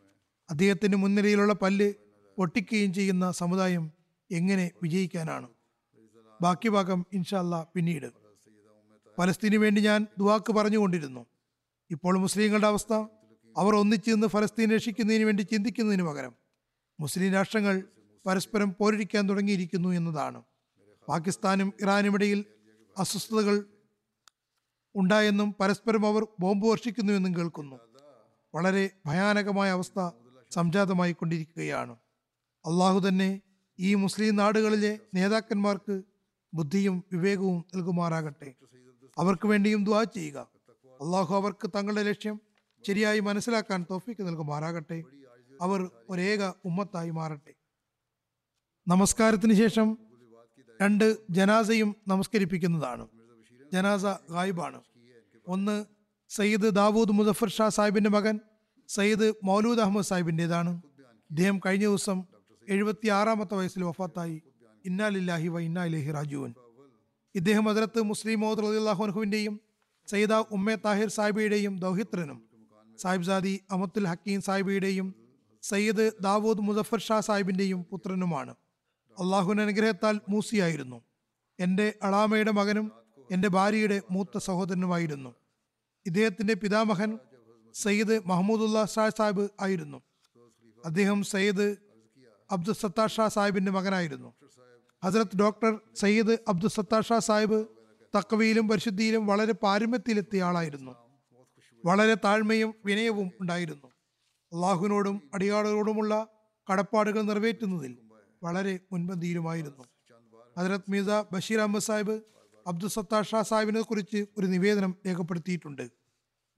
അദ്ദേഹത്തിന്റെ 0.50 0.98
മുൻനിരയിലുള്ള 0.98 1.52
പല്ല് 1.52 1.92
പൊട്ടിക്കുകയും 2.36 2.94
ചെയ്യുന്ന 2.94 3.30
സമുദായം 3.30 3.92
എങ്ങനെ 4.30 4.70
വിജയിക്കാനാണ്? 4.82 5.48
ബാക്കി 6.42 6.68
ഭാഗം 6.68 7.06
ഇൻഷല്ല 7.12 7.66
പിന്നീട്. 7.74 8.12
ഫലസ്തീനു 9.18 9.58
വേണ്ടി 9.58 9.80
ഞാൻ 9.80 10.06
ദുവാക്ക് 10.18 10.52
പറഞ്ഞുകൊണ്ടിരുന്നു. 10.52 11.26
ഇപ്പോൾ 11.90 12.18
മുസ്ലിങ്ങളുടെ 12.18 12.66
അവസ്ഥ 12.66 12.92
അവർ 13.58 13.74
ഒന്നിച്ചു 13.74 14.10
നിന്ന് 14.10 14.26
ഫലസ്തീൻ 14.26 14.70
രക്ഷിക്കുന്നതിന് 14.70 15.24
വേണ്ടി 15.24 15.42
ചിന്തിക്കുന്നതിന് 15.42 16.02
പകരം 16.02 16.34
മുസ്ലിം 17.00 17.32
രാഷ്ട്രങ്ങൾ 17.32 17.84
പരസ്പരം 18.26 18.74
പോരടിക്കാൻ 18.80 19.28
തുടങ്ങിയിരിക്കുന്നു 19.28 19.88
എന്നതാണ്. 19.88 20.42
പാകിസ്ഥാനും 21.08 21.72
ഇറാനും 21.82 22.14
ഇടയിൽ 22.14 22.44
അസ്വസ്ഥതകൾ 22.98 23.64
ഉണ്ടായെന്നും 24.94 25.54
പരസ്പരം 25.60 26.06
അവർ 26.06 26.26
ബോംബ് 26.40 26.66
വർഷിക്കുന്നുവെന്നും 26.66 27.36
കേൾക്കുന്നു. 27.36 27.76
വളരെ 28.54 28.90
ഭയാനകമായ 29.06 29.70
അവസ്ഥ 29.70 30.10
സംജാതമായി 30.50 31.12
കൊണ്ടിരിക്കുകയാണ് 31.12 31.92
അള്ളാഹു 32.66 33.08
തന്നെ 33.08 33.40
ഈ 33.78 33.94
മുസ്ലിം 33.94 34.36
നാടുകളിലെ 34.36 34.98
നേതാക്കന്മാർക്ക് 35.14 36.02
ബുദ്ധിയും 36.54 37.04
വിവേകവും 37.12 37.64
നൽകുമാറാകട്ടെ. 37.74 38.54
അവർക്ക് 39.18 39.48
വേണ്ടിയും 39.48 39.84
ദ്വാ 39.84 40.02
ചെയ്യുക. 40.04 40.38
അള്ളാഹു 41.00 41.34
അവർക്ക് 41.34 41.70
തങ്ങളുടെ 41.76 42.02
ലക്ഷ്യം 42.02 42.40
ശരിയായി 42.86 43.20
മനസ്സിലാക്കാൻ 43.20 43.86
തോഫിക്ക് 43.90 44.22
നൽകുമാറാകട്ടെ. 44.22 45.04
അവർ 45.60 45.90
ഒരേക 46.08 46.42
ഉമ്മത്തായി 46.64 47.10
മാറട്ടെ. 47.10 47.54
നമസ്കാരത്തിന് 48.88 49.54
ശേഷം 49.54 49.98
രണ്ട് 50.82 51.16
ജനാസയും 51.30 51.96
നമസ്കരിപ്പിക്കുന്നതാണ്. 52.08 53.08
ജനാസ 53.72 54.04
ഗായിബാണ്. 54.04 54.80
ഒന്ന് 55.48 55.84
സയ്യിദ് 56.28 56.68
ദാവൂദ് 56.70 57.12
മുസഫർ 57.12 57.48
ഷാ 57.48 57.68
സാഹിബിന്റെ 57.68 58.10
മകൻ 58.10 58.40
സയ്യിദ് 58.88 59.32
മൗലൂദ് 59.44 59.80
അഹമ്മദ് 59.80 60.04
സാഹിബിന്റെതാണ് 60.04 60.82
ഇദ്ദേഹം 61.30 61.60
കഴിഞ്ഞ 61.66 61.84
ദിവസം 61.84 62.24
എഴുപത്തി 62.68 63.08
ആറാമത്തെ 63.08 63.54
വയസ്സിൽ 63.54 63.84
വഫാത്തായി. 63.84 64.42
ഇന്നാലില്ലാഹി 64.84 65.48
വ 65.48 65.58
ഇന്നാ 65.58 65.84
ഇലഹി 65.84 66.10
റാജുവൻ 66.10 66.54
ഇദ്ദേഹം 67.34 67.68
അതിരത്ത് 67.68 68.02
മുസ്ലിം 68.02 68.40
മോദ് 68.40 68.58
റലിള്ളാഹുൻഹുവിന്റെയും 68.58 69.60
സയ്യിദ 70.06 70.32
ഉമ്മെ 70.32 70.74
താഹിർ 70.74 71.08
സാഹിബിയുടെയും 71.08 71.76
ദൗഹിത്രനും 71.78 72.48
സാഹിബ്സാദി 72.98 73.60
അമത്തുൽ 73.70 74.06
ഹക്കീം 74.06 74.40
സാഹിബിയുടെയും 74.40 75.14
സയ്യിദ് 75.62 76.10
ദാവൂദ് 76.20 76.58
മുസഫർ 76.58 77.00
ഷാ 77.00 77.20
സാഹിബിന്റെയും 77.20 77.84
പുത്രനുമാണ്. 77.84 78.54
അള്ളാഹുവിന്റെ 79.18 79.62
അനുഗ്രഹത്താൽ 79.62 80.20
മൂസിയായിരുന്നു. 80.28 81.02
എന്റെ 81.60 81.94
അളാമയുടെ 82.02 82.50
മകനും 82.50 82.92
എന്റെ 83.30 83.48
ഭാര്യയുടെ 83.48 84.02
മൂത്ത 84.10 84.38
സഹോദരനുമായിരുന്നു. 84.38 85.34
ഇദ്ദേഹത്തിന്റെ 86.06 86.54
പിതാമഹൻ 86.54 87.18
സയ്യിദ് 87.74 88.20
മഹമ്മൂദുല്ല 88.26 88.84
ഷാ 88.84 89.08
സാഹിബ് 89.08 89.48
ആയിരുന്നു. 89.60 90.02
അദ്ദേഹം 90.84 91.22
സയ്യിദ് 91.22 91.76
അബ്ദുൽ 92.50 92.74
സത്താർ 92.74 93.10
ഷാ 93.10 93.28
സാഹിബിന്റെ 93.28 93.72
മകനായിരുന്നു. 93.72 94.34
ഹസരത്ത് 95.04 95.36
ഡോക്ടർ 95.36 95.80
സയ്യിദ് 95.94 96.38
അബ്ദുൽ 96.48 96.68
സത്താർ 96.68 97.02
ഷാ 97.04 97.18
സാഹിബ് 97.18 97.66
തക്കവയിലും 98.16 98.68
പരിശുദ്ധിയിലും 98.68 99.26
വളരെ 99.26 99.52
പാരമ്യത്തിലെത്തിയ 99.52 100.42
ആളായിരുന്നു. 100.42 100.92
വളരെ 101.84 102.14
താഴ്മയും 102.14 102.74
വിനയവും 102.84 103.30
ഉണ്ടായിരുന്നു. 103.40 103.86
അള്ളാഹുവിനോടും 104.52 105.30
അടിയാളുകളോടുമുള്ള 105.34 106.26
കടപ്പാടുകൾ 106.72 107.22
നിറവേറ്റുന്നതിൽ 107.22 107.98
വളരെ 108.44 108.78
മുൻപന്തിയിലുമായിരുന്നു 108.92 109.84
ഹജരത് 110.58 110.90
മീസ 110.90 111.04
ബഷീർ 111.32 111.58
അഹമ്മദ് 111.58 111.82
സാഹിബ് 111.82 112.20
അബ്ദുൽ 112.66 112.88
സത്താർ 112.88 113.24
ഷാ 113.24 113.42
സാഹിബിനെ 113.42 113.80
കുറിച്ച് 113.80 114.26
ഒരു 114.38 114.46
നിവേദനം 114.46 114.94
രേഖപ്പെടുത്തിയിട്ടുണ്ട്. 115.06 115.90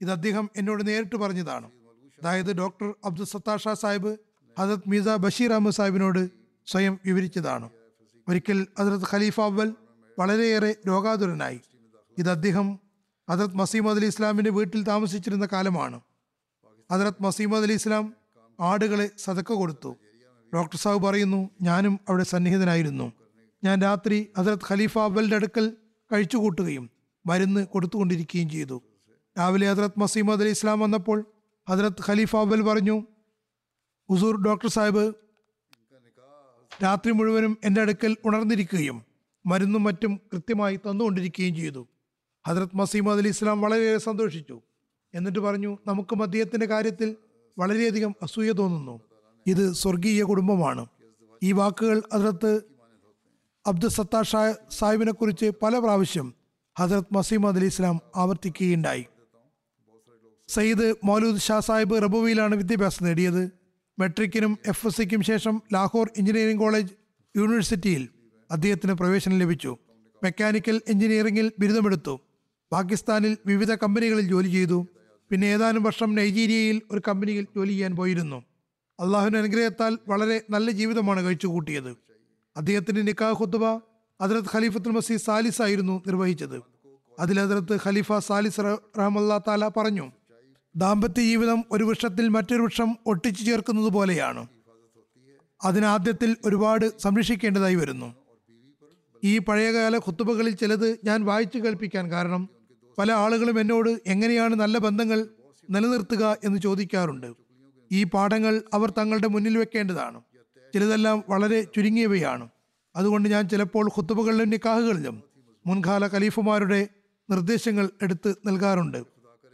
ഇത് 0.01 0.11
അദ്ദേഹം 0.11 0.51
എന്നോട് 0.57 0.87
നേരിട്ട് 0.87 1.17
പറഞ്ഞതാണ്. 1.17 1.71
അതായത് 2.19 2.53
ഡോക്ടർ 2.53 2.95
അബ്ദുൽ 3.05 3.25
സത്താർ 3.25 3.59
ഷാ 3.59 3.75
സാഹിബ് 3.75 4.17
ഹജരത് 4.59 4.89
മീസ 4.89 5.09
ബഷീർ 5.09 5.53
അഹമ്മദ് 5.53 5.75
സാഹിബിനോട് 5.75 6.31
സ്വയം 6.67 7.01
വിവരിച്ചതാണ്. 7.07 7.71
ഒരിക്കൽ 8.29 8.67
ഹജരത് 8.79 9.07
ഖലീഫ 9.11 9.41
അവൽ 9.41 9.75
വളരെയേറെ 10.19 10.77
രോഗാതുരനായി. 10.89 11.61
ഇത് 12.19 12.31
അദ്ദേഹം 12.31 12.79
ഹജരത് 13.31 13.55
മസീമദ് 13.55 13.99
അലി 13.99 14.07
ഇസ്ലാമിന്റെ 14.07 14.51
വീട്ടിൽ 14.51 14.83
താമസിച്ചിരുന്ന 14.83 15.49
കാലമാണ്. 15.53 16.01
ഹജരത് 16.93 17.23
മസീമദ് 17.23 17.63
അലി 17.63 17.73
ഇസ്ലാം 17.73 18.17
ആടുകളെ 18.61 19.11
സതക്ക 19.19 19.53
കൊടുത്തു. 19.53 19.97
ഡോക്ടർ 20.55 20.77
സാഹു 20.77 20.99
പറയുന്നു 20.99 21.51
ഞാനും 21.63 22.01
അവിടെ 22.09 22.25
സന്നിഹിതനായിരുന്നു. 22.25 23.13
ഞാൻ 23.65 23.83
രാത്രി 23.83 24.29
ഹസരത് 24.39 24.59
ഖലീഫ 24.69 24.99
അവലിന്റെ 24.99 25.37
അടുക്കൽ 25.37 25.73
കഴിച്ചുകൂട്ടുകയും 26.13 26.91
മരുന്ന് 27.27 27.67
കൊടുത്തുകൊണ്ടിരിക്കുകയും 27.67 28.51
ചെയ്തു. 28.51 28.83
രാവിലെ 29.39 29.73
ഹസരത് 29.73 30.01
മസീമദ് 30.01 30.41
അലി 30.41 30.51
ഇസ്ലാം 30.51 30.81
വന്നപ്പോൾ 30.81 31.25
ഹസരത് 31.69 31.93
ഖലീഫ 32.07 32.37
അവൽ 32.37 32.63
പറഞ്ഞു 32.63 33.05
ഹുസൂർ 34.11 34.45
ഡോക്ടർ 34.45 34.69
സാഹിബ് 34.69 35.15
രാത്രി 36.83 37.13
മുഴുവനും 37.13 37.59
എന്റെ 37.65 37.81
അടുക്കൽ 37.81 38.17
ഉണർന്നിരിക്കുകയും 38.25 39.03
മരുന്നും 39.47 39.83
മറ്റും 39.83 40.21
കൃത്യമായി 40.33 40.77
തന്നുകൊണ്ടിരിക്കുകയും 40.77 41.55
ചെയ്തു. 41.55 41.87
ഹജറത് 42.47 42.71
മസീമദ് 42.75 43.19
അലി 43.19 43.29
ഇസ്ലാം 43.29 43.61
വളരെയേറെ 43.61 43.99
സന്തോഷിച്ചു. 43.99 44.61
എന്നിട്ട് 45.15 45.39
പറഞ്ഞു 45.39 45.79
നമുക്ക് 45.87 46.17
മദ്യത്തിന്റെ 46.17 46.67
കാര്യത്തിൽ 46.67 47.17
വളരെയധികം 47.59 48.15
അസൂയ 48.23 48.53
തോന്നുന്നു. 48.53 49.01
ഇത് 49.47 49.73
സ്വർഗീയ 49.73 50.23
കുടുംബമാണ്. 50.23 50.87
ഈ 51.43 51.53
വാക്കുകൾ 51.53 52.03
ഹജരത്ത് 52.15 52.63
അബ്ദുൽ 53.67 53.89
സത്താർ 53.89 54.25
ഷാ 54.25 54.55
സാഹിബിനെ 54.71 55.13
കുറിച്ച് 55.13 55.53
പല 55.63 55.79
പ്രാവശ്യം 55.79 56.35
ഹജരത് 56.79 57.15
മസീമദ് 57.15 57.57
അലി 57.57 57.67
ഇസ്ലാം 57.67 58.01
ആവർത്തിക്കുകയുണ്ടായി. 58.17 59.05
സയ്യിദ് 60.49 60.95
മൗലൂദ് 61.05 61.41
ഷാ 61.41 61.61
സാഹിബ് 61.61 62.03
റബുവിയിലാണ് 62.03 62.55
വിദ്യാഭ്യാസം 62.55 63.07
നേടിയത്. 63.07 63.51
മെട്രിക്കിനും 63.99 64.59
എഫ് 64.67 64.87
എസ് 64.87 64.97
സിക്കും 64.97 65.23
ശേഷം 65.23 65.63
ലാഹോർ 65.73 66.11
എഞ്ചിനീയറിംഗ് 66.17 66.61
കോളേജ് 66.61 66.93
യൂണിവേഴ്സിറ്റിയിൽ 67.37 68.09
അദ്ദേഹത്തിന് 68.51 68.93
പ്രവേശനം 68.93 69.39
ലഭിച്ചു. 69.39 69.77
മെക്കാനിക്കൽ 70.25 70.81
എഞ്ചിനീയറിംഗിൽ 70.89 71.53
ബിരുദമെടുത്തു. 71.59 72.21
പാകിസ്ഥാനിൽ 72.73 73.37
വിവിധ 73.47 73.75
കമ്പനികളിൽ 73.75 74.29
ജോലി 74.29 74.49
ചെയ്തു. 74.49 74.87
പിന്നെ 75.31 75.47
ഏതാനും 75.47 75.83
വർഷം 75.83 76.15
നൈജീരിയയിൽ 76.15 76.83
ഒരു 76.91 77.01
കമ്പനിയിൽ 77.09 77.47
ജോലി 77.57 77.69
ചെയ്യാൻ 77.69 77.97
പോയിരുന്നു. 77.97 78.43
അള്ളാഹുവിന്റെ 79.01 79.39
അനുഗ്രഹത്താൽ 79.39 79.99
വളരെ 80.09 80.43
നല്ല 80.51 80.71
ജീവിതമാണ് 80.71 81.25
കഴിച്ചു 81.25 81.47
കൂട്ടിയത് 81.47 81.97
അദ്ദേഹത്തിന്റെ 82.57 83.03
നിക്കാഹ് 83.03 83.41
ഖുത്തുബ 83.41 83.65
ഹജറത്ത് 84.23 84.49
ഖലീഫത്തുൽ 84.55 84.91
മസീദ് 84.91 85.21
സാലിസ് 85.21 85.63
ആയിരുന്നു 85.63 86.03
നിർവഹിച്ചത്. 86.07 86.63
അതിൽ 87.19 87.41
ഹജറത്ത് 87.41 87.79
ഖലീഫ 87.87 88.13
സാലിസ് 88.13 88.61
റഹമല്ലാ 88.99 89.41
താല 89.49 89.69
പറഞ്ഞു 89.69 90.13
ദാമ്പത്യ 90.77 91.23
ജീവിതം 91.23 91.65
ഒരു 91.73 91.85
വൃക്ഷത്തിൽ 91.85 92.29
മറ്റൊരു 92.29 92.63
വൃക്ഷം 92.63 92.97
ഒട്ടിച്ചു 93.07 93.45
ചേർക്കുന്നത് 93.45 93.89
പോലെയാണ്. 93.89 94.47
അതിനാദ്യത്തിൽ 95.65 96.37
ഒരുപാട് 96.45 96.99
സംരക്ഷിക്കേണ്ടതായി 96.99 97.75
വരുന്നു. 97.75 98.15
ഈ 99.25 99.39
പഴയകാല 99.39 99.99
കുത്തുബകളിൽ 99.99 100.55
ചിലത് 100.55 100.99
ഞാൻ 101.05 101.25
വായിച്ചു 101.25 101.59
കേൾപ്പിക്കാൻ 101.59 102.11
കാരണം 102.11 102.49
പല 102.99 103.13
ആളുകളും 103.13 103.61
എന്നോട് 103.61 104.01
എങ്ങനെയാണ് 104.07 104.55
നല്ല 104.55 104.79
ബന്ധങ്ങൾ 104.79 105.29
നിലനിർത്തുക 105.71 106.37
എന്ന് 106.45 106.59
ചോദിക്കാറുണ്ട്. 106.59 107.46
ഈ 107.93 108.05
പാഠങ്ങൾ 108.05 108.63
അവർ 108.75 108.91
തങ്ങളുടെ 108.91 109.29
മുന്നിൽ 109.29 109.59
വെക്കേണ്ടതാണ്. 109.59 110.21
ചിലതെല്ലാം 110.75 111.25
വളരെ 111.29 111.63
ചുരുങ്ങിയവയാണ്. 111.63 112.49
അതുകൊണ്ട് 112.97 113.29
ഞാൻ 113.29 113.49
ചിലപ്പോൾ 113.49 113.89
ഖുത്തുബകളിലും 113.89 114.51
നിക്കാഹുകളിലും 114.51 115.23
മുൻകാല 115.67 116.07
ഖലീഫുമാരുടെ 116.07 116.89
നിർദ്ദേശങ്ങൾ 117.31 117.91
എടുത്ത് 118.03 118.35
നൽകാറുണ്ട്. 118.47 119.05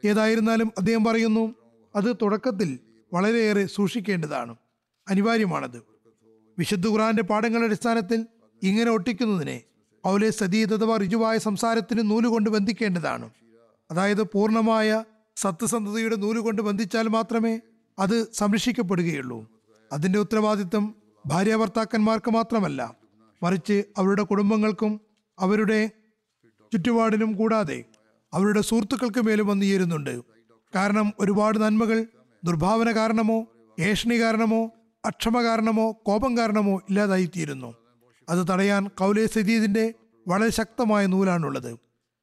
ഏതായിരുന്നാലും 0.04 0.72
അദ്ദേഹം 0.78 1.04
പറയുന്നു 1.04 1.54
അത് 1.96 2.16
തുടക്കത്തിൽ 2.22 2.78
വളരെയേറെ 3.12 3.66
സൂക്ഷിക്കേണ്ടതാണ്. 3.66 4.56
അനിവാര്യമാണത്. 5.08 5.82
വിശുദ്ധ 6.58 6.86
ഖുറാന്റെ 6.86 7.22
പാഠങ്ങളുടെ 7.22 7.66
അടിസ്ഥാനത്തിൽ 7.66 8.26
ഇങ്ങനെ 8.62 8.90
ഒട്ടിക്കുന്നതിനെ 8.90 9.62
ഔലെ 10.06 10.30
സദീദ് 10.30 10.74
അഥവാ 10.74 10.96
ഋജുവായ 10.96 11.38
സംസാരത്തിന് 11.38 12.10
നൂലുകൊണ്ട് 12.10 12.50
ബന്ധിക്കേണ്ടതാണ്. 12.50 13.30
അതായത് 13.90 14.22
പൂർണമായ 14.22 15.04
സത്യസന്ധതയുടെ 15.36 16.16
നൂലുകൊണ്ട് 16.16 16.62
ബന്ധിച്ചാൽ 16.62 17.08
മാത്രമേ 17.08 17.60
അത് 17.98 18.32
സംരക്ഷിക്കപ്പെടുകയുള്ളൂ. 18.32 19.48
അതിന്റെ 19.92 20.18
ഉത്തരവാദിത്വം 20.18 20.94
ഭാര്യാഭർത്താക്കന്മാർക്ക് 21.26 22.30
മാത്രമല്ല 22.30 22.94
മറിച്ച് 23.42 23.84
അവരുടെ 23.98 24.22
കുടുംബങ്ങൾക്കും 24.22 25.00
അവരുടെ 25.38 25.90
ചുറ്റുപാടിനും 26.72 27.32
കൂടാതെ 27.32 27.84
അവരുടെ 28.34 28.60
സുഹൃത്തുക്കൾക്ക് 28.60 29.20
മേലും 29.20 29.46
വന്നു 29.46 29.64
ചേരുന്നുണ്ട് 29.64 30.22
കാരണം 30.74 31.12
ഒരുപാട് 31.20 31.58
നന്മകൾ 31.58 32.06
ദുർഭാവന 32.44 32.90
കാരണമോ 32.96 33.46
ഏഷണി 33.80 34.20
കാരണമോ 34.20 34.70
അക്ഷമ 35.04 35.42
കാരണമോ 35.42 35.92
കോപം 35.92 36.36
കാരണമോ 36.36 36.76
ഇല്ലാതായിത്തീരുന്നു. 36.76 37.74
അത് 38.28 38.46
തടയാൻ 38.52 38.88
കൗലെ 38.88 39.26
സദീദിന്റെ 39.26 39.94
വളരെ 40.28 40.50
ശക്തമായ 40.50 41.06
നൂലാണുള്ളത്. 41.06 41.78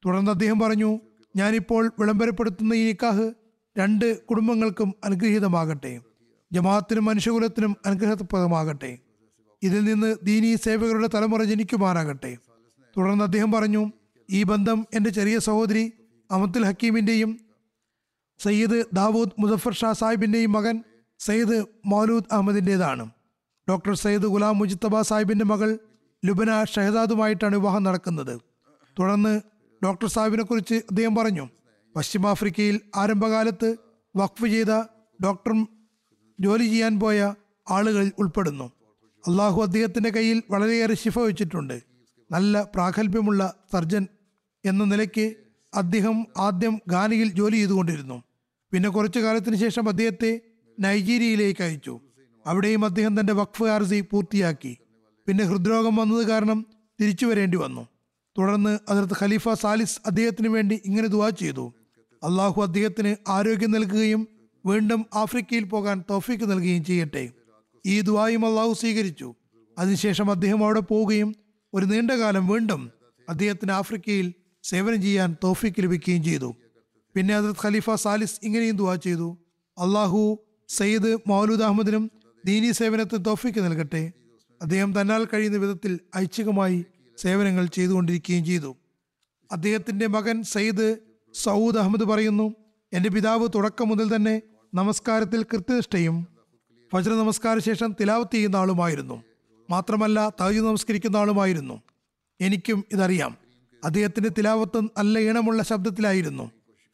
തുടർന്ന് 0.06 0.30
അദ്ദേഹം 0.30 0.58
പറഞ്ഞു 0.58 1.00
ഞാനിപ്പോൾ 1.36 1.92
വിളംബരപ്പെടുത്തുന്ന 1.98 2.74
ഈ 2.74 2.86
നിക്കാഹ് 2.86 3.32
രണ്ട് 3.76 4.26
കുടുംബങ്ങൾക്കും 4.26 4.94
അനുഗ്രഹീതമാകട്ടെ. 5.04 6.00
ജമാഅത്തിനും 6.52 7.04
മനുഷ്യകുലത്തിനും 7.04 7.76
അനുഗ്രഹപ്രദമാകട്ടെ. 7.86 8.98
ഇതിൽ 9.62 9.84
നിന്ന് 9.84 10.16
ദീനീ 10.22 10.56
സേവകരുടെ 10.56 11.08
തലമുറ 11.14 11.42
ജനിക്കുമാറാകട്ടെ. 11.42 12.36
തുടർന്ന് 12.96 13.24
അദ്ദേഹം 13.24 13.52
പറഞ്ഞു 13.52 13.82
ഈ 14.30 14.42
ബന്ധം 14.42 14.86
എന്റെ 14.94 15.10
ചെറിയ 15.10 15.38
സഹോദരി 15.38 15.92
അമത്തുൽ 16.30 16.64
ഹക്കീമിന്റെയും 16.64 17.30
സയ്യിദ് 18.40 18.84
ദാവൂദ് 18.92 19.36
മുസഫർ 19.38 19.72
ഷാ 19.72 19.92
സാഹിബിന്റെയും 19.92 20.52
മകൻ 20.52 20.76
സയ്യിദ് 21.18 21.64
മൗലൂദ് 21.86 22.28
അഹമ്മദിന്റെതാണ്. 22.32 23.04
ഡോക്ടർ 23.68 23.94
സയ്യിദ് 23.94 24.22
ഗുലാം 24.22 24.58
മുജിത്തബ 24.58 25.00
സാഹിബിന്റെ 25.00 25.44
മകൾ 25.44 25.78
ലുബന 26.24 26.64
ഷഹദാദുമായിട്ടാണ് 26.64 27.56
വിവാഹം 27.56 27.82
നടക്കുന്നത്. 27.82 28.34
തുടർന്ന് 28.96 29.40
ഡോക്ടർ 29.84 30.08
സാഹിബിനെ 30.08 30.42
കുറിച്ച് 30.42 30.74
അദ്ദേഹം 30.74 31.14
പറഞ്ഞു 31.14 31.44
പശ്ചിമാഫ്രിക്കയിൽ 31.96 32.80
ആരംഭകാലത്ത് 32.96 33.76
വഖഫ് 34.16 34.46
ചെയ്ത 34.46 34.82
ഡോക്ടർ 35.24 35.66
ജോലി 36.40 36.64
ചെയ്യാൻ 36.64 37.00
പോയ 37.00 37.34
ആളുകളിൽ 37.70 38.12
ഉൾപ്പെടുന്നു. 38.18 38.64
അള്ളാഹു 39.28 39.62
അദ്ദേഹത്തിന്റെ 39.62 40.10
കയ്യിൽ 40.10 40.42
വളരെയേറെ 40.50 40.94
ശിഫ 40.94 41.18
വെച്ചിട്ടുണ്ട്. 41.18 41.82
നല്ല 42.30 42.62
പ്രാഗൽഭ്യമുള്ള 42.62 43.54
സർജൻ 43.72 44.06
എന്ന 44.64 44.84
നിലയ്ക്ക് 44.84 45.34
അദ്ദേഹം 45.74 46.26
ആദ്യം 46.38 46.80
ഗാനയിൽ 46.88 47.28
ജോലി 47.28 47.56
ചെയ്തുകൊണ്ടിരുന്നു. 47.56 48.22
പിന്നെ 48.72 48.88
കുറച്ചു 48.88 49.18
കാലത്തിന് 49.18 49.56
ശേഷം 49.56 49.88
അദ്ദേഹത്തെ 49.88 50.40
നൈജീരിയയിലേക്ക് 50.80 51.62
അയച്ചു. 51.62 52.00
അവിടെയും 52.46 52.84
അദ്ദേഹം 52.84 53.20
തന്റെ 53.20 53.32
വഖഫ് 53.32 53.64
ആർസി 53.64 54.00
പൂർത്തിയാക്കി. 54.00 54.78
പിന്നെ 55.26 55.44
ഹൃദ്രോഗം 55.44 55.96
വന്നത് 55.96 56.26
കാരണം 56.26 56.66
തിരിച്ചു 57.00 57.26
വരേണ്ടി 57.26 57.56
വന്നു. 57.56 57.88
തുടർന്ന് 58.38 58.78
അതിർത്ത് 58.88 59.14
ഖലീഫ 59.22 59.48
സാലിസ് 59.48 60.00
അദ്ദേഹത്തിന് 60.06 60.48
വേണ്ടി 60.48 60.82
ഇങ്ങനെ 60.84 61.08
ദുവാ 61.08 61.30
ചെയ്തു. 61.30 61.72
അള്ളാഹു 62.22 62.62
അദ്ദേഹത്തിന് 62.62 63.16
ആരോഗ്യം 63.28 63.70
നൽകുകയും 63.70 64.28
വീണ്ടും 64.66 65.06
ആഫ്രിക്കയിൽ 65.14 65.64
പോകാൻ 65.64 66.04
തോഫിക്ക് 66.10 66.50
നൽകുകയും 66.50 66.84
ചെയ്യട്ടെ. 66.84 67.30
ഈ 67.86 68.00
ദുവായും 68.00 68.46
അള്ളാഹു 68.46 68.72
സ്വീകരിച്ചു. 68.72 69.34
അതിനുശേഷം 69.78 70.30
അദ്ദേഹം 70.30 70.64
അവിടെ 70.64 70.80
പോവുകയും 70.80 71.34
ഒരു 71.74 71.86
നീണ്ടകാലം 71.86 72.48
വീണ്ടും 72.48 72.90
അദ്ദേഹത്തിന് 73.28 73.72
ആഫ്രിക്കയിൽ 73.72 74.34
സേവനം 74.62 75.02
ചെയ്യാൻ 75.02 75.36
തോഫിക്ക് 75.44 75.82
ലഭിക്കുകയും 75.82 76.24
ചെയ്തു. 76.24 76.56
പിന്നെ 77.14 77.38
ഹജറത് 77.38 77.56
ഖലീഫ 77.64 77.90
സാലിസ് 77.90 78.40
ഇങ്ങനെയും 78.42 78.76
ദുവാ 78.76 78.94
ചെയ്തു. 78.94 79.38
അള്ളാഹു 79.78 80.38
സയ്യിദ് 80.68 81.18
മൗലൂദ് 81.26 81.62
അഹമ്മദിനും 81.62 82.10
ദീനി 82.46 82.70
സേവനത്തിൽ 82.70 83.16
തോഫിക്ക് 83.16 83.58
നൽകട്ടെ. 83.58 84.12
അദ്ദേഹം 84.62 85.00
തന്നാൽ 85.00 85.24
കഴിയുന്ന 85.24 85.58
വിധത്തിൽ 85.58 86.00
ഐച്ഛികമായി 86.16 86.84
സേവനങ്ങൾ 87.18 87.66
ചെയ്തുകൊണ്ടിരിക്കുകയും 87.66 88.44
ചെയ്തു. 88.44 88.76
അദ്ദേഹത്തിന്റെ 89.52 90.06
മകൻ 90.06 90.42
സയ്യിദ് 90.42 90.96
സൗദ് 91.34 91.78
അഹമ്മദ് 91.78 92.04
പറയുന്നു 92.04 92.54
എന്റെ 92.92 93.08
പിതാവ് 93.08 93.48
തുടക്കം 93.54 93.88
മുതൽ 93.88 94.16
തന്നെ 94.16 94.42
നമസ്കാരത്തിൽ 94.74 95.42
കൃത്യനിഷ്ഠയും 95.42 96.26
ഫജ്ര 96.92 97.10
നമസ്കാര 97.10 97.58
ശേഷം 97.58 97.94
തിലാവത്ത് 98.00 98.34
ചെയ്യുന്ന 98.34 98.56
ആളുമായിരുന്നു. 98.56 99.22
മാത്രമല്ല 99.70 100.28
താജ് 100.40 100.58
നമസ്കരിക്കുന്ന 100.58 101.16
ആളുമായിരുന്നു. 101.16 101.82
എനിക്കും 102.40 102.84
ഇതറിയാം. 102.92 103.36
അദ്ദേഹത്തിന്റെ 103.84 104.28
തിലാവത്ത് 104.28 104.80
നല്ല 104.80 105.18
ഈണമുള്ള 105.18 105.62
ശബ്ദത്തിലായിരുന്നു. 105.62 106.50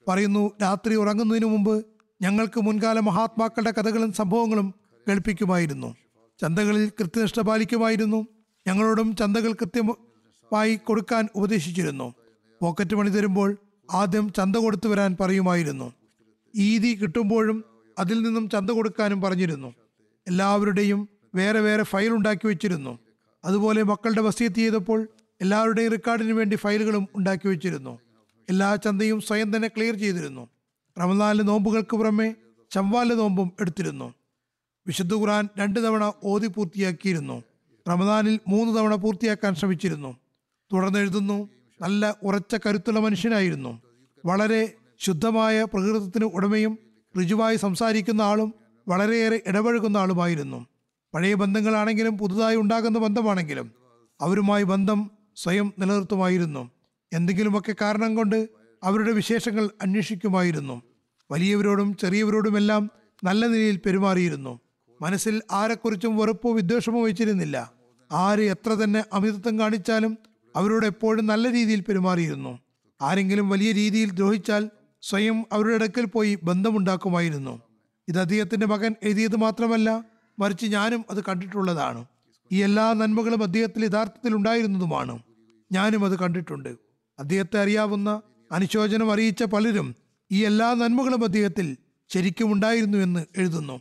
പറയുന്നു 0.08 0.50
രാത്രി 0.62 0.94
ഉറങ്ങുന്നതിന് 0.94 1.46
മുമ്പ് 1.46 1.86
ഞങ്ങൾക്ക് 2.22 2.60
മുൻകാല 2.60 3.00
മഹാത്മാക്കളുടെ 3.00 3.70
കഥകളും 3.70 4.12
സംഭവങ്ങളും 4.12 4.74
കേൾപ്പിക്കുമായിരുന്നു. 5.08 5.96
ചന്തകളിൽ 6.40 6.92
കൃത്യനിഷ്ഠ 7.00 7.40
പാലിക്കുമായിരുന്നു. 7.40 8.26
ഞങ്ങളോടും 8.68 9.16
ചന്തകൾ 9.16 9.52
കൃത്യമായി 9.52 10.76
കൊടുക്കാൻ 10.76 11.28
ഉപദേശിച്ചിരുന്നു. 11.34 12.14
പോക്കറ്റ് 12.62 12.96
മണി 12.96 13.08
തരുമ്പോൾ 13.08 13.58
ആദ്യം 13.92 14.32
ചന്ത 14.32 14.56
കൊടുത്തു 14.56 14.88
വരാൻ 14.88 15.16
പറയുമായിരുന്നു. 15.20 15.92
ഈദി 16.54 16.94
കിട്ടുമ്പോഴും 16.94 17.64
അതിൽ 17.98 18.22
നിന്നും 18.22 18.50
ചന്ത 18.50 18.70
കൊടുക്കാനും 18.70 19.20
പറഞ്ഞിരുന്നു. 19.20 19.74
എല്ലാവരുടെയും 20.28 21.08
വേറെ 21.34 21.60
വേറെ 21.60 21.82
ഫയൽ 21.82 22.08
ഉണ്ടാക്കി 22.08 22.46
വെച്ചിരുന്നു. 22.46 22.98
അതുപോലെ 23.44 23.82
മക്കളുടെ 23.82 24.20
വസീത്ത് 24.20 24.56
ചെയ്തപ്പോൾ 24.56 25.08
എല്ലാവരുടെയും 25.40 25.90
റെക്കോർഡിന് 25.90 26.32
വേണ്ടി 26.32 26.56
ഫയലുകളും 26.56 27.08
ഉണ്ടാക്കി 27.14 27.48
വെച്ചിരുന്നു. 27.48 27.98
എല്ലാ 28.48 28.76
ചന്തയും 28.76 29.20
സ്വയം 29.20 29.56
തന്നെ 29.56 29.68
ക്ലിയർ 29.68 29.94
ചെയ്തിരുന്നു. 29.94 30.48
റമദാനിലെ 31.00 31.44
നോമ്പുകൾക്ക് 31.44 31.96
പുറമെ 31.96 32.34
ചവ്വാൽ 32.70 33.14
നോമ്പും 33.14 33.52
എടുത്തിരുന്നു. 33.60 34.14
വിശുദ്ധ 34.86 35.14
ഖുർആൻ 35.14 35.48
രണ്ട് 35.58 35.84
തവണ 35.84 36.12
ഓതി 36.24 36.46
പൂർത്തിയാക്കിയിരുന്നു. 36.46 37.42
റമദാനിൽ 37.88 38.40
മൂന്ന് 38.48 38.78
തവണ 38.78 38.94
പൂർത്തിയാക്കാൻ 38.94 39.54
ശ്രമിച്ചിരുന്നു. 39.54 40.16
തുടർന്ന് 40.72 40.98
എഴുതുന്നു 40.98 41.48
നല്ല 41.80 42.16
ഉറച്ച 42.22 42.56
കരുത്തുള്ള 42.66 43.00
മനുഷ്യനായിരുന്നു. 43.00 43.80
വളരെ 44.26 44.72
ശുദ്ധമായ 45.00 45.64
പ്രകൃതത്തിന് 45.64 46.24
ഉടമയും 46.24 46.78
ഋജുവായി 47.22 47.56
സംസാരിക്കുന്ന 47.56 48.22
ആളും 48.22 48.54
വളരെയേറെ 48.88 49.42
ഇടപഴകുന്ന 49.46 49.96
ആളുമായിരുന്നു. 49.96 50.66
പഴയ 51.14 51.34
ബന്ധങ്ങളാണെങ്കിലും 51.34 52.18
പുതുതായി 52.18 52.56
ഉണ്ടാകുന്ന 52.56 52.98
ബന്ധമാണെങ്കിലും 52.98 53.72
അവരുമായി 54.20 54.62
ബന്ധം 54.62 55.10
സ്വയം 55.36 55.72
നിലനിർത്തുമായിരുന്നു. 55.78 56.70
എന്തെങ്കിലുമൊക്കെ 57.12 57.74
കാരണം 57.80 58.14
കൊണ്ട് 58.14 58.48
അവരുടെ 58.84 59.12
വിശേഷങ്ങൾ 59.12 59.70
അന്വേഷിക്കുമായിരുന്നു. 59.82 60.82
വലിയവരോടും 61.30 61.96
ചെറിയവരോടുമെല്ലാം 61.96 62.90
നല്ല 63.24 63.46
നിലയിൽ 63.46 63.76
പെരുമാറിയിരുന്നു. 63.76 64.60
മനസ്സിൽ 65.02 65.42
ആരെക്കുറിച്ചും 65.52 66.16
വെറുപ്പോ 66.16 66.52
വിദ്വേഷമോ 66.52 67.04
വെച്ചിരുന്നില്ല. 67.04 67.72
ആര് 68.12 68.40
എത്ര 68.40 68.70
തന്നെ 68.70 69.04
അമിതത്വം 69.12 69.58
കാണിച്ചാലും 69.58 70.18
അവരോട് 70.56 70.86
എപ്പോഴും 70.86 71.26
നല്ല 71.26 71.52
രീതിയിൽ 71.52 71.80
പെരുമാറിയിരുന്നു. 71.80 72.58
ആരെങ്കിലും 73.02 73.48
വലിയ 73.48 73.72
രീതിയിൽ 73.72 74.10
ദ്രോഹിച്ചാൽ 74.10 74.70
സ്വയം 75.02 75.44
അവരുടെ 75.52 75.74
അടുക്കൽ 75.74 76.04
പോയി 76.04 76.38
ബന്ധമുണ്ടാക്കുമായിരുന്നു. 76.42 77.62
ഇത് 78.08 78.20
അദ്ദേഹത്തിന്റെ 78.20 78.66
മകൻ 78.66 78.94
എഴുതിയത് 79.02 79.36
മാത്രമല്ല 79.36 80.04
മറിച്ച് 80.38 80.66
ഞാനും 80.66 81.04
അത് 81.10 81.24
കണ്ടിട്ടുള്ളതാണ്. 81.24 82.04
ഈ 82.52 82.62
എല്ലാ 82.62 82.92
നന്മകളും 82.92 83.42
അദ്ദേഹത്തിൽ 83.42 83.84
യഥാർത്ഥത്തിൽ 83.84 84.36
ഉണ്ടായിരുന്നതുമാണ്. 84.36 85.18
ഞാനും 85.72 86.04
അത് 86.04 86.18
കണ്ടിട്ടുണ്ട്. 86.18 86.68
അദ്ദേഹത്തെ 87.18 87.58
അറിയാവുന്ന 87.58 88.22
അനുശോചനം 88.52 89.12
അറിയിച്ച 89.12 89.42
പലരും 89.42 89.94
ഈ 90.32 90.44
എല്ലാ 90.44 90.74
നന്മകളും 90.74 91.24
അദ്ദേഹത്തിൽ 91.24 91.76
ശരിക്കും 92.08 92.52
ഉണ്ടായിരുന്നു 92.52 92.98
എന്ന് 92.98 93.24
എഴുതുന്നു. 93.36 93.80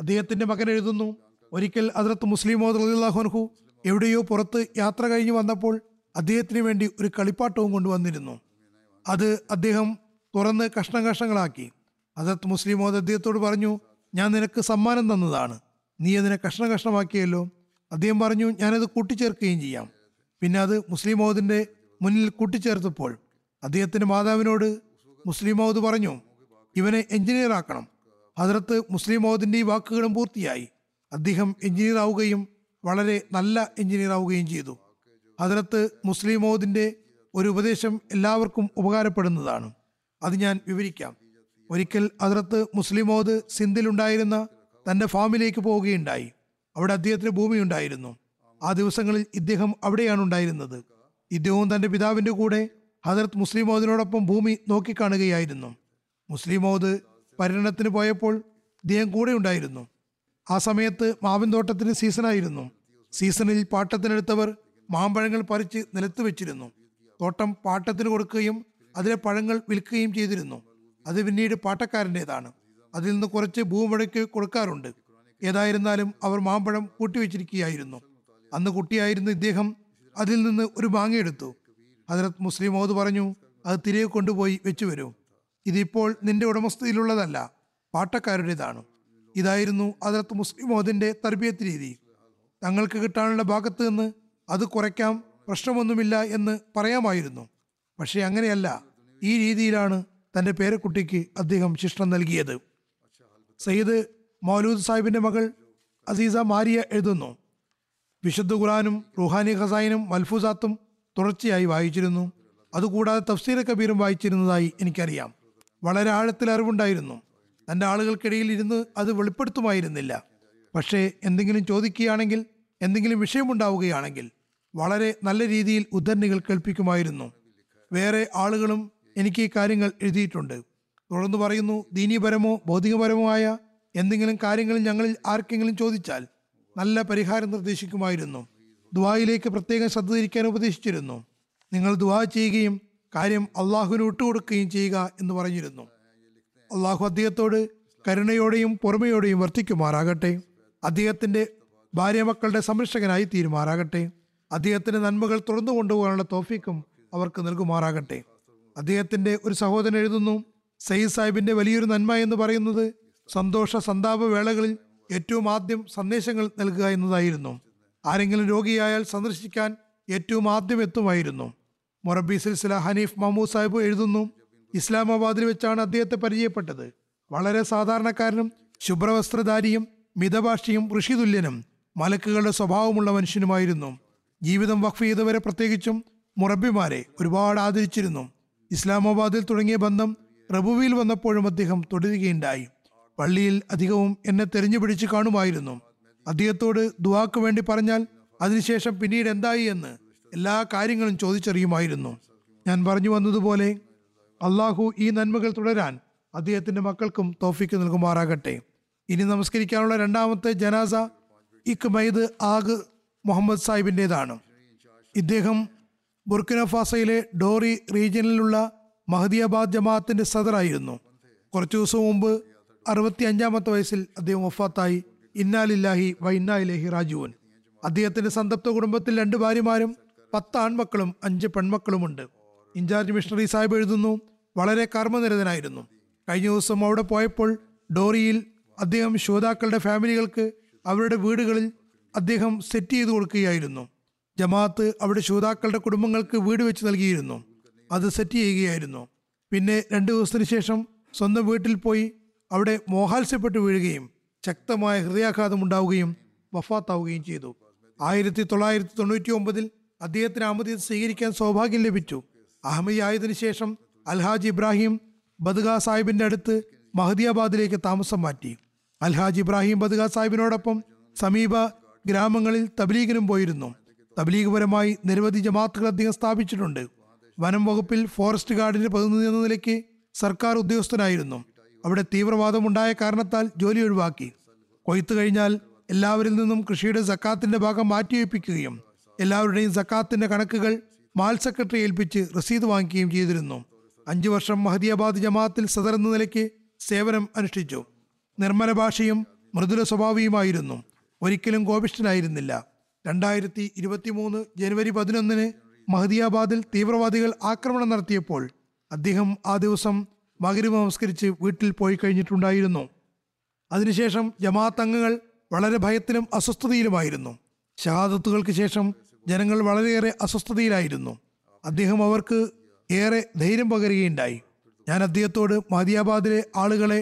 അദ്ദേഹത്തിന്റെ 0.00 0.46
മകൻ 0.46 0.70
എഴുതുന്നു 0.70 1.16
ഒരിക്കൽ 1.52 1.92
അതിർത്ത് 1.96 2.26
മുസ്ലിം 2.26 2.60
മോദാഹുൻഹു 2.60 3.50
എവിടെയോ 3.86 4.22
പുറത്ത് 4.22 4.66
യാത്ര 4.76 5.06
കഴിഞ്ഞ് 5.06 5.32
വന്നപ്പോൾ 5.32 5.80
അദ്ദേഹത്തിന് 6.16 6.58
വേണ്ടി 6.58 6.90
ഒരു 7.00 7.10
കളിപ്പാട്ടവും 7.18 7.72
കൊണ്ടുവന്നിരുന്നു. 7.72 8.40
അത് 9.08 9.44
അദ്ദേഹം 9.50 9.98
തുറന്ന് 10.34 10.70
കഷ്ണം 10.80 11.06
കഷ്ണങ്ങളാക്കി 11.06 11.72
അതത് 12.18 12.38
മുസ്ലിം 12.46 12.78
മോദ് 12.78 12.96
അദ്ദേഹത്തോട് 12.96 13.38
പറഞ്ഞു 13.38 13.80
ഞാൻ 14.14 14.32
നിനക്ക് 14.32 14.60
സമ്മാനം 14.60 15.14
തന്നതാണ്. 15.14 15.60
നീ 16.00 16.16
അതിനെ 16.16 16.38
കഷ്ണം 16.46 16.70
കഷ്ണമാക്കിയല്ലോ 16.70 17.50
അദ്ദേഹം 17.92 18.20
പറഞ്ഞു 18.20 18.50
ഞാനത് 18.50 18.84
കൂട്ടിച്ചേർക്കുകയും 18.84 19.60
ചെയ്യാം. 19.60 19.90
പിന്നെ 20.40 20.60
അത് 20.60 20.78
മുസ്ലിം 20.78 21.18
മോദിന്റെ 21.18 21.66
മുന്നിൽ 22.02 22.28
കൂട്ടിച്ചേർത്തപ്പോൾ 22.28 23.18
അദ്ദേഹത്തിന്റെ 23.64 24.06
മാതാവിനോട് 24.06 24.80
മുസ്ലിം 25.26 25.56
മൗദ് 25.56 25.76
പറഞ്ഞു 25.76 26.20
ഇവനെ 26.76 27.04
എഞ്ചിനീയർ 27.10 27.52
ആക്കണം 27.52 27.88
അതിർത്ത് 28.38 28.82
മുസ്ലിം 28.90 29.22
മോദിന്റെ 29.22 29.58
ഈ 29.58 29.62
വാക്കുകളും 29.62 30.14
പൂർത്തിയായി. 30.14 30.68
അദ്ദേഹം 31.12 31.56
എഞ്ചിനീയർ 31.62 31.96
ആവുകയും 31.96 32.48
വളരെ 32.84 33.22
നല്ല 33.32 33.70
എഞ്ചിനീയർ 33.78 34.12
ആവുകയും 34.12 34.46
ചെയ്തു. 34.46 34.78
അതിനകത്ത് 35.40 35.90
മുസ്ലിം 36.04 36.40
മൗദിന്റെ 36.40 36.94
ഒരു 37.34 37.48
ഉപദേശം 37.48 38.00
എല്ലാവർക്കും 38.12 38.70
ഉപകാരപ്പെടുന്നതാണ്. 38.76 39.72
അത് 40.22 40.34
ഞാൻ 40.34 40.60
വിവരിക്കാം. 40.68 41.16
ഒരിക്കൽ 41.70 42.10
അതിർത്ത് 42.20 42.66
മുസ്ലിമോദ് 42.74 43.40
സിന്ധിലുണ്ടായിരുന്ന 43.50 44.48
തന്റെ 44.90 45.06
ഫാമിലേക്ക് 45.06 45.60
പോവുകയുണ്ടായി. 45.60 46.32
അവിടെ 46.76 46.92
അദ്ദേഹത്തിന് 46.92 47.30
ഭൂമി 47.30 47.58
ഉണ്ടായിരുന്നു 47.58 48.16
ആ 48.62 48.72
ദിവസങ്ങളിൽ 48.72 49.26
ഇദ്ദേഹം 49.34 49.74
അവിടെയാണ് 49.84 50.20
ഉണ്ടായിരുന്നത്. 50.20 50.84
ഇദ്ദേഹവും 51.30 51.74
തന്റെ 51.74 51.88
പിതാവിന്റെ 51.88 52.30
കൂടെ 52.30 52.68
ഹദരത്ത് 53.06 53.38
മുസ്ലിം 53.38 53.66
മൗദിനോടൊപ്പം 53.66 54.26
ഭൂമി 54.26 54.58
നോക്കിക്കാണുകയായിരുന്നു. 54.68 55.76
മുസ്ലിം 56.30 56.62
മൗദ് 56.62 57.00
പര്യടനത്തിന് 57.40 57.88
പോയപ്പോൾ 57.88 58.36
ഇദ്ദേഹം 58.84 59.10
കൂടെ 59.10 59.32
ഉണ്ടായിരുന്നു 59.32 59.88
ആ 60.50 60.58
സമയത്ത് 60.58 61.14
മാവിൻ 61.22 61.52
തോട്ടത്തിന് 61.52 61.92
സീസണായിരുന്നു. 61.92 62.70
സീസണിൽ 63.12 63.64
പാട്ടത്തിനെടുത്തവർ 63.64 64.56
മാമ്പഴങ്ങൾ 64.90 65.40
പറിച്ച് 65.40 65.84
നിലത്ത് 65.94 66.22
വെച്ചിരുന്നു. 66.22 66.72
തോട്ടം 67.20 67.56
പാട്ടത്തിന് 67.64 68.08
കൊടുക്കുകയും 68.08 68.66
അതിലെ 68.96 69.14
പഴങ്ങൾ 69.14 69.60
വിൽക്കുകയും 69.68 70.14
ചെയ്തിരുന്നു. 70.14 70.62
അത് 71.06 71.26
പിന്നീട് 71.26 71.54
പാട്ടക്കാരന്റെതാണ്. 71.54 72.52
അതിൽ 72.94 73.12
നിന്ന് 73.12 73.26
കുറച്ച് 73.26 73.60
ഭൂമിഴയ്ക്ക് 73.60 74.28
കൊടുക്കാറുണ്ട്. 74.28 74.88
ഏതായിരുന്നാലും 75.42 76.14
അവർ 76.22 76.40
മാമ്പഴം 76.40 76.90
കൂട്ടിവെച്ചിരിക്കുകയായിരുന്നു. 76.98 78.02
അന്ന് 78.54 78.70
കുട്ടിയായിരുന്ന 78.70 79.30
ഇദ്ദേഹം 79.30 79.76
അതിൽ 80.16 80.42
നിന്ന് 80.42 80.68
ഒരു 80.76 80.86
മാങ്ങയെടുത്തു. 80.86 81.54
ഹജറത് 82.10 82.32
മുസ്ലിം 82.40 82.72
മോദ് 82.72 82.90
പറഞ്ഞു 82.90 83.36
അത് 83.66 83.80
തിരികെ 83.86 84.04
കൊണ്ടുപോയി 84.04 84.60
വെച്ചു 84.66 84.84
വരൂ 84.84 85.12
ഇതിപ്പോൾ 85.66 86.16
നിന്റെ 86.24 86.46
ഉടമസ്ഥയിലുള്ളതല്ല 86.46 87.52
പാട്ടക്കാരുടേതാണ്. 87.94 88.82
ഇതായിരുന്നു 89.36 89.94
അതിലത്ത് 90.02 90.34
മുസ്ലിം 90.34 90.68
മോദിന്റെ 90.68 91.14
തർബിയത്ത് 91.26 91.64
രീതി. 91.64 91.98
തങ്ങൾക്ക് 92.64 92.98
കിട്ടാനുള്ള 92.98 93.42
ഭാഗത്ത് 93.42 93.88
നിന്ന് 93.88 94.12
അത് 94.48 94.64
കുറയ്ക്കാം 94.64 95.24
പ്രശ്നമൊന്നുമില്ല 95.48 96.22
എന്ന് 96.22 96.58
പറയാമായിരുന്നു. 96.76 97.48
പക്ഷേ 98.00 98.20
അങ്ങനെയല്ല. 98.20 98.84
ഈ 99.22 99.38
രീതിയിലാണ് 99.38 100.04
തന്റെ 100.38 100.52
പേരക്കുട്ടിക്ക് 100.52 101.26
അദ്ദേഹം 101.38 101.74
ശിക്ഷണം 101.74 102.10
നൽകിയത്. 102.10 102.60
സയ്യിദ് 103.58 104.04
മൗലൂദ് 104.44 104.78
സാഹിബിന്റെ 104.78 105.20
മകൾ 105.20 105.52
അസീസ 106.08 106.36
മാരിയ 106.36 106.82
എഴുതുന്നു. 106.92 107.36
വിശുദ്ധ 108.24 108.54
ഖുറാനും 108.54 109.04
റുഹാനി 109.18 109.50
ഖസായിനും 109.50 110.08
മൽഫുസാത്തും 110.08 110.78
തുടർച്ചയായി 111.18 111.64
വായിച്ചിരുന്നു. 111.64 112.32
അതുകൂടാതെ 112.74 113.32
തഫ്സീർ 113.32 113.58
കബീറും 113.58 113.98
വായിച്ചിരുന്നതായി 113.98 114.72
എനിക്കറിയാം. 114.80 115.34
വളരെ 115.84 116.10
ആഴത്തിൽ 116.10 116.50
അറിവുണ്ടായിരുന്നു. 116.50 117.22
തന്റെ 117.70 117.86
ആളുകൾക്കിടയിൽ 117.86 118.52
ഇരുന്ന് 118.52 118.84
അത് 118.96 119.12
വെളിപ്പെടുത്തുമായിരുന്നില്ല. 119.12 120.22
പക്ഷേ 120.74 121.10
എന്തെങ്കിലും 121.24 121.66
ചോദിക്കുകയാണെങ്കിൽ 121.66 122.46
എന്തെങ്കിലും 122.82 123.20
വിഷയമുണ്ടാവുകയാണെങ്കിൽ 123.20 124.30
വളരെ 124.74 125.14
നല്ല 125.24 125.48
രീതിയിൽ 125.48 125.86
ഉദ്ധരണികൾ 125.92 126.38
കേൾപ്പിക്കുമായിരുന്നു. 126.38 127.32
വേറെ 127.92 128.28
ആളുകളും 128.34 128.92
എനിക്ക് 129.16 129.42
ഈ 129.42 129.48
കാര്യങ്ങൾ 129.56 129.92
എഴുതിയിട്ടുണ്ട്. 130.02 130.62
തുടർന്ന് 131.12 131.38
പറയുന്നു 131.38 131.84
ദീനീപരമോ 131.92 132.62
ഭൗതികപരമോ 132.66 133.30
ആയ 133.30 133.58
എന്തെങ്കിലും 133.96 134.38
കാര്യങ്ങൾ 134.42 134.78
ഞങ്ങളിൽ 134.78 135.16
ആർക്കെങ്കിലും 135.26 135.76
ചോദിച്ചാൽ 135.76 136.26
നല്ല 136.76 137.02
പരിഹാരം 137.02 137.50
നിർദ്ദേശിക്കുമായിരുന്നു. 137.50 138.48
ദുബായിലേക്ക് 138.94 139.50
പ്രത്യേകം 139.50 139.88
ശ്രദ്ധ 139.88 140.12
തിരിക്കാൻ 140.12 140.46
ഉപദേശിച്ചിരുന്നു. 140.46 141.24
നിങ്ങൾ 141.72 141.94
ദുവാ 141.94 142.24
ചെയ്യുകയും 142.24 142.80
കാര്യം 143.14 143.48
അള്ളാഹുവിന് 143.56 144.02
വിട്ടുകൊടുക്കുകയും 144.02 144.70
ചെയ്യുക 144.70 145.10
എന്ന് 145.20 145.34
പറഞ്ഞിരുന്നു. 145.34 145.91
അള്ളാഹു 146.72 147.04
അദ്ദേഹത്തോട് 147.04 147.68
കരുണയോടെയും 148.08 148.78
പുറമയോടെയും 148.82 149.40
വർത്തിക്കുമാറാകട്ടെ. 149.40 150.40
അദ്ദേഹത്തിന്റെ 150.84 151.46
ഭാര്യമക്കളുടെ 151.94 152.60
സംരക്ഷകനായി 152.60 153.24
തീരുമാറാകട്ടെ. 153.24 154.10
അദ്ദേഹത്തിന്റെ 154.52 155.00
നന്മകൾ 155.00 155.40
തുറന്നു 155.48 155.72
കൊണ്ടുപോകാനുള്ള 155.72 156.22
തോഫിക്കും 156.32 156.84
അവർക്ക് 157.14 157.46
നൽകുമാറാകട്ടെ. 157.46 158.22
അദ്ദേഹത്തിന്റെ 158.76 159.38
ഒരു 159.44 159.54
സഹോദരൻ 159.54 159.96
എഴുതുന്നു 159.96 160.44
സയ്യിദ് 160.80 161.10
സാഹിബിന്റെ 161.10 161.52
വലിയൊരു 161.52 161.84
നന്മ 161.84 162.14
എന്ന് 162.14 162.36
പറയുന്നത് 162.36 162.94
സന്തോഷ 163.28 163.76
സന്താപ 163.76 164.24
വേളകളിൽ 164.24 164.78
ഏറ്റവും 165.12 165.50
ആദ്യം 165.50 165.86
സന്ദേശങ്ങൾ 165.94 166.50
നൽകുക 166.58 166.86
എന്നതായിരുന്നു. 166.86 167.60
ആരെങ്കിലും 168.06 168.48
രോഗിയായാൽ 168.48 169.02
സന്ദർശിക്കാൻ 169.02 169.76
ഏറ്റവും 170.10 170.50
ആദ്യം 170.50 170.82
എത്തുമായിരുന്നു. 170.82 171.52
മൊറബി 172.04 172.36
സിൽസില 172.36 172.74
ഹനീഫ് 172.74 173.20
മഹമ്മൂദ് 173.20 173.48
സാഹിബ് 173.48 173.82
എഴുതുന്നു 173.82 174.30
ഇസ്ലാമാബാദിൽ 174.74 175.44
വെച്ചാണ് 175.44 175.80
അദ്ദേഹത്തെ 175.80 176.16
പരിചയപ്പെട്ടത്. 176.16 176.92
വളരെ 177.32 177.62
സാധാരണക്കാരനും 177.62 178.52
ശുഭ്രവസ്ത്രധാരിയും 178.80 179.88
മിതഭാഷിയും 180.16 180.98
ഋഷിതുല്യനും 180.98 181.64
മലക്കുകളുടെ 181.96 182.50
സ്വഭാവമുള്ള 182.50 183.10
മനുഷ്യനുമായിരുന്നു. 183.10 183.98
ജീവിതം 184.42 184.80
വഖഫ് 184.80 185.02
ചെയ്തവരെ 185.02 185.38
പ്രത്യേകിച്ചും 185.38 186.04
മുറബിമാരെ 186.38 187.04
ഒരുപാട് 187.20 187.60
ആദരിച്ചിരുന്നു. 187.60 188.32
ഇസ്ലാമാബാദിൽ 188.70 189.44
തുടങ്ങിയ 189.44 189.76
ബന്ധം 189.76 190.16
റബുവിയിൽ 190.54 190.94
വന്നപ്പോഴും 190.94 191.46
അദ്ദേഹം 191.46 191.82
തുടരുകയുണ്ടായി. 191.92 192.66
പള്ളിയിൽ 193.18 193.62
അധികവും 193.70 194.18
എന്നെ 194.26 194.44
തെരഞ്ഞു 194.44 194.78
പിടിച്ച് 194.78 195.06
കാണുമായിരുന്നു. 195.06 195.80
അദ്ദേഹത്തോട് 196.28 196.92
ദുവാക്ക് 197.00 197.40
വേണ്ടി 197.40 197.62
പറഞ്ഞാൽ 197.68 198.06
അതിനുശേഷം 198.40 199.00
പിന്നീട് 199.00 199.28
എന്തായി 199.28 199.62
എന്ന് 199.62 199.98
എല്ലാ 200.34 200.64
കാര്യങ്ങളും 200.72 201.18
ചോദിച്ചറിയുമായിരുന്നു. 201.18 202.18
ഞാൻ 202.66 202.84
പറഞ്ഞു 202.84 203.08
വന്നതുപോലെ 203.08 203.76
അള്ളാഹു 204.42 204.92
ഈ 204.98 205.10
നന്മകൾ 205.10 205.50
തുടരാൻ 205.58 206.00
അദ്ദേഹത്തിന്റെ 206.34 206.80
മക്കൾക്കും 206.80 207.36
തോഫിക്ക് 207.42 207.76
നൽകുമാറാകട്ടെ. 207.76 208.60
ഇനി 209.08 209.24
നമസ്കരിക്കാനുള്ള 209.24 209.96
രണ്ടാമത്തെ 209.96 210.52
ജനാസ 210.52 210.94
ഇക്മൈദ് 211.66 212.28
ആഗ് 212.42 212.76
മുഹമ്മദ് 213.26 213.58
സാഹിബിന്റേതാണ് 213.58 214.38
ഇദ്ദേഹം 215.16 215.68
ബുർക്കിനഫാസയിലെ 216.28 217.24
ഡോറി 217.42 217.78
റീജിയനിലുള്ള 217.94 218.72
മഹദിയാബാദ് 219.08 219.72
ജമാഅത്തിന്റെ 219.72 220.24
സദറായിരുന്നു. 220.24 221.00
കുറച്ചു 221.54 221.76
ദിവസം 221.76 221.98
മുമ്പ് 221.98 222.42
അറുപത്തി 222.88 223.24
അഞ്ചാമത്തെ 223.24 223.70
വയസ്സിൽ 223.70 224.06
അദ്ദേഹം 224.18 224.44
വഫാത്തായി. 224.44 225.04
ഇന്നാലില്ലാഹി 225.36 226.16
വൈന്നായിലേഹി 226.22 226.88
റാജുവൻ 226.88 227.32
അദ്ദേഹത്തിന്റെ 227.84 228.30
സന്തപ്ത 228.30 228.68
കുടുംബത്തിൽ 228.68 229.20
രണ്ട് 229.20 229.36
ഭാര്യമാരും 229.36 229.96
പത്ത് 230.34 230.58
ആൺമക്കളും 230.58 231.14
അഞ്ച് 231.24 231.46
പെൺമക്കളുമുണ്ട്. 231.46 232.22
ഇൻചാർജ് 232.76 233.12
മിഷണറി 233.12 233.44
സാഹിബ് 233.44 233.74
എഴുതുന്നു 233.74 234.20
വളരെ 234.56 234.84
കർമ്മനിരതനായിരുന്നു. 234.84 235.88
കഴിഞ്ഞ 236.28 236.46
ദിവസം 236.46 236.84
അവിടെ 236.84 237.02
പോയപ്പോൾ 237.02 237.58
ഡോറിയിൽ 237.96 238.44
അദ്ദേഹം 238.78 239.18
ശ്രോതാക്കളുടെ 239.18 239.78
ഫാമിലികൾക്ക് 239.78 240.52
അവരുടെ 240.86 241.16
വീടുകളിൽ 241.16 241.72
അദ്ദേഹം 242.16 242.60
സെറ്റ് 242.60 242.92
ചെയ്തു 242.92 243.10
കൊടുക്കുകയായിരുന്നു. 243.10 243.88
ജമാഅത്ത് 244.38 244.92
അവിടെ 245.02 245.20
ശ്രോതാക്കളുടെ 245.20 245.78
കുടുംബങ്ങൾക്ക് 245.78 246.36
വീട് 246.36 246.62
വെച്ച് 246.62 246.86
നൽകിയിരുന്നു. 246.86 247.44
അത് 247.92 248.08
സെറ്റ് 248.08 248.30
ചെയ്യുകയായിരുന്നു. 248.30 249.08
പിന്നെ 249.50 249.84
രണ്ടു 249.92 250.12
ദിവസത്തിന് 250.12 250.44
ശേഷം 250.44 250.86
സ്വന്തം 251.14 251.46
വീട്ടിൽ 251.46 251.74
പോയി 251.74 252.12
അവിടെ 252.52 252.80
മോഹാത്സ്യപ്പെട്ട് 252.88 253.58
വീഴുകയും 253.58 254.10
ശക്തമായ 254.46 255.02
ഹൃദയാഘാതം 255.02 255.62
ഉണ്ടാവുകയും 255.62 256.16
വഫാത്താവുകയും 256.54 257.24
ചെയ്തു. 257.24 257.56
ആയിരത്തി 258.00 258.42
തൊള്ളായിരത്തി 258.42 258.90
തൊണ്ണൂറ്റി 258.98 259.30
ഒമ്പതിൽ 259.30 259.70
അദ്ദേഹത്തിന് 260.02 260.44
അഹമ്മദിയെ 260.44 260.76
സ്വീകരിക്കാൻ 260.76 261.32
സൗഭാഗ്യം 261.32 261.82
ലഭിച്ചു. 261.82 262.22
അഹമ്മദി 262.64 263.00
ആയതിനു 263.00 263.32
ശേഷം 263.32 263.78
അൽഹാജ് 264.06 264.48
ഇബ്രാഹിം 264.48 265.00
ബദ്ഗ 265.40 265.76
സാഹിബിന്റെ 265.76 266.24
അടുത്ത് 266.24 266.62
മഹദിയാബാദിലേക്ക് 266.94 267.76
താമസം 267.84 268.22
മാറ്റി. 268.22 268.56
അൽഹാജ് 269.02 269.40
ഇബ്രാഹിം 269.40 269.78
ബദ്ഗ 269.78 270.06
സാഹിബിനോടൊപ്പം 270.06 270.82
സമീപ 271.16 271.66
ഗ്രാമങ്ങളിൽ 272.06 272.68
തബ്ലീഗിനും 272.80 273.26
പോയിരുന്നു. 273.26 273.74
തബ്ലീഗ് 274.18 274.48
പരമായി 274.48 274.98
നിരവധി 275.06 275.38
ജമാത്തുകൾ 275.38 275.86
അദ്ദേഹം 275.86 276.12
സ്ഥാപിച്ചിട്ടുണ്ട്. 276.12 276.86
വനം 277.40 277.64
വകുപ്പിൽ 277.64 278.06
ഫോറസ്റ്റ് 278.06 278.54
ഗാർഡിന്റെ 278.54 278.88
പ്രതിനിധി 278.88 279.26
എന്ന 279.26 279.42
നിലയ്ക്ക് 279.42 279.82
സർക്കാർ 280.14 280.56
ഉദ്യോഗസ്ഥനായിരുന്നു. 280.56 281.44
അവിടെ 281.86 282.02
തീവ്രവാദം 282.14 282.66
ഉണ്ടായ 282.66 282.92
കാരണത്താൽ 283.00 283.50
ജോലി 283.56 283.80
ഒഴിവാക്കി. 283.80 284.32
കൊയ്ത്ത് 284.82 285.14
കഴിഞ്ഞാൽ 285.14 285.60
എല്ലാവരിൽ 285.90 286.34
നിന്നും 286.34 286.64
കൃഷിയുടെ 286.70 287.02
സക്കാത്തിന്റെ 287.02 287.58
ഭാഗം 287.58 287.88
മാറ്റിവെപ്പിക്കുകയും 287.88 288.80
എല്ലാവരുടെയും 289.20 289.72
സക്കാത്തിന്റെ 289.72 290.26
കണക്കുകൾ 290.26 290.82
മാൽ 291.16 291.36
സെക്രട്ടറി 291.36 291.78
ഏൽപ്പിച്ച് 291.78 292.26
രസീത് 292.38 292.64
വാങ്ങിക്കുകയും 292.64 293.10
ചെയ്തിരുന്നു. 293.10 293.64
അഞ്ചു 294.08 294.28
വർഷം 294.28 294.64
മഹദിയാബാദ് 294.64 295.16
ജമാഅത്തിൽ 295.16 295.66
സദർ 295.66 295.94
എന്ന 295.94 296.08
നിലയ്ക്ക് 296.08 296.50
സേവനം 296.80 297.28
അനുഷ്ഠിച്ചു. 297.36 297.84
നിർമ്മല 298.38 298.72
ഭാഷയും 298.72 299.26
മൃദുല 299.54 299.82
സ്വഭാവിയുമായിരുന്നു. 299.82 300.84
ഒരിക്കലും 301.22 301.64
കോപിഷ്ഠനായിരുന്നില്ല. 301.64 302.66
രണ്ടായിരത്തി 303.06 303.72
ഇരുപത്തി 303.76 304.10
മൂന്ന് 304.10 304.44
ജനുവരി 304.56 304.90
പതിനൊന്നിന് 304.90 305.52
മഹദിയാബാദിൽ 305.90 306.64
തീവ്രവാദികൾ 306.74 307.32
ആക്രമണം 307.44 307.88
നടത്തിയപ്പോൾ 307.88 308.50
അദ്ദേഹം 308.92 309.38
ആ 309.46 309.56
ദിവസം 309.56 310.06
മകരുവ് 310.40 310.76
നമസ്കരിച്ച് 310.76 311.32
വീട്ടിൽ 311.40 311.70
പോയി 311.70 311.98
കഴിഞ്ഞിട്ടുണ്ടായിരുന്നു. 312.04 312.88
അതിനുശേഷം 313.72 314.32
ജമാഅത്ത് 314.40 314.80
അംഗങ്ങൾ 314.80 315.20
വളരെ 315.52 315.76
ഭയത്തിലും 315.76 316.28
അസ്വസ്ഥതയിലുമായിരുന്നു. 316.34 317.38
ഷഹാദത്തുകൾക്ക് 317.78 318.50
ശേഷം 318.50 318.94
ജനങ്ങൾ 319.28 319.60
വളരെയേറെ 319.60 320.14
അസ്വസ്ഥതയിലായിരുന്നു. 320.22 321.18
അദ്ദേഹം 321.64 322.02
അവർക്ക് 322.02 322.50
ഏറെ 323.00 323.20
ധൈര്യം 323.36 323.70
പകരുകയുണ്ടായി. 323.70 324.38
ഞാൻ 324.88 325.02
അദ്ദേഹത്തോട് 325.02 325.54
മഹദിയാബാദിലെ 325.72 326.40
ആളുകളെ 326.56 327.00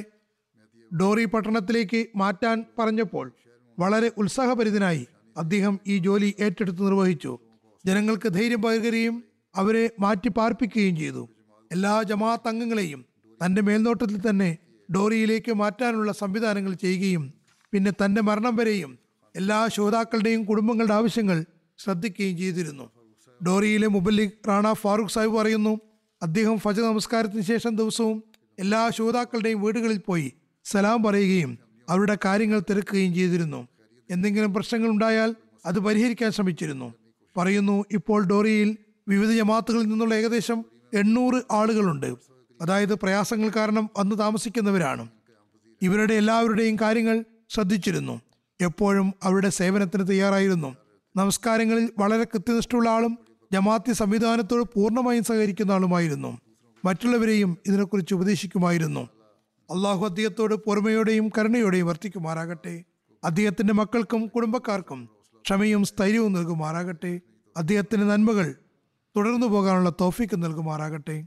ഡോറി 0.90 1.24
പട്ടണത്തിലേക്ക് 1.24 2.06
മാറ്റാൻ 2.16 2.64
പറഞ്ഞപ്പോൾ 2.78 3.32
വളരെ 3.78 4.12
ഉത്സാഹഭരിതനായി 4.18 5.06
അദ്ദേഹം 5.36 5.74
ഈ 5.86 5.98
ജോലി 5.98 6.34
ഏറ്റെടുത്ത് 6.40 6.82
നിർവഹിച്ചു. 6.86 7.38
ജനങ്ങൾക്ക് 7.86 8.28
ധൈര്യം 8.28 8.62
പകരുകയും 8.62 9.16
അവരെ 9.54 9.90
മാറ്റി 10.00 10.28
പാർപ്പിക്കുകയും 10.28 10.96
ചെയ്തു. 10.96 11.22
എല്ലാ 11.70 12.02
ജമാഅത്ത് 12.02 12.48
അംഗങ്ങളെയും 12.48 13.00
തന്റെ 13.44 13.60
മേൽനോട്ടത്തിൽ 13.62 14.18
തന്നെ 14.28 14.50
ഡോറിയിലേക്ക് 14.88 15.52
മാറ്റാനുള്ള 15.52 16.12
സംവിധാനങ്ങൾ 16.12 16.72
ചെയ്യുകയും 16.74 17.24
പിന്നെ 17.72 17.92
തന്റെ 18.04 18.20
മരണം 18.20 18.56
വരെയും 18.56 18.92
എല്ലാ 19.34 19.58
ശ്രോതാക്കളുടെയും 19.68 20.44
കുടുംബങ്ങളുടെ 20.44 20.94
ആവശ്യങ്ങൾ 20.94 21.38
ശ്രദ്ധിക്കുകയും 21.78 22.36
ചെയ്തിരുന്നു. 22.38 22.86
ഡോറിയിലെ 23.46 23.86
മുബല്ലിഖ് 23.86 24.30
റാണ 24.48 24.72
ഫാറൂഖ് 24.72 25.08
സാഹിബ് 25.08 25.36
പറയുന്നു 25.36 25.80
അദ്ദേഹം 26.22 26.58
ഫജ 26.58 26.80
നമസ്കാരത്തിന് 26.80 27.40
ശേഷം 27.40 27.76
ദിവസവും 27.76 28.22
എല്ലാ 28.58 28.88
ശ്രോതാക്കളുടെയും 28.88 29.60
വീടുകളിൽ 29.60 29.98
പോയി 29.98 30.32
സലാം 30.64 31.02
പറയുകയും 31.02 31.58
അവരുടെ 31.88 32.18
കാര്യങ്ങൾ 32.24 32.62
തിരക്കുകയും 32.70 33.14
ചെയ്തിരുന്നു. 33.14 33.68
എന്തെങ്കിലും 34.10 34.54
പ്രശ്നങ്ങൾ 34.54 34.88
ഉണ്ടായാൽ 34.88 35.34
അത് 35.66 35.78
പരിഹരിക്കാൻ 35.78 36.30
ശ്രമിച്ചിരുന്നു. 36.30 36.94
പറയുന്നു 37.36 37.84
ഇപ്പോൾ 37.92 38.26
ഡോറിയിൽ 38.26 38.76
വിവിധ 39.08 39.30
ജമാത്തുകളിൽ 39.30 39.86
നിന്നുള്ള 39.86 40.14
ഏകദേശം 40.14 40.64
എണ്ണൂറ് 40.94 41.42
ആളുകളുണ്ട്. 41.50 42.14
അതായത് 42.60 42.94
പ്രയാസങ്ങൾ 42.94 43.50
കാരണം 43.56 43.90
വന്ന് 43.98 44.18
താമസിക്കുന്നവരാണ്. 44.18 45.08
ഇവരുടെ 45.82 46.14
എല്ലാവരുടെയും 46.14 46.76
കാര്യങ്ങൾ 46.80 47.24
ശ്രദ്ധിച്ചിരുന്നു. 47.50 48.20
എപ്പോഴും 48.60 49.14
അവരുടെ 49.22 49.48
സേവനത്തിന് 49.48 50.08
തയ്യാറായിരുന്നു. 50.08 50.76
നമസ്കാരങ്ങളിൽ 51.16 51.90
വളരെ 51.98 52.24
കൃത്യനിഷ്ഠയുള്ള 52.24 52.90
ആളും 52.90 53.18
ജമാഅത്തി 53.52 53.92
സംവിധാനത്തോട് 53.92 54.64
പൂർണമായും 54.74 55.24
സഹകരിക്കുന്ന 55.24 55.72
ആളുമായിരുന്നു. 55.72 56.38
മറ്റുള്ളവരെയും 56.84 57.58
ഇതിനെക്കുറിച്ച് 57.66 58.14
ഉപദേശിക്കുമായിരുന്നു. 58.14 59.08
അള്ളാഹു 59.70 60.04
അദ്ദേഹത്തോട് 60.04 60.54
പൊറുമയോടെയും 60.54 61.30
കരുണയോടെയും 61.38 61.86
വർത്തിക്കുമാറാകട്ടെ. 61.86 62.84
അദ്ദേഹത്തിന്റെ 63.24 63.72
മക്കൾക്കും 63.72 64.26
കുടുംബക്കാർക്കും 64.26 65.08
ക്ഷമയും 65.44 65.84
സ്ഥൈര്യവും 65.84 66.32
നൽകുമാറാകട്ടെ. 66.32 67.20
അദ്ദേഹത്തിന്റെ 67.56 68.06
നന്മകൾ 68.06 68.54
തുടർന്നു 69.16 69.46
പോകാനുള്ള 69.46 69.90
തോഫിക്ക് 70.00 70.42
നൽകുമാറാകട്ടെ. 70.42 71.26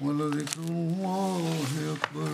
ولذكر 0.00 0.60
الله 0.60 1.96
أكبر 1.96 2.30